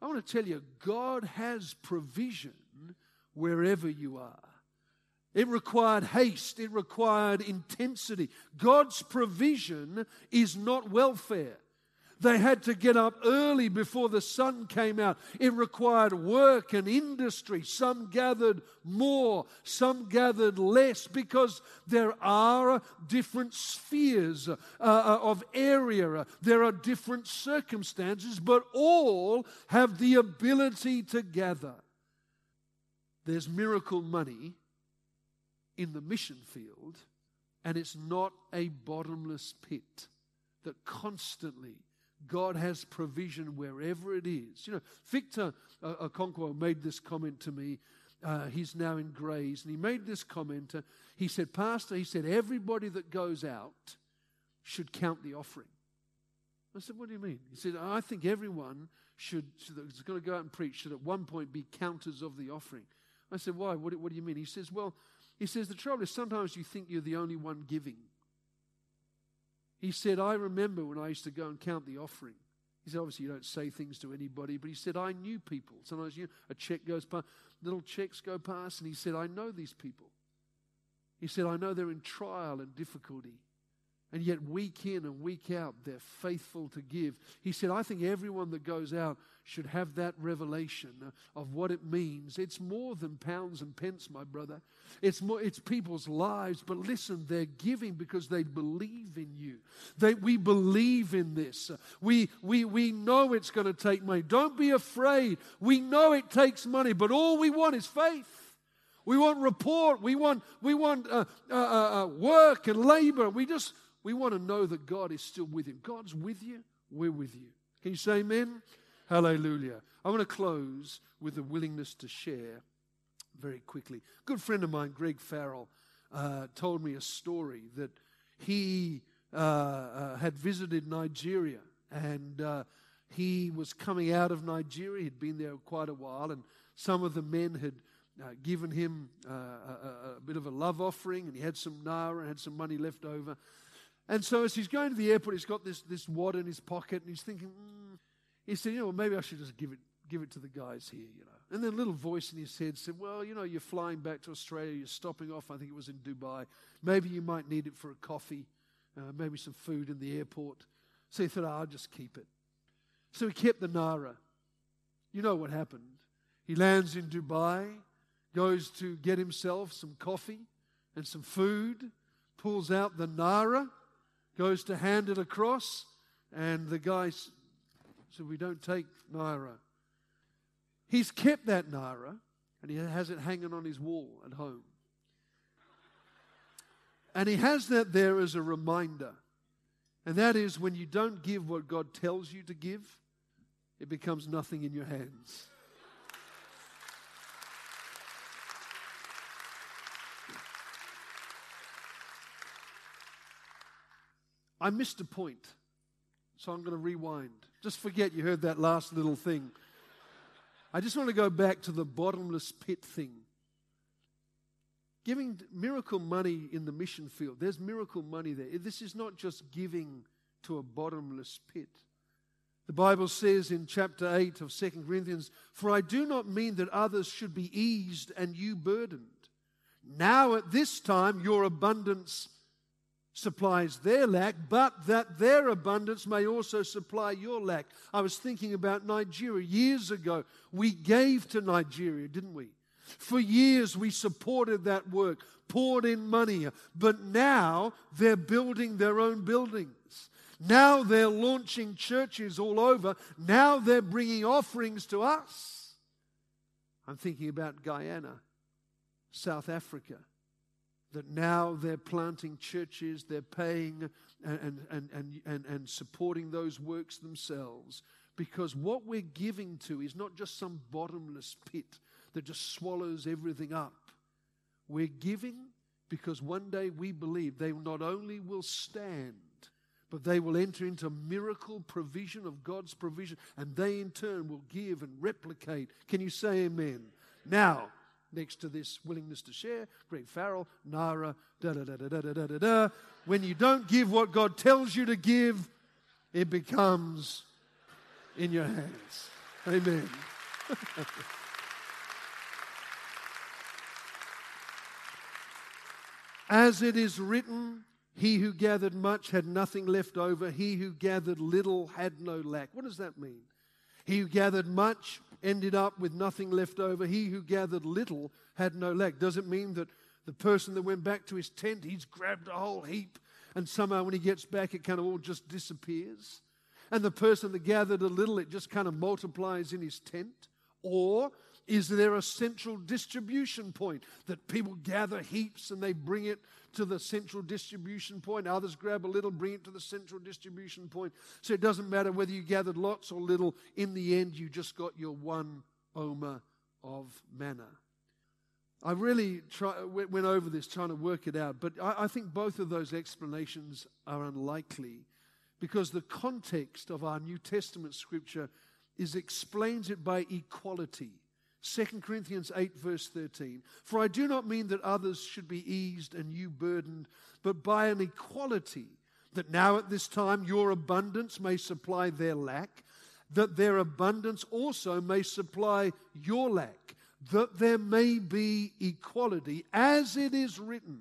I 0.00 0.06
want 0.06 0.24
to 0.24 0.32
tell 0.32 0.46
you, 0.46 0.62
God 0.84 1.24
has 1.24 1.74
provision 1.82 2.52
wherever 3.34 3.88
you 3.88 4.18
are. 4.18 4.53
It 5.34 5.48
required 5.48 6.04
haste, 6.04 6.60
it 6.60 6.70
required 6.70 7.40
intensity. 7.40 8.30
God's 8.56 9.02
provision 9.02 10.06
is 10.30 10.56
not 10.56 10.90
welfare. 10.90 11.58
They 12.20 12.38
had 12.38 12.62
to 12.62 12.74
get 12.74 12.96
up 12.96 13.14
early 13.24 13.68
before 13.68 14.08
the 14.08 14.20
sun 14.20 14.66
came 14.66 15.00
out. 15.00 15.18
It 15.40 15.52
required 15.52 16.14
work 16.14 16.72
and 16.72 16.86
industry. 16.86 17.62
Some 17.62 18.08
gathered 18.10 18.62
more, 18.84 19.46
some 19.64 20.08
gathered 20.08 20.58
less, 20.58 21.06
because 21.06 21.60
there 21.86 22.14
are 22.22 22.80
different 23.08 23.52
spheres 23.52 24.48
uh, 24.48 24.56
uh, 24.80 25.18
of 25.20 25.42
area. 25.52 26.24
There 26.40 26.62
are 26.62 26.72
different 26.72 27.26
circumstances, 27.26 28.38
but 28.40 28.64
all 28.72 29.46
have 29.66 29.98
the 29.98 30.14
ability 30.14 31.02
to 31.04 31.20
gather. 31.20 31.74
There's 33.26 33.48
miracle 33.48 34.02
money 34.02 34.54
in 35.76 35.92
the 35.92 36.00
mission 36.00 36.36
field, 36.46 36.98
and 37.64 37.76
it's 37.76 37.96
not 37.96 38.32
a 38.52 38.68
bottomless 38.68 39.54
pit 39.68 40.08
that 40.64 40.84
constantly 40.84 41.76
God 42.26 42.56
has 42.56 42.84
provision 42.84 43.56
wherever 43.56 44.14
it 44.14 44.26
is. 44.26 44.66
You 44.66 44.74
know, 44.74 44.80
Victor 45.10 45.52
Okonkwo 45.82 46.58
made 46.58 46.82
this 46.82 47.00
comment 47.00 47.40
to 47.40 47.52
me. 47.52 47.78
Uh, 48.22 48.46
he's 48.46 48.74
now 48.74 48.96
in 48.96 49.10
Grays, 49.10 49.64
and 49.64 49.70
he 49.70 49.76
made 49.76 50.06
this 50.06 50.24
comment. 50.24 50.74
Uh, 50.74 50.80
he 51.16 51.28
said, 51.28 51.52
Pastor, 51.52 51.94
he 51.94 52.04
said, 52.04 52.24
everybody 52.24 52.88
that 52.88 53.10
goes 53.10 53.44
out 53.44 53.96
should 54.62 54.92
count 54.92 55.22
the 55.22 55.34
offering. 55.34 55.68
I 56.76 56.80
said, 56.80 56.98
What 56.98 57.08
do 57.08 57.14
you 57.14 57.20
mean? 57.20 57.38
He 57.50 57.56
said, 57.56 57.74
I 57.80 58.00
think 58.00 58.24
everyone 58.24 58.88
should, 59.16 59.44
should 59.58 59.76
that's 59.76 60.02
going 60.02 60.20
to 60.20 60.26
go 60.26 60.34
out 60.34 60.40
and 60.40 60.52
preach 60.52 60.76
should 60.76 60.92
at 60.92 61.02
one 61.02 61.24
point 61.24 61.52
be 61.52 61.64
counters 61.78 62.22
of 62.22 62.36
the 62.36 62.50
offering. 62.50 62.84
I 63.30 63.36
said, 63.36 63.56
Why? 63.56 63.74
What, 63.74 63.94
what 63.96 64.10
do 64.10 64.16
you 64.16 64.22
mean? 64.22 64.36
He 64.36 64.44
says, 64.44 64.72
Well, 64.72 64.94
he 65.38 65.46
says, 65.46 65.68
The 65.68 65.74
trouble 65.74 66.02
is 66.02 66.10
sometimes 66.10 66.56
you 66.56 66.64
think 66.64 66.86
you're 66.88 67.00
the 67.00 67.16
only 67.16 67.36
one 67.36 67.64
giving. 67.66 67.96
He 69.78 69.90
said, 69.90 70.18
I 70.18 70.34
remember 70.34 70.84
when 70.84 70.98
I 70.98 71.08
used 71.08 71.24
to 71.24 71.30
go 71.30 71.46
and 71.48 71.60
count 71.60 71.86
the 71.86 71.98
offering. 71.98 72.34
He 72.84 72.90
said, 72.90 73.00
obviously, 73.00 73.24
you 73.24 73.32
don't 73.32 73.44
say 73.44 73.70
things 73.70 73.98
to 74.00 74.12
anybody, 74.12 74.58
but 74.58 74.68
he 74.68 74.74
said, 74.74 74.96
I 74.96 75.12
knew 75.12 75.38
people. 75.38 75.76
Sometimes 75.84 76.16
you 76.16 76.24
know, 76.24 76.30
a 76.50 76.54
check 76.54 76.86
goes 76.86 77.04
past, 77.04 77.24
little 77.62 77.80
checks 77.80 78.20
go 78.20 78.38
past, 78.38 78.80
and 78.80 78.88
he 78.88 78.94
said, 78.94 79.14
I 79.14 79.26
know 79.26 79.50
these 79.50 79.72
people. 79.72 80.06
He 81.18 81.26
said, 81.26 81.46
I 81.46 81.56
know 81.56 81.72
they're 81.72 81.90
in 81.90 82.02
trial 82.02 82.60
and 82.60 82.74
difficulty. 82.74 83.40
And 84.14 84.22
yet, 84.22 84.40
week 84.44 84.86
in 84.86 85.04
and 85.06 85.20
week 85.20 85.50
out, 85.50 85.74
they're 85.84 85.98
faithful 85.98 86.68
to 86.68 86.80
give. 86.80 87.14
He 87.42 87.50
said, 87.50 87.70
I 87.70 87.82
think 87.82 88.04
everyone 88.04 88.52
that 88.52 88.62
goes 88.62 88.94
out 88.94 89.18
should 89.42 89.66
have 89.66 89.96
that 89.96 90.14
revelation 90.20 90.90
of 91.34 91.52
what 91.52 91.72
it 91.72 91.84
means. 91.84 92.38
It's 92.38 92.60
more 92.60 92.94
than 92.94 93.16
pounds 93.16 93.60
and 93.60 93.74
pence, 93.74 94.08
my 94.08 94.22
brother. 94.22 94.60
It's 95.02 95.20
more, 95.20 95.42
it's 95.42 95.58
people's 95.58 96.06
lives. 96.06 96.62
But 96.64 96.76
listen, 96.76 97.24
they're 97.26 97.44
giving 97.44 97.94
because 97.94 98.28
they 98.28 98.44
believe 98.44 99.16
in 99.16 99.34
you. 99.36 99.56
They, 99.98 100.14
we 100.14 100.36
believe 100.36 101.12
in 101.12 101.34
this. 101.34 101.72
We, 102.00 102.30
we, 102.40 102.64
we 102.64 102.92
know 102.92 103.32
it's 103.32 103.50
going 103.50 103.66
to 103.66 103.74
take 103.74 104.04
money. 104.04 104.22
Don't 104.22 104.56
be 104.56 104.70
afraid. 104.70 105.38
We 105.58 105.80
know 105.80 106.12
it 106.12 106.30
takes 106.30 106.66
money, 106.66 106.92
but 106.92 107.10
all 107.10 107.36
we 107.36 107.50
want 107.50 107.74
is 107.74 107.84
faith. 107.84 108.52
We 109.04 109.18
want 109.18 109.40
report. 109.40 110.00
We 110.00 110.14
want, 110.14 110.44
we 110.62 110.72
want 110.72 111.08
uh, 111.10 111.24
uh, 111.50 111.54
uh, 111.54 112.06
work 112.06 112.68
and 112.68 112.84
labor. 112.84 113.28
We 113.28 113.44
just 113.44 113.74
we 114.04 114.12
want 114.12 114.32
to 114.34 114.38
know 114.38 114.66
that 114.66 114.86
God 114.86 115.10
is 115.10 115.22
still 115.22 115.46
with 115.46 115.66
you. 115.66 115.74
God's 115.82 116.14
with 116.14 116.42
you, 116.42 116.60
we're 116.90 117.10
with 117.10 117.34
you. 117.34 117.48
Can 117.82 117.90
you 117.90 117.96
say 117.96 118.18
amen? 118.18 118.62
Hallelujah. 119.08 119.82
I 120.04 120.10
want 120.10 120.20
to 120.20 120.26
close 120.26 121.00
with 121.20 121.36
a 121.38 121.42
willingness 121.42 121.94
to 121.94 122.08
share 122.08 122.62
very 123.40 123.60
quickly. 123.60 123.98
A 123.98 124.24
good 124.24 124.40
friend 124.40 124.62
of 124.62 124.70
mine, 124.70 124.92
Greg 124.94 125.18
Farrell, 125.18 125.68
uh, 126.12 126.46
told 126.54 126.84
me 126.84 126.94
a 126.94 127.00
story 127.00 127.64
that 127.76 127.90
he 128.38 129.02
uh, 129.32 129.36
uh, 129.36 130.16
had 130.16 130.38
visited 130.38 130.86
Nigeria 130.86 131.58
and 131.90 132.40
uh, 132.40 132.64
he 133.14 133.50
was 133.50 133.72
coming 133.72 134.12
out 134.12 134.30
of 134.30 134.44
Nigeria. 134.44 135.04
He'd 135.04 135.20
been 135.20 135.38
there 135.38 135.56
quite 135.64 135.88
a 135.88 135.94
while, 135.94 136.30
and 136.30 136.42
some 136.74 137.02
of 137.02 137.14
the 137.14 137.22
men 137.22 137.54
had 137.54 137.74
uh, 138.22 138.34
given 138.42 138.70
him 138.70 139.08
uh, 139.28 139.32
a, 139.32 140.16
a, 140.16 140.20
bit 140.24 140.36
of 140.36 140.46
a 140.46 140.50
love 140.50 140.80
offering, 140.80 141.26
and 141.26 141.34
he 141.34 141.40
had 141.40 141.56
some 141.56 141.80
naira 141.84 142.20
and 142.20 142.28
had 142.28 142.40
some 142.40 142.56
money 142.56 142.76
left 142.76 143.04
over. 143.04 143.36
And 144.08 144.24
so 144.24 144.44
as 144.44 144.54
he's 144.54 144.68
going 144.68 144.90
to 144.90 144.96
the 144.96 145.12
airport, 145.12 145.34
he's 145.34 145.44
got 145.44 145.64
this, 145.64 145.82
this 145.82 146.08
wad 146.08 146.36
in 146.36 146.46
his 146.46 146.60
pocket 146.60 147.02
and 147.02 147.08
he's 147.08 147.22
thinking, 147.22 147.48
mm. 147.48 147.98
he 148.46 148.54
said, 148.54 148.72
you 148.72 148.80
know, 148.80 148.84
well, 148.86 148.94
maybe 148.94 149.16
I 149.16 149.20
should 149.20 149.38
just 149.38 149.56
give 149.56 149.72
it, 149.72 149.78
give 150.08 150.22
it 150.22 150.30
to 150.32 150.38
the 150.38 150.48
guys 150.48 150.88
here, 150.90 151.00
you 151.00 151.24
know. 151.24 151.30
And 151.50 151.62
then 151.62 151.72
a 151.72 151.76
little 151.76 151.94
voice 151.94 152.32
in 152.32 152.38
his 152.38 152.56
head 152.58 152.76
said, 152.76 152.98
well, 152.98 153.24
you 153.24 153.34
know, 153.34 153.44
you're 153.44 153.60
flying 153.60 153.98
back 153.98 154.22
to 154.22 154.30
Australia, 154.30 154.72
you're 154.72 154.86
stopping 154.86 155.30
off, 155.30 155.50
I 155.50 155.56
think 155.56 155.70
it 155.70 155.74
was 155.74 155.88
in 155.88 155.94
Dubai. 155.94 156.46
Maybe 156.82 157.08
you 157.08 157.22
might 157.22 157.48
need 157.48 157.66
it 157.66 157.76
for 157.76 157.90
a 157.92 157.94
coffee, 157.94 158.46
uh, 158.96 159.12
maybe 159.16 159.38
some 159.38 159.54
food 159.54 159.88
in 159.88 159.98
the 159.98 160.16
airport. 160.18 160.66
So 161.10 161.22
he 161.22 161.28
thought, 161.28 161.44
oh, 161.44 161.58
I'll 161.60 161.66
just 161.66 161.90
keep 161.90 162.18
it. 162.18 162.26
So 163.12 163.28
he 163.28 163.32
kept 163.32 163.60
the 163.60 163.68
Naira. 163.68 164.16
You 165.12 165.22
know 165.22 165.36
what 165.36 165.50
happened. 165.50 165.84
He 166.44 166.56
lands 166.56 166.96
in 166.96 167.04
Dubai, 167.04 167.68
goes 168.34 168.70
to 168.72 168.96
get 168.96 169.16
himself 169.16 169.72
some 169.72 169.96
coffee 169.98 170.40
and 170.96 171.06
some 171.06 171.22
food, 171.22 171.92
pulls 172.36 172.70
out 172.70 172.98
the 172.98 173.06
Naira 173.06 173.68
goes 174.36 174.64
to 174.64 174.76
hand 174.76 175.08
it 175.08 175.18
across, 175.18 175.86
and 176.34 176.68
the 176.68 176.78
guy 176.78 177.10
said, 177.10 178.28
We 178.28 178.36
don't 178.36 178.62
take 178.62 178.86
Naira. 179.12 179.58
He's 180.88 181.10
kept 181.10 181.46
that 181.46 181.68
Naira, 181.70 182.18
and 182.62 182.70
he 182.70 182.76
has 182.76 183.10
it 183.10 183.18
hanging 183.18 183.52
on 183.52 183.64
his 183.64 183.80
wall 183.80 184.22
at 184.26 184.34
home. 184.34 184.62
And 187.14 187.28
he 187.28 187.36
has 187.36 187.68
that 187.68 187.92
there 187.92 188.18
as 188.18 188.34
a 188.34 188.42
reminder. 188.42 189.14
And 190.04 190.16
that 190.16 190.36
is 190.36 190.58
when 190.58 190.74
you 190.74 190.84
don't 190.84 191.22
give 191.22 191.48
what 191.48 191.68
God 191.68 191.94
tells 191.94 192.32
you 192.32 192.42
to 192.44 192.54
give, 192.54 192.98
it 193.80 193.88
becomes 193.88 194.28
nothing 194.28 194.64
in 194.64 194.72
your 194.72 194.84
hands. 194.84 195.48
I 204.64 204.70
missed 204.70 204.98
a 205.02 205.04
point, 205.04 205.46
so 206.38 206.50
I'm 206.50 206.60
going 206.60 206.70
to 206.70 206.78
rewind. 206.78 207.28
Just 207.62 207.80
forget 207.80 208.14
you 208.14 208.22
heard 208.22 208.40
that 208.42 208.58
last 208.58 208.94
little 208.94 209.14
thing. 209.14 209.50
I 210.72 210.80
just 210.80 210.96
want 210.96 211.10
to 211.10 211.14
go 211.14 211.28
back 211.28 211.60
to 211.62 211.70
the 211.70 211.84
bottomless 211.84 212.50
pit 212.50 212.82
thing. 212.82 213.10
Giving 215.04 215.38
miracle 215.52 215.98
money 215.98 216.48
in 216.50 216.64
the 216.64 216.72
mission 216.72 217.10
field, 217.10 217.36
there's 217.40 217.60
miracle 217.60 218.02
money 218.02 218.32
there. 218.32 218.46
This 218.54 218.80
is 218.80 218.94
not 218.94 219.18
just 219.18 219.50
giving 219.50 220.06
to 220.44 220.56
a 220.56 220.62
bottomless 220.62 221.40
pit. 221.52 221.68
The 222.66 222.72
Bible 222.72 223.08
says 223.08 223.50
in 223.50 223.66
chapter 223.66 224.16
8 224.16 224.40
of 224.40 224.50
2 224.50 224.70
Corinthians, 224.86 225.30
For 225.52 225.70
I 225.72 225.82
do 225.82 226.06
not 226.06 226.26
mean 226.26 226.54
that 226.54 226.70
others 226.70 227.06
should 227.06 227.34
be 227.34 227.50
eased 227.52 228.12
and 228.16 228.34
you 228.34 228.56
burdened. 228.56 229.02
Now 229.86 230.36
at 230.36 230.52
this 230.52 230.80
time 230.80 231.20
your 231.20 231.42
abundance 231.42 232.30
supplies 233.14 233.78
their 233.78 234.06
lack, 234.06 234.34
but 234.48 234.86
that 234.88 235.18
their 235.18 235.48
abundance 235.48 236.06
may 236.06 236.26
also 236.26 236.62
supply 236.62 237.12
your 237.12 237.40
lack. 237.40 237.66
I 237.92 238.00
was 238.00 238.18
thinking 238.18 238.52
about 238.52 238.84
Nigeria. 238.84 239.46
Years 239.46 239.92
ago, 239.92 240.24
we 240.52 240.72
gave 240.72 241.28
to 241.30 241.40
Nigeria, 241.40 242.08
didn't 242.08 242.34
we? 242.34 242.48
For 242.82 243.18
years, 243.18 243.76
we 243.76 243.90
supported 243.90 244.64
that 244.64 244.90
work, 244.90 245.20
poured 245.48 245.84
in 245.84 246.06
money, 246.06 246.48
but 246.74 247.00
now 247.00 247.72
they're 247.96 248.16
building 248.16 248.76
their 248.76 249.00
own 249.00 249.24
buildings. 249.24 250.10
Now 250.40 250.82
they're 250.82 251.08
launching 251.08 251.76
churches 251.76 252.38
all 252.38 252.58
over. 252.58 252.96
Now 253.16 253.58
they're 253.58 253.80
bringing 253.80 254.24
offerings 254.24 254.84
to 254.86 255.02
us. 255.02 255.76
I'm 256.86 256.96
thinking 256.96 257.28
about 257.28 257.62
Guyana, 257.62 258.20
South 259.12 259.48
Africa 259.48 259.94
that 260.94 261.08
now 261.10 261.56
they're 261.60 261.76
planting 261.76 262.38
churches, 262.38 263.04
they're 263.04 263.22
paying 263.22 263.90
and, 264.24 264.60
and, 264.70 264.88
and, 264.92 265.20
and, 265.26 265.44
and 265.46 265.68
supporting 265.68 266.30
those 266.30 266.58
works 266.58 266.98
themselves. 266.98 267.82
Because 268.16 268.56
what 268.56 268.86
we're 268.86 269.00
giving 269.00 269.58
to 269.66 269.82
is 269.82 269.94
not 269.94 270.16
just 270.16 270.38
some 270.38 270.60
bottomless 270.70 271.36
pit 271.52 271.78
that 272.14 272.24
just 272.24 272.54
swallows 272.54 273.06
everything 273.06 273.52
up. 273.52 273.90
We're 274.68 274.86
giving 274.86 275.48
because 275.88 276.22
one 276.22 276.48
day 276.50 276.70
we 276.70 276.92
believe 276.92 277.38
they 277.38 277.52
not 277.52 277.82
only 277.82 278.20
will 278.20 278.42
stand, 278.42 279.14
but 279.90 280.04
they 280.04 280.20
will 280.20 280.36
enter 280.36 280.66
into 280.66 280.90
miracle 280.90 281.60
provision 281.60 282.26
of 282.26 282.42
God's 282.42 282.74
provision, 282.74 283.16
and 283.36 283.54
they 283.54 283.80
in 283.80 283.90
turn 283.90 284.28
will 284.28 284.42
give 284.48 284.82
and 284.82 284.92
replicate. 285.00 285.70
Can 285.86 286.00
you 286.00 286.10
say 286.10 286.46
amen? 286.46 286.80
Now, 287.26 287.68
next 288.14 288.40
to 288.40 288.48
this 288.48 288.78
willingness 288.84 289.22
to 289.22 289.32
share. 289.32 289.68
Greg 289.90 290.06
Farrell, 290.06 290.46
Naira, 290.68 291.14
da 291.40 291.52
da 291.52 291.64
da 291.64 291.76
da 291.76 291.88
da 291.88 292.12
da 292.12 292.26
da 292.26 292.38
da. 292.38 292.68
When 293.06 293.22
you 293.22 293.34
don't 293.34 293.66
give 293.68 293.90
what 293.90 294.12
God 294.12 294.36
tells 294.36 294.74
you 294.74 294.86
to 294.86 294.96
give, 294.96 295.48
it 296.12 296.30
becomes 296.30 297.22
in 298.16 298.32
your 298.32 298.44
hands. 298.44 299.10
Amen. 299.46 299.88
As 306.30 306.62
it 306.62 306.76
is 306.76 306.98
written, 306.98 307.64
He 307.96 308.16
who 308.16 308.32
gathered 308.32 308.74
much 308.74 309.10
had 309.10 309.26
nothing 309.26 309.66
left 309.66 309.96
over. 309.96 310.30
He 310.30 310.56
who 310.56 310.72
gathered 310.72 311.20
little 311.20 311.68
had 311.68 312.00
no 312.00 312.16
lack. 312.16 312.48
What 312.52 312.64
does 312.64 312.78
that 312.78 312.98
mean? 312.98 313.20
He 313.84 313.98
who 313.98 314.08
gathered 314.08 314.46
much 314.46 315.00
ended 315.22 315.54
up 315.54 315.78
with 315.78 315.92
nothing 315.92 316.30
left 316.30 316.58
over. 316.58 316.86
He 316.86 317.06
who 317.06 317.22
gathered 317.22 317.64
little 317.64 318.12
had 318.34 318.54
no 318.54 318.72
lack. 318.72 318.98
Does 318.98 319.16
it 319.16 319.26
mean 319.26 319.54
that 319.54 319.68
the 320.06 320.12
person 320.12 320.54
that 320.54 320.62
went 320.62 320.84
back 320.84 321.06
to 321.06 321.16
his 321.16 321.30
tent, 321.30 321.64
he's 321.64 321.84
grabbed 321.84 322.28
a 322.28 322.32
whole 322.32 322.62
heap, 322.62 322.98
and 323.34 323.48
somehow 323.48 323.82
when 323.82 323.94
he 323.94 323.98
gets 323.98 324.24
back, 324.24 324.54
it 324.54 324.64
kind 324.64 324.78
of 324.78 324.84
all 324.84 324.98
just 324.98 325.28
disappears? 325.28 326.22
And 326.70 326.82
the 326.82 326.90
person 326.90 327.32
that 327.32 327.44
gathered 327.44 327.82
a 327.82 327.86
little, 327.86 328.18
it 328.18 328.30
just 328.30 328.50
kind 328.50 328.68
of 328.68 328.74
multiplies 328.74 329.52
in 329.52 329.60
his 329.60 329.80
tent? 329.80 330.28
Or 330.62 331.10
is 331.46 331.68
there 331.68 331.94
a 331.94 332.02
central 332.02 332.56
distribution 332.56 333.52
point 333.52 333.84
that 334.06 334.26
people 334.28 334.54
gather 334.54 335.00
heaps 335.00 335.50
and 335.50 335.62
they 335.62 335.72
bring 335.72 336.06
it 336.06 336.20
to 336.54 336.64
the 336.64 336.78
central 336.78 337.22
distribution 337.22 338.00
point? 338.00 338.26
Others 338.26 338.56
grab 338.56 338.86
a 338.86 338.88
little, 338.88 339.10
bring 339.10 339.34
it 339.34 339.44
to 339.44 339.50
the 339.50 339.60
central 339.60 340.00
distribution 340.00 340.68
point. 340.68 340.92
So 341.20 341.34
it 341.34 341.40
doesn't 341.40 341.68
matter 341.68 341.92
whether 341.92 342.12
you 342.12 342.22
gathered 342.22 342.56
lots 342.56 342.90
or 342.90 343.00
little, 343.00 343.36
in 343.56 343.74
the 343.74 344.00
end, 344.00 344.18
you 344.18 344.28
just 344.28 344.56
got 344.56 344.72
your 344.78 344.92
one 344.92 345.42
omer 345.76 346.22
of 346.62 347.02
manna. 347.16 347.48
I 348.62 348.72
really 348.72 349.20
try, 349.30 349.62
went 349.64 350.06
over 350.06 350.30
this 350.30 350.46
trying 350.46 350.70
to 350.70 350.74
work 350.74 351.06
it 351.06 351.16
out, 351.16 351.36
but 351.38 351.52
I, 351.60 351.74
I 351.80 351.88
think 351.88 352.14
both 352.14 352.38
of 352.38 352.48
those 352.48 352.72
explanations 352.72 353.66
are 353.86 354.04
unlikely 354.04 354.86
because 355.40 355.70
the 355.70 355.82
context 355.82 356.70
of 356.70 356.82
our 356.82 356.98
New 356.98 357.18
Testament 357.18 357.74
scripture 357.74 358.30
is 358.78 358.94
explains 358.94 359.68
it 359.68 359.84
by 359.84 360.06
equality. 360.10 360.92
2 361.44 361.80
Corinthians 361.80 362.32
8, 362.34 362.58
verse 362.58 362.88
13. 362.88 363.42
For 363.64 363.80
I 363.80 363.88
do 363.88 364.08
not 364.08 364.26
mean 364.26 364.48
that 364.48 364.62
others 364.62 365.02
should 365.02 365.28
be 365.28 365.52
eased 365.52 365.94
and 365.94 366.14
you 366.14 366.30
burdened, 366.30 366.88
but 367.22 367.42
by 367.42 367.66
an 367.68 367.80
equality, 367.80 368.66
that 369.12 369.30
now 369.30 369.58
at 369.58 369.70
this 369.70 369.86
time 369.86 370.24
your 370.24 370.50
abundance 370.50 371.20
may 371.20 371.36
supply 371.36 371.90
their 371.90 372.14
lack, 372.14 372.64
that 373.12 373.36
their 373.36 373.58
abundance 373.58 374.24
also 374.30 374.80
may 374.80 375.02
supply 375.02 375.70
your 375.92 376.30
lack, 376.30 376.74
that 377.12 377.38
there 377.38 377.58
may 377.58 377.98
be 377.98 378.52
equality, 378.60 379.44
as 379.52 379.96
it 379.96 380.14
is 380.14 380.38
written. 380.38 380.80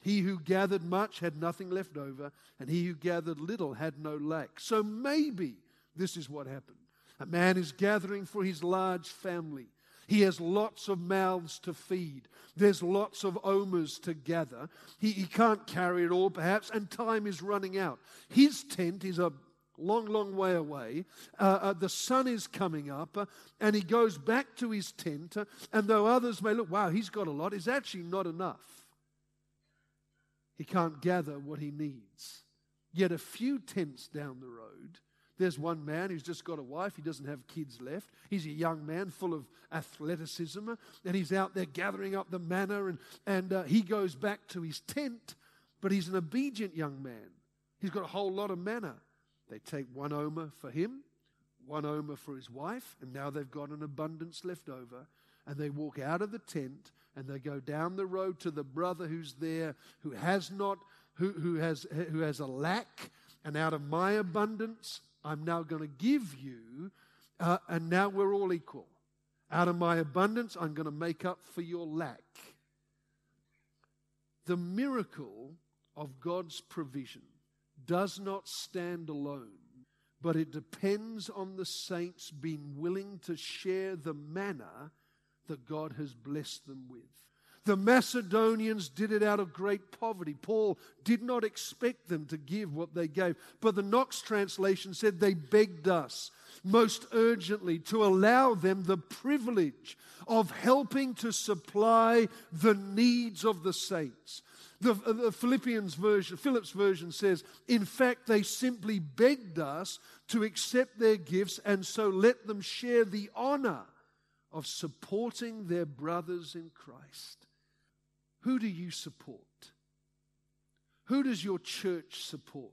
He 0.00 0.20
who 0.20 0.40
gathered 0.40 0.84
much 0.84 1.20
had 1.20 1.38
nothing 1.38 1.70
left 1.70 1.96
over, 1.96 2.32
and 2.58 2.70
he 2.70 2.86
who 2.86 2.94
gathered 2.94 3.40
little 3.40 3.74
had 3.74 3.98
no 3.98 4.16
lack. 4.16 4.58
So 4.58 4.82
maybe 4.82 5.56
this 5.94 6.16
is 6.16 6.30
what 6.30 6.46
happened. 6.46 6.78
A 7.20 7.26
man 7.26 7.56
is 7.56 7.72
gathering 7.72 8.24
for 8.24 8.42
his 8.42 8.64
large 8.64 9.08
family. 9.08 9.66
He 10.08 10.22
has 10.22 10.40
lots 10.40 10.88
of 10.88 10.98
mouths 10.98 11.58
to 11.60 11.74
feed. 11.74 12.28
There's 12.56 12.82
lots 12.82 13.24
of 13.24 13.38
omers 13.44 13.98
to 14.00 14.14
gather. 14.14 14.70
He, 14.98 15.12
he 15.12 15.26
can't 15.26 15.66
carry 15.66 16.04
it 16.04 16.10
all, 16.10 16.30
perhaps, 16.30 16.70
and 16.70 16.90
time 16.90 17.26
is 17.26 17.42
running 17.42 17.78
out. 17.78 17.98
His 18.30 18.64
tent 18.64 19.04
is 19.04 19.18
a 19.18 19.32
long, 19.76 20.06
long 20.06 20.34
way 20.34 20.54
away. 20.54 21.04
Uh, 21.38 21.58
uh, 21.60 21.72
the 21.74 21.90
sun 21.90 22.26
is 22.26 22.46
coming 22.46 22.90
up, 22.90 23.18
uh, 23.18 23.26
and 23.60 23.76
he 23.76 23.82
goes 23.82 24.16
back 24.16 24.56
to 24.56 24.70
his 24.70 24.92
tent. 24.92 25.36
Uh, 25.36 25.44
and 25.74 25.86
though 25.86 26.06
others 26.06 26.40
may 26.40 26.54
look, 26.54 26.70
wow, 26.70 26.88
he's 26.88 27.10
got 27.10 27.26
a 27.26 27.30
lot, 27.30 27.52
it's 27.52 27.68
actually 27.68 28.04
not 28.04 28.26
enough. 28.26 28.86
He 30.56 30.64
can't 30.64 31.02
gather 31.02 31.38
what 31.38 31.58
he 31.58 31.70
needs. 31.70 32.44
Yet 32.94 33.12
a 33.12 33.18
few 33.18 33.58
tents 33.58 34.08
down 34.08 34.40
the 34.40 34.48
road, 34.48 35.00
there's 35.38 35.58
one 35.58 35.84
man 35.84 36.10
who's 36.10 36.22
just 36.22 36.44
got 36.44 36.58
a 36.58 36.62
wife. 36.62 36.96
He 36.96 37.02
doesn't 37.02 37.26
have 37.26 37.46
kids 37.46 37.80
left. 37.80 38.10
He's 38.28 38.46
a 38.46 38.50
young 38.50 38.84
man 38.84 39.10
full 39.10 39.34
of 39.34 39.46
athleticism, 39.72 40.70
and 41.04 41.14
he's 41.14 41.32
out 41.32 41.54
there 41.54 41.64
gathering 41.64 42.16
up 42.16 42.30
the 42.30 42.38
manna, 42.38 42.86
and, 42.86 42.98
and 43.26 43.52
uh, 43.52 43.62
he 43.64 43.82
goes 43.82 44.14
back 44.14 44.46
to 44.48 44.62
his 44.62 44.80
tent, 44.80 45.34
but 45.80 45.92
he's 45.92 46.08
an 46.08 46.16
obedient 46.16 46.76
young 46.76 47.02
man. 47.02 47.30
He's 47.80 47.90
got 47.90 48.02
a 48.02 48.08
whole 48.08 48.32
lot 48.32 48.50
of 48.50 48.58
manna. 48.58 48.94
They 49.48 49.58
take 49.58 49.86
one 49.94 50.12
omer 50.12 50.50
for 50.58 50.70
him, 50.70 51.02
one 51.66 51.84
omer 51.84 52.16
for 52.16 52.36
his 52.36 52.50
wife, 52.50 52.96
and 53.00 53.12
now 53.12 53.30
they've 53.30 53.50
got 53.50 53.70
an 53.70 53.82
abundance 53.82 54.44
left 54.44 54.68
over. 54.68 55.06
And 55.46 55.56
they 55.56 55.70
walk 55.70 55.98
out 55.98 56.20
of 56.20 56.30
the 56.30 56.40
tent 56.40 56.90
and 57.16 57.26
they 57.26 57.38
go 57.38 57.58
down 57.58 57.96
the 57.96 58.06
road 58.06 58.38
to 58.40 58.50
the 58.50 58.62
brother 58.62 59.06
who's 59.06 59.34
there, 59.40 59.74
who 60.00 60.10
has 60.10 60.50
not, 60.50 60.78
who, 61.14 61.32
who 61.32 61.54
has 61.56 61.86
who 62.12 62.20
has 62.20 62.38
a 62.38 62.46
lack, 62.46 63.10
and 63.44 63.56
out 63.56 63.72
of 63.72 63.82
my 63.82 64.12
abundance, 64.12 65.00
I'm 65.24 65.44
now 65.44 65.62
going 65.62 65.82
to 65.82 65.88
give 65.88 66.36
you, 66.40 66.90
uh, 67.40 67.58
and 67.68 67.90
now 67.90 68.08
we're 68.08 68.34
all 68.34 68.52
equal. 68.52 68.86
Out 69.50 69.68
of 69.68 69.76
my 69.76 69.96
abundance, 69.96 70.56
I'm 70.60 70.74
going 70.74 70.86
to 70.86 70.90
make 70.90 71.24
up 71.24 71.40
for 71.54 71.62
your 71.62 71.86
lack. 71.86 72.22
The 74.46 74.56
miracle 74.56 75.54
of 75.96 76.20
God's 76.20 76.60
provision 76.60 77.22
does 77.84 78.20
not 78.20 78.48
stand 78.48 79.08
alone, 79.08 79.48
but 80.20 80.36
it 80.36 80.50
depends 80.50 81.28
on 81.28 81.56
the 81.56 81.64
saints 81.64 82.30
being 82.30 82.74
willing 82.76 83.20
to 83.24 83.36
share 83.36 83.96
the 83.96 84.14
manna 84.14 84.92
that 85.46 85.66
God 85.66 85.94
has 85.98 86.14
blessed 86.14 86.66
them 86.66 86.86
with. 86.88 87.27
The 87.64 87.76
Macedonians 87.76 88.88
did 88.88 89.12
it 89.12 89.22
out 89.22 89.40
of 89.40 89.52
great 89.52 89.92
poverty. 89.98 90.34
Paul 90.40 90.78
did 91.04 91.22
not 91.22 91.44
expect 91.44 92.08
them 92.08 92.26
to 92.26 92.36
give 92.36 92.74
what 92.74 92.94
they 92.94 93.08
gave. 93.08 93.36
But 93.60 93.74
the 93.74 93.82
Knox 93.82 94.20
translation 94.20 94.94
said 94.94 95.20
they 95.20 95.34
begged 95.34 95.88
us 95.88 96.30
most 96.64 97.06
urgently 97.12 97.78
to 97.78 98.04
allow 98.04 98.54
them 98.54 98.84
the 98.84 98.96
privilege 98.96 99.96
of 100.26 100.50
helping 100.50 101.14
to 101.14 101.32
supply 101.32 102.28
the 102.52 102.74
needs 102.74 103.44
of 103.44 103.62
the 103.62 103.72
saints. 103.72 104.42
The, 104.80 104.92
uh, 104.92 105.12
the, 105.12 105.32
Philippians 105.32 105.94
version, 105.94 106.36
Philip's 106.36 106.70
version 106.70 107.10
says, 107.10 107.42
in 107.66 107.84
fact, 107.84 108.26
they 108.26 108.42
simply 108.42 109.00
begged 109.00 109.58
us 109.58 109.98
to 110.28 110.44
accept 110.44 110.98
their 110.98 111.16
gifts 111.16 111.58
and 111.64 111.84
so 111.84 112.08
let 112.08 112.46
them 112.46 112.60
share 112.60 113.04
the 113.04 113.28
honor 113.34 113.82
of 114.52 114.66
supporting 114.66 115.66
their 115.66 115.86
brothers 115.86 116.54
in 116.54 116.70
Christ. 116.74 117.47
Who 118.40 118.58
do 118.58 118.68
you 118.68 118.90
support? 118.90 119.42
Who 121.04 121.22
does 121.22 121.44
your 121.44 121.58
church 121.58 122.24
support? 122.24 122.72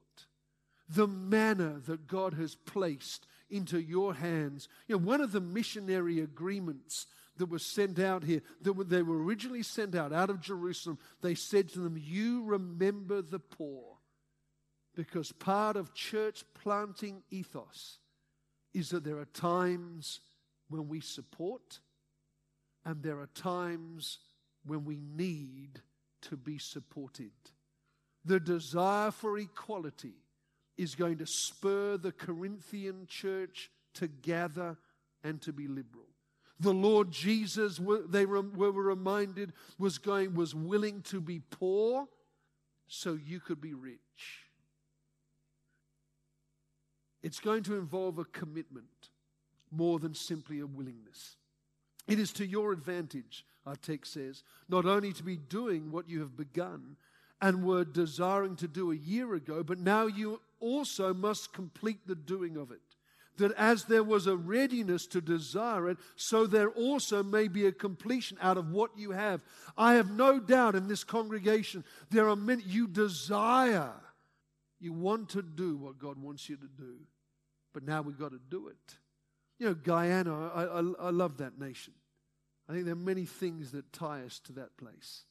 The 0.89 1.07
manner 1.07 1.80
that 1.88 2.07
God 2.07 2.34
has 2.36 2.55
placed 2.55 3.26
into 3.49 3.80
your 3.80 4.13
hands. 4.13 4.68
You 4.88 4.97
know, 4.97 5.05
one 5.05 5.22
of 5.22 5.32
the 5.32 5.41
missionary 5.41 6.20
agreements 6.20 7.07
that 7.38 7.49
was 7.49 7.66
sent 7.66 7.99
out 7.99 8.24
here, 8.24 8.41
that 8.61 8.89
they 8.89 9.01
were 9.01 9.24
originally 9.24 9.63
sent 9.63 9.95
out 9.95 10.13
out 10.13 10.30
of 10.30 10.41
Jerusalem, 10.41 10.99
they 11.22 11.36
said 11.36 11.70
to 11.70 11.80
them, 11.80 11.97
You 11.97 12.43
remember 12.43 13.22
the 13.22 13.39
poor. 13.39 13.97
Because 14.95 15.32
part 15.34 15.76
of 15.76 15.93
church 15.93 16.45
planting 16.53 17.24
ethos 17.30 17.99
is 18.74 18.89
that 18.89 19.03
there 19.03 19.18
are 19.18 19.26
times 19.26 20.22
when 20.70 20.88
we 20.88 21.01
support, 21.01 21.80
and 22.86 23.03
there 23.03 23.20
are 23.20 23.28
times 23.28 24.20
when 24.66 24.86
we 24.86 24.99
need 25.16 25.82
to 26.24 26.38
be 26.38 26.57
supported. 26.57 27.32
The 28.24 28.39
desire 28.39 29.11
for 29.11 29.38
equality 29.38 30.16
is 30.78 30.95
going 30.95 31.20
to 31.20 31.28
spur 31.28 31.97
the 31.97 32.11
Corinthian 32.11 33.05
church 33.07 33.70
to 33.93 34.07
gather 34.07 34.78
and 35.24 35.41
to 35.41 35.53
be 35.53 35.68
liberal. 35.68 36.07
The 36.59 36.74
Lord 36.74 37.11
Jesus, 37.11 37.80
they 38.09 38.26
were 38.26 38.41
reminded, 38.41 39.53
was 39.78 39.97
going, 39.97 40.34
was 40.34 40.55
willing 40.55 41.01
to 41.03 41.20
be 41.20 41.39
poor 41.39 42.07
so 42.88 43.13
you 43.13 43.39
could 43.39 43.59
be 43.59 43.74
rich. 43.74 43.99
It's 47.22 47.39
going 47.39 47.63
to 47.63 47.76
involve 47.76 48.20
a 48.20 48.26
commitment 48.26 49.09
more 49.72 49.99
than 49.99 50.13
simply 50.13 50.59
a 50.59 50.68
willingness. 50.68 51.38
It 52.07 52.20
is 52.20 52.32
to 52.34 52.45
your 52.45 52.72
advantage, 52.72 53.45
our 53.66 53.76
text 53.76 54.13
says, 54.13 54.43
not 54.70 54.86
only 54.86 55.11
to 55.13 55.24
be 55.24 55.38
doing 55.38 55.91
what 55.91 56.09
you 56.09 56.20
have 56.20 56.38
begun 56.38 56.97
and 57.41 57.66
were 57.66 57.84
desiring 57.84 58.55
to 58.57 58.68
do 58.68 58.91
a 58.91 58.95
year 58.95 59.34
ago, 59.34 59.63
but 59.63 59.80
now 59.80 60.05
you 60.05 60.39
also 60.59 61.13
must 61.13 61.53
complete 61.53 61.99
the 62.05 62.16
doing 62.16 62.57
of 62.57 62.72
it. 62.72 62.80
That 63.38 63.51
as 63.57 63.84
there 63.84 64.03
was 64.03 64.28
a 64.28 64.38
readiness 64.38 65.05
to 65.07 65.20
desire 65.20 65.89
it, 65.89 65.97
so 66.16 66.47
there 66.47 66.70
also 66.70 67.22
may 67.22 67.49
be 67.49 67.66
a 67.66 67.72
completion 67.72 68.38
out 68.39 68.57
of 68.57 68.72
what 68.72 68.91
you 68.97 69.11
have. 69.11 69.43
I 69.78 69.95
have 69.95 70.09
no 70.09 70.39
doubt 70.39 70.76
in 70.76 70.88
this 70.88 71.03
congregation, 71.03 71.84
there 72.11 72.30
are 72.30 72.36
many, 72.38 72.63
you 72.63 72.88
desire, 72.88 73.91
you 74.80 74.93
want 74.93 75.30
to 75.30 75.41
do 75.41 75.76
what 75.76 75.99
God 75.99 76.18
wants 76.18 76.47
you 76.47 76.55
to 76.55 76.70
do, 76.78 76.95
but 77.74 77.84
now 77.84 78.01
we've 78.01 78.18
got 78.18 78.32
to 78.32 78.39
do 78.49 78.70
it. 78.70 78.95
You 79.59 79.68
know, 79.68 79.74
Guyana, 79.74 80.49
I, 80.53 80.63
I, 80.63 81.07
I 81.07 81.09
love 81.09 81.38
that 81.38 81.59
nation. 81.59 81.93
I 82.68 82.74
think 82.74 82.86
there 82.86 82.93
are 82.93 82.97
many 82.97 83.26
things 83.26 83.72
that 83.72 83.93
tie 83.93 84.22
us 84.24 84.39
to 84.45 84.53
that 84.53 84.76
place. 84.78 85.24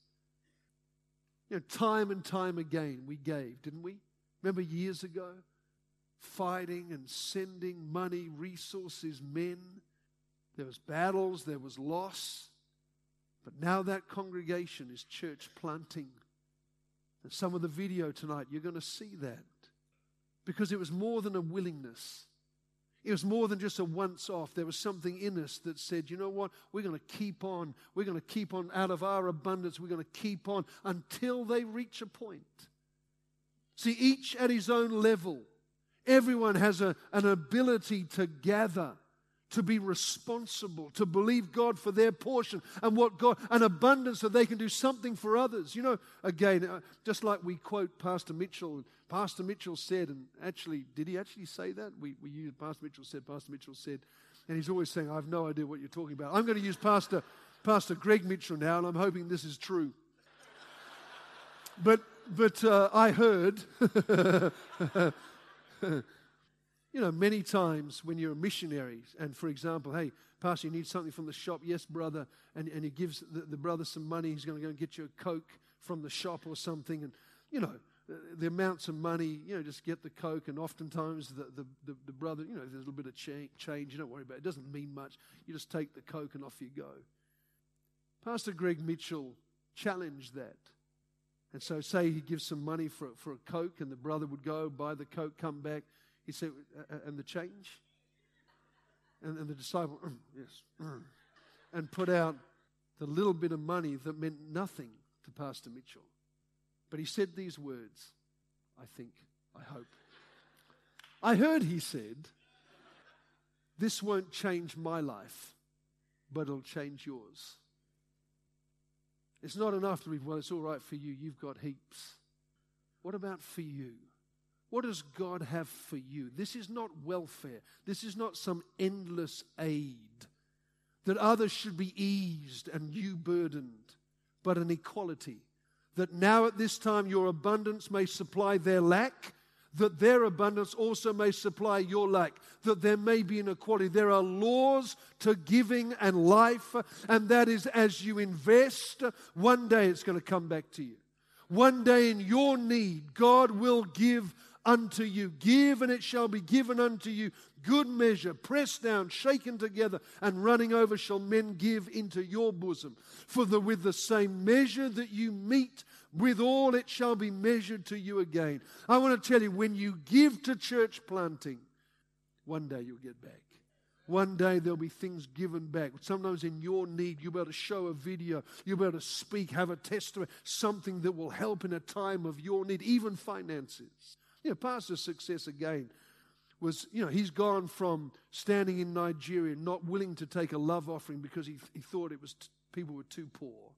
You 1.51 1.57
know, 1.57 1.63
time 1.69 2.11
and 2.11 2.25
time 2.25 2.59
again 2.59 3.05
we 3.07 3.17
gave, 3.17 3.63
didn't 3.63 3.83
we? 3.83 3.97
Remember 4.43 4.61
years 4.61 5.03
ago? 5.03 5.31
Fighting 6.19 6.93
and 6.93 7.09
sending 7.09 7.93
money, 7.93 8.29
resources, 8.35 9.21
men. 9.21 9.59
There 10.57 10.67
was 10.67 10.79
battles, 10.79 11.45
there 11.45 11.59
was 11.59 11.79
loss. 11.79 12.49
But 13.45 13.61
now 13.61 13.83
that 13.83 14.09
congregation 14.09 14.91
is 14.93 15.05
church 15.05 15.51
planting. 15.55 16.09
And 17.25 17.33
some 17.33 17.55
of 17.55 17.63
the 17.63 17.69
video 17.69 18.11
tonight, 18.11 18.47
you're 18.51 18.61
going 18.61 18.75
to 18.75 18.81
see 18.81 19.11
that. 19.21 19.39
Because 20.47 20.73
it 20.73 20.79
was 20.79 20.93
more 20.93 21.21
than 21.23 21.37
a 21.37 21.41
willingness. 21.41 22.27
It 23.05 23.11
was 23.11 23.25
more 23.25 23.49
than 23.49 23.59
just 23.59 23.79
a 23.79 23.85
once 23.85 24.31
off. 24.31 24.55
There 24.55 24.65
was 24.65 24.79
something 24.79 25.21
in 25.21 25.43
us 25.43 25.59
that 25.59 25.79
said, 25.79 26.11
you 26.11 26.17
know 26.17 26.31
what? 26.31 26.51
We're 26.73 26.83
going 26.83 26.99
to 26.99 27.17
keep 27.17 27.45
on. 27.45 27.75
We're 27.95 28.05
going 28.05 28.19
to 28.19 28.27
keep 28.27 28.55
on 28.55 28.71
out 28.75 28.91
of 28.91 29.03
our 29.03 29.29
abundance. 29.29 29.79
We're 29.79 29.89
going 29.89 30.03
to 30.03 30.21
keep 30.21 30.49
on 30.49 30.65
until 30.85 31.45
they 31.45 31.65
reach 31.65 32.01
a 32.01 32.07
point. 32.07 32.43
See, 33.77 33.93
each 33.93 34.35
at 34.37 34.49
his 34.49 34.71
own 34.71 34.91
level. 34.91 35.43
Everyone 36.07 36.55
has 36.55 36.81
a, 36.81 36.97
an 37.13 37.27
ability 37.27 38.05
to 38.15 38.27
gather, 38.27 38.93
to 39.55 39.63
be 39.63 39.79
responsible, 39.79 40.91
to 40.91 41.07
believe 41.07 41.53
God 41.53 41.79
for 41.79 41.93
their 41.93 42.11
portion 42.11 42.61
and 42.83 42.97
what 42.97 43.19
God, 43.19 43.39
an 43.51 43.63
abundance 43.63 44.21
so 44.21 44.29
they 44.29 44.47
can 44.47 44.59
do 44.59 44.69
something 44.69 45.15
for 45.15 45.37
others. 45.37 45.77
You 45.77 45.83
know, 45.83 45.99
again, 46.25 46.65
uh, 46.65 46.81
just 47.05 47.23
like 47.23 47.45
we 47.45 47.55
quote 47.55 47.97
Pastor 48.01 48.33
Mitchell, 48.33 48.83
Pastor 49.09 49.45
Mitchell 49.45 49.77
said, 49.77 50.09
and 50.09 50.25
actually, 50.43 50.87
did 50.97 51.07
he 51.07 51.17
actually 51.17 51.47
say 51.47 51.71
that? 51.71 51.93
We, 52.01 52.15
we 52.21 52.31
used 52.31 52.59
Pastor 52.59 52.85
Mitchell 52.85 53.05
said, 53.05 53.25
Pastor 53.25 53.53
Mitchell 53.53 53.75
said, 53.75 54.01
and 54.49 54.57
he's 54.57 54.69
always 54.69 54.91
saying, 54.91 55.09
I 55.09 55.15
have 55.15 55.29
no 55.29 55.47
idea 55.47 55.65
what 55.65 55.79
you're 55.79 55.89
talking 55.89 56.15
about. 56.15 56.35
I'm 56.35 56.47
going 56.47 56.59
to 56.59 56.65
use 56.65 56.77
Pastor, 56.77 57.23
Pastor 57.63 57.95
Greg 57.95 58.25
Mitchell 58.25 58.57
now, 58.57 58.79
and 58.79 58.89
I'm 58.89 58.97
hoping 58.97 59.29
this 59.29 59.45
is 59.45 59.57
true. 59.57 59.93
But, 61.83 62.03
but 62.29 62.63
uh, 62.63 62.89
I 62.93 63.11
heard, 63.11 63.61
you 66.95 67.01
know, 67.01 67.11
many 67.11 67.43
times 67.43 68.05
when 68.05 68.19
you're 68.19 68.33
a 68.33 68.37
missionary, 68.37 69.01
and 69.19 69.37
for 69.37 69.49
example, 69.49 69.93
hey, 69.93 70.13
Pastor, 70.41 70.69
you 70.69 70.73
need 70.73 70.87
something 70.87 71.11
from 71.11 71.27
the 71.27 71.33
shop. 71.33 71.63
Yes, 71.65 71.85
brother. 71.85 72.29
And, 72.55 72.69
and 72.69 72.85
he 72.85 72.91
gives 72.91 73.25
the, 73.33 73.41
the 73.41 73.57
brother 73.57 73.85
some 73.85 74.09
money. 74.09 74.31
He's 74.31 74.45
going 74.45 74.59
to 74.59 74.63
go 74.63 74.69
and 74.69 74.79
get 74.79 74.97
you 74.97 75.05
a 75.07 75.23
Coke 75.23 75.51
from 75.81 76.03
the 76.03 76.11
shop 76.11 76.47
or 76.47 76.55
something. 76.55 77.03
And, 77.03 77.13
you 77.51 77.61
know, 77.61 77.73
the, 78.07 78.21
the 78.37 78.47
amounts 78.47 78.87
of 78.87 78.95
money, 78.95 79.41
you 79.45 79.57
know, 79.57 79.63
just 79.63 79.83
get 79.85 80.05
the 80.05 80.11
Coke. 80.11 80.47
And 80.47 80.57
oftentimes 80.57 81.31
the, 81.31 81.45
the, 81.57 81.67
the, 81.85 81.97
the 82.07 82.13
brother, 82.13 82.45
you 82.45 82.55
know, 82.55 82.61
there's 82.61 82.75
a 82.75 82.79
little 82.79 82.93
bit 82.93 83.07
of 83.07 83.17
cha- 83.17 83.49
change. 83.59 83.93
You 83.93 83.99
don't 83.99 84.11
worry 84.11 84.23
about 84.23 84.35
it. 84.35 84.39
It 84.39 84.45
doesn't 84.45 84.73
mean 84.73 84.95
much. 84.95 85.19
You 85.47 85.55
just 85.55 85.73
take 85.73 85.95
the 85.95 86.03
Coke 86.03 86.37
and 86.37 86.45
off 86.45 86.55
you 86.61 86.69
go. 86.77 86.91
Pastor 88.25 88.53
Greg 88.53 88.81
Mitchell 88.81 89.33
challenged 89.75 90.37
that. 90.37 90.59
And 91.53 91.63
so, 91.63 91.81
say 91.81 92.11
he 92.11 92.21
gives 92.21 92.45
some 92.45 92.65
money 92.65 92.89
for, 92.89 93.11
for 93.17 93.33
a 93.33 93.51
Coke, 93.51 93.81
and 93.81 93.91
the 93.91 93.97
brother 93.97 94.27
would 94.27 94.45
go 94.45 94.69
buy 94.69 94.95
the 94.95 95.05
Coke, 95.05 95.39
come 95.39 95.61
back. 95.61 95.85
He 96.25 96.33
said, 96.33 96.53
"Uh, 96.77 96.95
uh, 96.95 96.99
and 97.07 97.19
the 97.19 97.23
change? 97.23 97.81
And, 99.23 99.39
and 99.39 99.49
the 99.49 99.55
disciple, 99.55 99.99
"Mm, 100.05 100.17
yes, 100.37 100.63
mm," 100.83 101.03
and 101.73 101.91
put 101.91 102.09
out 102.09 102.37
the 102.99 103.07
little 103.07 103.35
bit 103.35 103.53
of 103.53 103.61
money 103.61 103.97
that 103.97 104.19
meant 104.19 104.37
nothing 104.51 104.91
to 105.25 105.31
Pastor 105.31 105.71
Mitchell. 105.71 106.03
But 106.91 107.01
he 107.01 107.07
said 107.07 107.35
these 107.35 107.59
words, 107.59 108.13
I 108.81 108.85
think, 108.97 109.11
I 109.57 109.63
hope. 109.63 109.87
I 111.23 111.35
heard 111.35 111.63
he 111.63 111.81
said, 111.81 112.29
This 113.79 114.03
won't 114.03 114.31
change 114.31 114.77
my 114.77 115.01
life, 115.01 115.55
but 116.33 116.43
it'll 116.43 116.61
change 116.61 117.07
yours. 117.07 117.57
It's 119.43 119.57
not 119.57 119.75
enough 119.75 120.05
to 120.05 120.11
be, 120.11 120.19
well, 120.19 120.39
it's 120.39 120.53
all 120.53 120.61
right 120.61 120.83
for 120.83 120.95
you, 120.95 121.13
you've 121.13 121.41
got 121.41 121.59
heaps. 121.59 122.15
What 123.03 123.15
about 123.15 123.43
for 123.43 123.61
you? 123.61 123.93
What 124.75 124.83
does 124.83 125.03
God 125.03 125.43
have 125.43 125.69
for 125.69 125.99
you? 125.99 126.31
This 126.37 126.57
is 126.57 126.69
not 126.69 126.91
welfare. 127.05 127.61
This 127.87 128.03
is 128.03 128.17
not 128.17 128.37
some 128.37 128.65
endless 128.77 129.45
aid 129.57 129.95
that 131.05 131.17
others 131.17 131.53
should 131.53 131.77
be 131.77 131.93
eased 131.95 132.67
and 132.67 132.91
you 132.91 133.15
burdened, 133.15 133.95
but 134.43 134.59
an 134.59 134.73
equality. 134.73 135.37
That 135.95 136.13
now 136.13 136.47
at 136.47 136.59
this 136.59 136.77
time 136.77 137.07
your 137.07 137.27
abundance 137.27 137.89
may 137.89 138.05
supply 138.05 138.59
their 138.59 138.81
lack, 138.81 139.35
that 139.75 140.01
their 140.01 140.25
abundance 140.25 140.75
also 140.75 141.13
may 141.13 141.31
supply 141.31 141.79
your 141.79 142.09
lack, 142.09 142.33
that 142.65 142.83
there 142.83 142.97
may 142.97 143.23
be 143.23 143.39
an 143.39 143.47
equality. 143.47 143.87
There 143.87 144.11
are 144.11 144.25
laws 144.25 144.97
to 145.21 145.37
giving 145.37 145.95
and 146.01 146.27
life, 146.27 146.75
and 147.09 147.29
that 147.29 147.49
is 147.49 147.67
as 147.67 148.05
you 148.05 148.19
invest, 148.19 149.05
one 149.35 149.69
day 149.69 149.87
it's 149.87 150.03
going 150.03 150.19
to 150.19 150.25
come 150.25 150.49
back 150.49 150.73
to 150.73 150.83
you. 150.83 150.97
One 151.49 151.85
day 151.85 152.11
in 152.11 152.19
your 152.19 152.57
need, 152.57 153.15
God 153.15 153.53
will 153.53 153.85
give 153.85 154.35
unto 154.67 155.05
you. 155.05 155.31
Give, 155.31 155.83
and 155.83 155.91
it 155.91 156.03
shall 156.03 156.29
be 156.29 156.41
given 156.41 156.81
unto 156.81 157.11
you. 157.11 157.31
Good 157.63 157.89
measure, 157.89 158.35
pressed 158.35 158.83
down, 158.83 159.09
shaken 159.09 159.59
together, 159.59 160.01
and 160.21 160.45
running 160.45 160.73
over 160.73 160.97
shall 160.97 161.19
men 161.19 161.55
give 161.55 161.89
into 161.89 162.23
your 162.23 162.53
bosom. 162.53 162.97
For 163.27 163.45
the, 163.45 163.61
with 163.61 163.83
the 163.83 163.93
same 163.93 164.45
measure 164.45 164.89
that 164.89 165.11
you 165.11 165.33
meet, 165.33 165.85
with 166.13 166.41
all 166.41 166.75
it 166.75 166.89
shall 166.89 167.17
be 167.17 167.31
measured 167.31 167.87
to 167.87 167.99
you 167.99 168.21
again. 168.21 168.61
I 168.89 168.99
want 168.99 169.23
to 169.23 169.29
tell 169.29 169.43
you, 169.43 169.51
when 169.51 169.75
you 169.75 169.99
give 170.05 170.43
to 170.43 170.57
church 170.57 171.01
planting, 171.07 171.59
one 172.45 172.69
day 172.69 172.83
you'll 172.83 172.99
get 172.99 173.21
back. 173.23 173.41
One 174.07 174.37
day 174.37 174.59
there'll 174.59 174.77
be 174.77 174.91
things 174.91 175.27
given 175.27 175.67
back. 175.67 175.93
Sometimes 176.03 176.45
in 176.45 176.61
your 176.61 176.87
need, 176.87 177.23
you'll 177.23 177.33
be 177.33 177.39
able 177.39 177.47
to 177.47 177.53
show 177.53 177.87
a 177.87 177.95
video, 177.95 178.43
you'll 178.67 178.77
be 178.77 178.85
able 178.85 178.99
to 178.99 179.05
speak, 179.05 179.51
have 179.53 179.71
a 179.71 179.77
testimony, 179.77 180.31
something 180.43 181.01
that 181.01 181.13
will 181.13 181.31
help 181.31 181.65
in 181.65 181.73
a 181.73 181.81
time 181.81 182.27
of 182.27 182.39
your 182.39 182.67
need, 182.67 182.83
even 182.83 183.17
finances. 183.17 184.19
You 184.45 184.51
know, 184.51 184.55
Pastor 184.55 184.97
Success 184.97 185.47
again 185.47 185.91
was, 186.61 186.87
you 186.93 187.03
know, 187.03 187.11
he's 187.11 187.31
gone 187.31 187.67
from 187.67 188.13
standing 188.31 188.79
in 188.79 188.93
Nigeria, 188.93 189.57
not 189.57 189.85
willing 189.85 190.15
to 190.17 190.27
take 190.27 190.53
a 190.53 190.59
love 190.59 190.89
offering 190.89 191.21
because 191.21 191.47
he, 191.47 191.57
he 191.73 191.81
thought 191.81 192.13
it 192.13 192.21
was 192.21 192.35
t- 192.35 192.49
people 192.73 192.95
were 192.95 193.05
too 193.05 193.29
poor, 193.33 193.73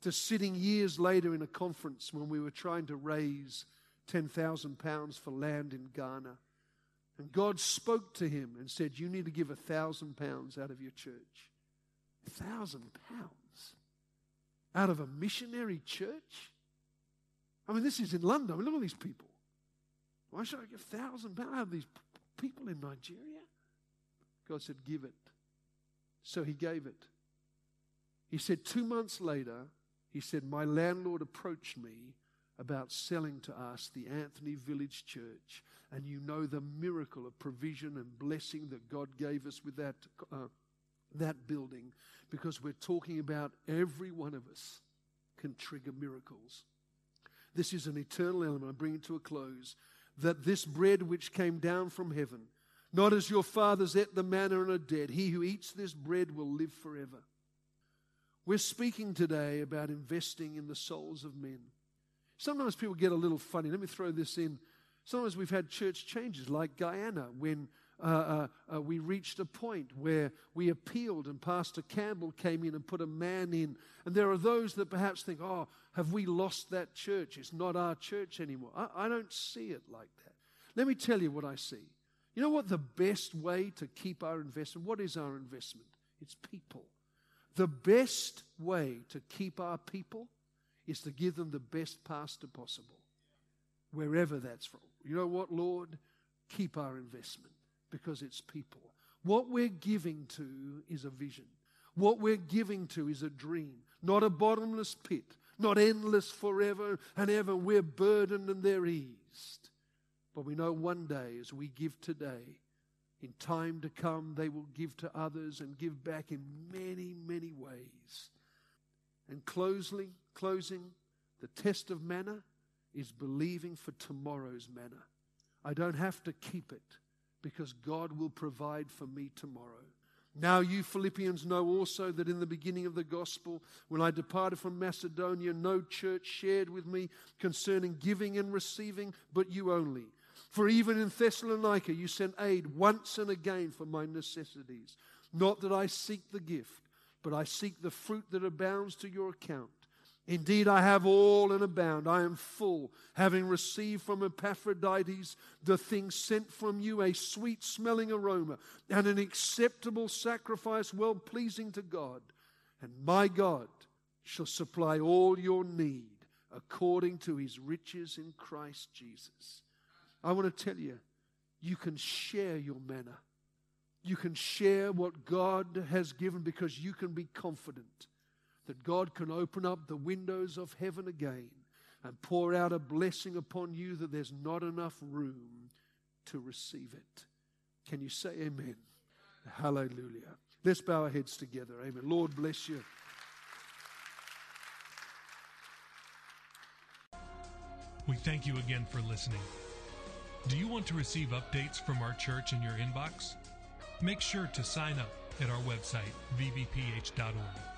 to 0.00 0.10
sitting 0.10 0.54
years 0.54 0.98
later 0.98 1.34
in 1.34 1.42
a 1.42 1.46
conference 1.46 2.12
when 2.12 2.28
we 2.28 2.40
were 2.40 2.50
trying 2.50 2.86
to 2.86 2.96
raise 2.96 3.66
10,000 4.08 4.78
pounds 4.78 5.18
for 5.18 5.30
land 5.30 5.72
in 5.74 5.88
Ghana. 5.94 6.38
And 7.18 7.32
God 7.32 7.60
spoke 7.60 8.14
to 8.14 8.28
him 8.28 8.56
and 8.58 8.70
said, 8.70 8.98
You 8.98 9.08
need 9.08 9.24
to 9.26 9.30
give 9.30 9.50
a 9.50 9.56
thousand 9.56 10.16
pounds 10.16 10.56
out 10.56 10.70
of 10.70 10.80
your 10.80 10.92
church. 10.92 11.50
A 12.26 12.30
thousand 12.30 12.90
pounds? 13.08 13.74
Out 14.74 14.88
of 14.88 15.00
a 15.00 15.06
missionary 15.06 15.80
church? 15.84 16.52
I 17.68 17.72
mean, 17.72 17.82
this 17.82 18.00
is 18.00 18.14
in 18.14 18.22
London. 18.22 18.54
I 18.54 18.56
mean, 18.56 18.64
look 18.64 18.74
at 18.74 18.80
these 18.80 18.94
people. 18.94 19.27
Why 20.30 20.44
should 20.44 20.60
I 20.60 20.66
give 20.70 20.80
a 20.80 20.96
thousand 20.96 21.36
pounds 21.36 21.62
of 21.62 21.70
these 21.70 21.86
people 22.36 22.68
in 22.68 22.80
Nigeria? 22.80 23.40
God 24.48 24.62
said, 24.62 24.76
Give 24.86 25.04
it. 25.04 25.14
So 26.22 26.44
he 26.44 26.52
gave 26.52 26.86
it. 26.86 27.06
He 28.28 28.38
said, 28.38 28.64
Two 28.64 28.84
months 28.84 29.20
later, 29.20 29.66
he 30.10 30.20
said, 30.20 30.44
My 30.44 30.64
landlord 30.64 31.22
approached 31.22 31.78
me 31.78 32.14
about 32.58 32.90
selling 32.90 33.40
to 33.40 33.52
us 33.52 33.90
the 33.94 34.06
Anthony 34.08 34.54
Village 34.54 35.06
Church. 35.06 35.62
And 35.90 36.04
you 36.06 36.20
know 36.20 36.44
the 36.44 36.60
miracle 36.60 37.26
of 37.26 37.38
provision 37.38 37.96
and 37.96 38.18
blessing 38.18 38.68
that 38.70 38.90
God 38.90 39.16
gave 39.16 39.46
us 39.46 39.62
with 39.64 39.76
that, 39.76 39.94
uh, 40.30 40.48
that 41.14 41.46
building 41.46 41.92
because 42.30 42.62
we're 42.62 42.72
talking 42.72 43.18
about 43.20 43.52
every 43.66 44.10
one 44.10 44.34
of 44.34 44.46
us 44.48 44.80
can 45.38 45.54
trigger 45.54 45.92
miracles. 45.98 46.64
This 47.54 47.72
is 47.72 47.86
an 47.86 47.96
eternal 47.96 48.44
element. 48.44 48.66
I 48.68 48.72
bring 48.72 48.94
it 48.94 49.04
to 49.04 49.16
a 49.16 49.20
close. 49.20 49.76
That 50.20 50.44
this 50.44 50.64
bread 50.64 51.02
which 51.02 51.32
came 51.32 51.58
down 51.58 51.90
from 51.90 52.10
heaven, 52.10 52.42
not 52.92 53.12
as 53.12 53.30
your 53.30 53.42
fathers 53.42 53.94
ate 53.94 54.14
the 54.14 54.22
manna 54.22 54.60
and 54.60 54.70
are 54.70 54.78
dead, 54.78 55.10
he 55.10 55.28
who 55.30 55.42
eats 55.42 55.72
this 55.72 55.92
bread 55.92 56.34
will 56.34 56.50
live 56.50 56.72
forever. 56.72 57.22
We're 58.46 58.58
speaking 58.58 59.14
today 59.14 59.60
about 59.60 59.90
investing 59.90 60.56
in 60.56 60.68
the 60.68 60.74
souls 60.74 61.24
of 61.24 61.36
men. 61.36 61.60
Sometimes 62.38 62.76
people 62.76 62.94
get 62.94 63.12
a 63.12 63.16
little 63.16 63.38
funny. 63.38 63.70
Let 63.70 63.80
me 63.80 63.86
throw 63.86 64.10
this 64.10 64.38
in. 64.38 64.58
Sometimes 65.04 65.36
we've 65.36 65.50
had 65.50 65.68
church 65.68 66.06
changes, 66.06 66.48
like 66.48 66.76
Guyana, 66.76 67.28
when 67.38 67.68
uh, 68.00 68.46
uh, 68.72 68.80
we 68.80 68.98
reached 68.98 69.40
a 69.40 69.44
point 69.44 69.90
where 69.96 70.32
we 70.54 70.68
appealed 70.68 71.26
and 71.26 71.40
Pastor 71.40 71.82
Campbell 71.82 72.32
came 72.32 72.62
in 72.62 72.74
and 72.74 72.86
put 72.86 73.00
a 73.00 73.06
man 73.06 73.52
in. 73.52 73.76
And 74.04 74.14
there 74.14 74.30
are 74.30 74.36
those 74.36 74.74
that 74.74 74.90
perhaps 74.90 75.22
think, 75.24 75.40
oh, 75.42 75.68
have 75.94 76.12
we 76.12 76.26
lost 76.26 76.70
that 76.70 76.94
church? 76.94 77.38
It's 77.38 77.52
not 77.52 77.74
our 77.74 77.96
church 77.96 78.40
anymore. 78.40 78.70
I, 78.76 78.88
I 78.96 79.08
don't 79.08 79.32
see 79.32 79.68
it 79.68 79.82
like 79.90 80.08
that. 80.24 80.34
Let 80.76 80.86
me 80.86 80.94
tell 80.94 81.20
you 81.20 81.30
what 81.30 81.44
I 81.44 81.56
see. 81.56 81.90
You 82.34 82.42
know 82.42 82.50
what 82.50 82.68
the 82.68 82.78
best 82.78 83.34
way 83.34 83.72
to 83.76 83.88
keep 83.88 84.22
our 84.22 84.40
investment? 84.40 84.86
What 84.86 85.00
is 85.00 85.16
our 85.16 85.36
investment? 85.36 85.88
It's 86.20 86.36
people. 86.50 86.84
The 87.56 87.66
best 87.66 88.44
way 88.60 89.00
to 89.08 89.20
keep 89.28 89.58
our 89.58 89.78
people 89.78 90.28
is 90.86 91.00
to 91.00 91.10
give 91.10 91.34
them 91.34 91.50
the 91.50 91.58
best 91.58 92.04
pastor 92.04 92.46
possible, 92.46 93.00
wherever 93.92 94.38
that's 94.38 94.66
from. 94.66 94.80
You 95.04 95.16
know 95.16 95.26
what, 95.26 95.52
Lord? 95.52 95.98
Keep 96.48 96.78
our 96.78 96.96
investment 96.96 97.52
because 97.90 98.22
it's 98.22 98.40
people. 98.40 98.80
What 99.22 99.48
we're 99.48 99.68
giving 99.68 100.26
to 100.36 100.82
is 100.88 101.04
a 101.04 101.10
vision. 101.10 101.44
What 101.94 102.20
we're 102.20 102.36
giving 102.36 102.86
to 102.88 103.08
is 103.08 103.22
a 103.22 103.30
dream, 103.30 103.74
not 104.02 104.22
a 104.22 104.30
bottomless 104.30 104.94
pit, 104.94 105.36
not 105.58 105.78
endless 105.78 106.30
forever 106.30 106.98
and 107.16 107.30
ever. 107.30 107.56
We're 107.56 107.82
burdened 107.82 108.48
and 108.48 108.62
they're 108.62 108.86
eased. 108.86 109.70
But 110.34 110.44
we 110.44 110.54
know 110.54 110.72
one 110.72 111.06
day 111.06 111.38
as 111.40 111.52
we 111.52 111.68
give 111.68 112.00
today, 112.00 112.60
in 113.20 113.34
time 113.40 113.80
to 113.80 113.88
come, 113.88 114.34
they 114.36 114.48
will 114.48 114.68
give 114.74 114.96
to 114.98 115.10
others 115.12 115.60
and 115.60 115.76
give 115.76 116.04
back 116.04 116.30
in 116.30 116.44
many, 116.72 117.14
many 117.26 117.52
ways. 117.52 118.30
And 119.28 119.44
closely, 119.44 120.10
closing, 120.34 120.92
the 121.40 121.48
test 121.48 121.90
of 121.90 122.02
manna 122.02 122.44
is 122.94 123.10
believing 123.10 123.74
for 123.74 123.90
tomorrow's 123.92 124.68
manna. 124.72 125.02
I 125.64 125.74
don't 125.74 125.96
have 125.96 126.22
to 126.22 126.32
keep 126.32 126.72
it 126.72 126.98
because 127.42 127.72
God 127.72 128.12
will 128.12 128.30
provide 128.30 128.90
for 128.90 129.06
me 129.06 129.30
tomorrow. 129.34 129.84
Now, 130.40 130.60
you 130.60 130.82
Philippians 130.82 131.46
know 131.46 131.66
also 131.66 132.12
that 132.12 132.28
in 132.28 132.38
the 132.38 132.46
beginning 132.46 132.86
of 132.86 132.94
the 132.94 133.04
gospel, 133.04 133.62
when 133.88 134.00
I 134.00 134.10
departed 134.10 134.58
from 134.58 134.78
Macedonia, 134.78 135.52
no 135.52 135.80
church 135.80 136.26
shared 136.26 136.70
with 136.70 136.86
me 136.86 137.08
concerning 137.40 137.96
giving 137.98 138.38
and 138.38 138.52
receiving, 138.52 139.14
but 139.32 139.50
you 139.50 139.72
only. 139.72 140.04
For 140.50 140.68
even 140.68 141.00
in 141.00 141.10
Thessalonica, 141.16 141.92
you 141.92 142.06
sent 142.06 142.34
aid 142.38 142.76
once 142.76 143.18
and 143.18 143.30
again 143.30 143.70
for 143.70 143.84
my 143.84 144.06
necessities. 144.06 144.96
Not 145.32 145.60
that 145.62 145.72
I 145.72 145.86
seek 145.86 146.30
the 146.30 146.40
gift, 146.40 146.88
but 147.22 147.34
I 147.34 147.44
seek 147.44 147.82
the 147.82 147.90
fruit 147.90 148.24
that 148.30 148.44
abounds 148.44 148.94
to 148.96 149.08
your 149.08 149.30
account. 149.30 149.70
Indeed, 150.28 150.68
I 150.68 150.82
have 150.82 151.06
all 151.06 151.52
and 151.52 151.64
abound. 151.64 152.06
I 152.06 152.20
am 152.20 152.36
full, 152.36 152.92
having 153.14 153.46
received 153.46 154.02
from 154.02 154.22
Epaphroditus 154.22 155.36
the 155.62 155.78
thing 155.78 156.10
sent 156.10 156.52
from 156.52 156.82
you, 156.82 157.00
a 157.00 157.14
sweet 157.14 157.64
smelling 157.64 158.12
aroma 158.12 158.58
and 158.90 159.06
an 159.06 159.18
acceptable 159.18 160.06
sacrifice, 160.06 160.92
well 160.92 161.14
pleasing 161.14 161.72
to 161.72 161.82
God. 161.82 162.20
And 162.82 162.92
my 163.02 163.26
God 163.26 163.68
shall 164.22 164.44
supply 164.44 164.98
all 164.98 165.38
your 165.38 165.64
need 165.64 166.26
according 166.54 167.18
to 167.18 167.36
his 167.36 167.58
riches 167.58 168.18
in 168.18 168.34
Christ 168.36 168.92
Jesus. 168.92 169.62
I 170.22 170.32
want 170.32 170.54
to 170.54 170.64
tell 170.64 170.76
you, 170.76 170.98
you 171.62 171.74
can 171.74 171.96
share 171.96 172.58
your 172.58 172.80
manna. 172.86 173.16
You 174.02 174.16
can 174.16 174.34
share 174.34 174.92
what 174.92 175.24
God 175.24 175.86
has 175.90 176.12
given 176.12 176.42
because 176.42 176.78
you 176.78 176.92
can 176.92 177.08
be 177.08 177.28
confident 177.32 178.08
that 178.68 178.82
God 178.82 179.14
can 179.14 179.30
open 179.30 179.64
up 179.66 179.88
the 179.88 179.96
windows 179.96 180.58
of 180.58 180.76
heaven 180.78 181.08
again 181.08 181.48
and 182.04 182.20
pour 182.20 182.54
out 182.54 182.72
a 182.72 182.78
blessing 182.78 183.34
upon 183.34 183.72
you 183.72 183.96
that 183.96 184.12
there's 184.12 184.32
not 184.42 184.62
enough 184.62 184.94
room 185.00 185.70
to 186.26 186.38
receive 186.38 186.92
it. 186.92 187.24
Can 187.88 188.02
you 188.02 188.10
say 188.10 188.28
amen? 188.40 188.76
Hallelujah. 189.54 190.36
Let's 190.64 190.82
bow 190.82 191.04
our 191.04 191.08
heads 191.08 191.36
together. 191.38 191.74
Amen. 191.80 192.02
Lord 192.02 192.36
bless 192.36 192.68
you. 192.68 192.84
We 198.06 198.16
thank 198.16 198.46
you 198.46 198.56
again 198.58 198.86
for 198.90 199.00
listening. 199.00 199.40
Do 200.48 200.58
you 200.58 200.68
want 200.68 200.86
to 200.88 200.94
receive 200.94 201.28
updates 201.28 201.80
from 201.80 202.02
our 202.02 202.12
church 202.14 202.52
in 202.52 202.62
your 202.62 202.72
inbox? 202.72 203.34
Make 204.02 204.20
sure 204.20 204.48
to 204.52 204.62
sign 204.62 204.98
up 204.98 205.10
at 205.40 205.48
our 205.48 205.60
website, 205.62 206.12
vbph.org. 206.38 207.77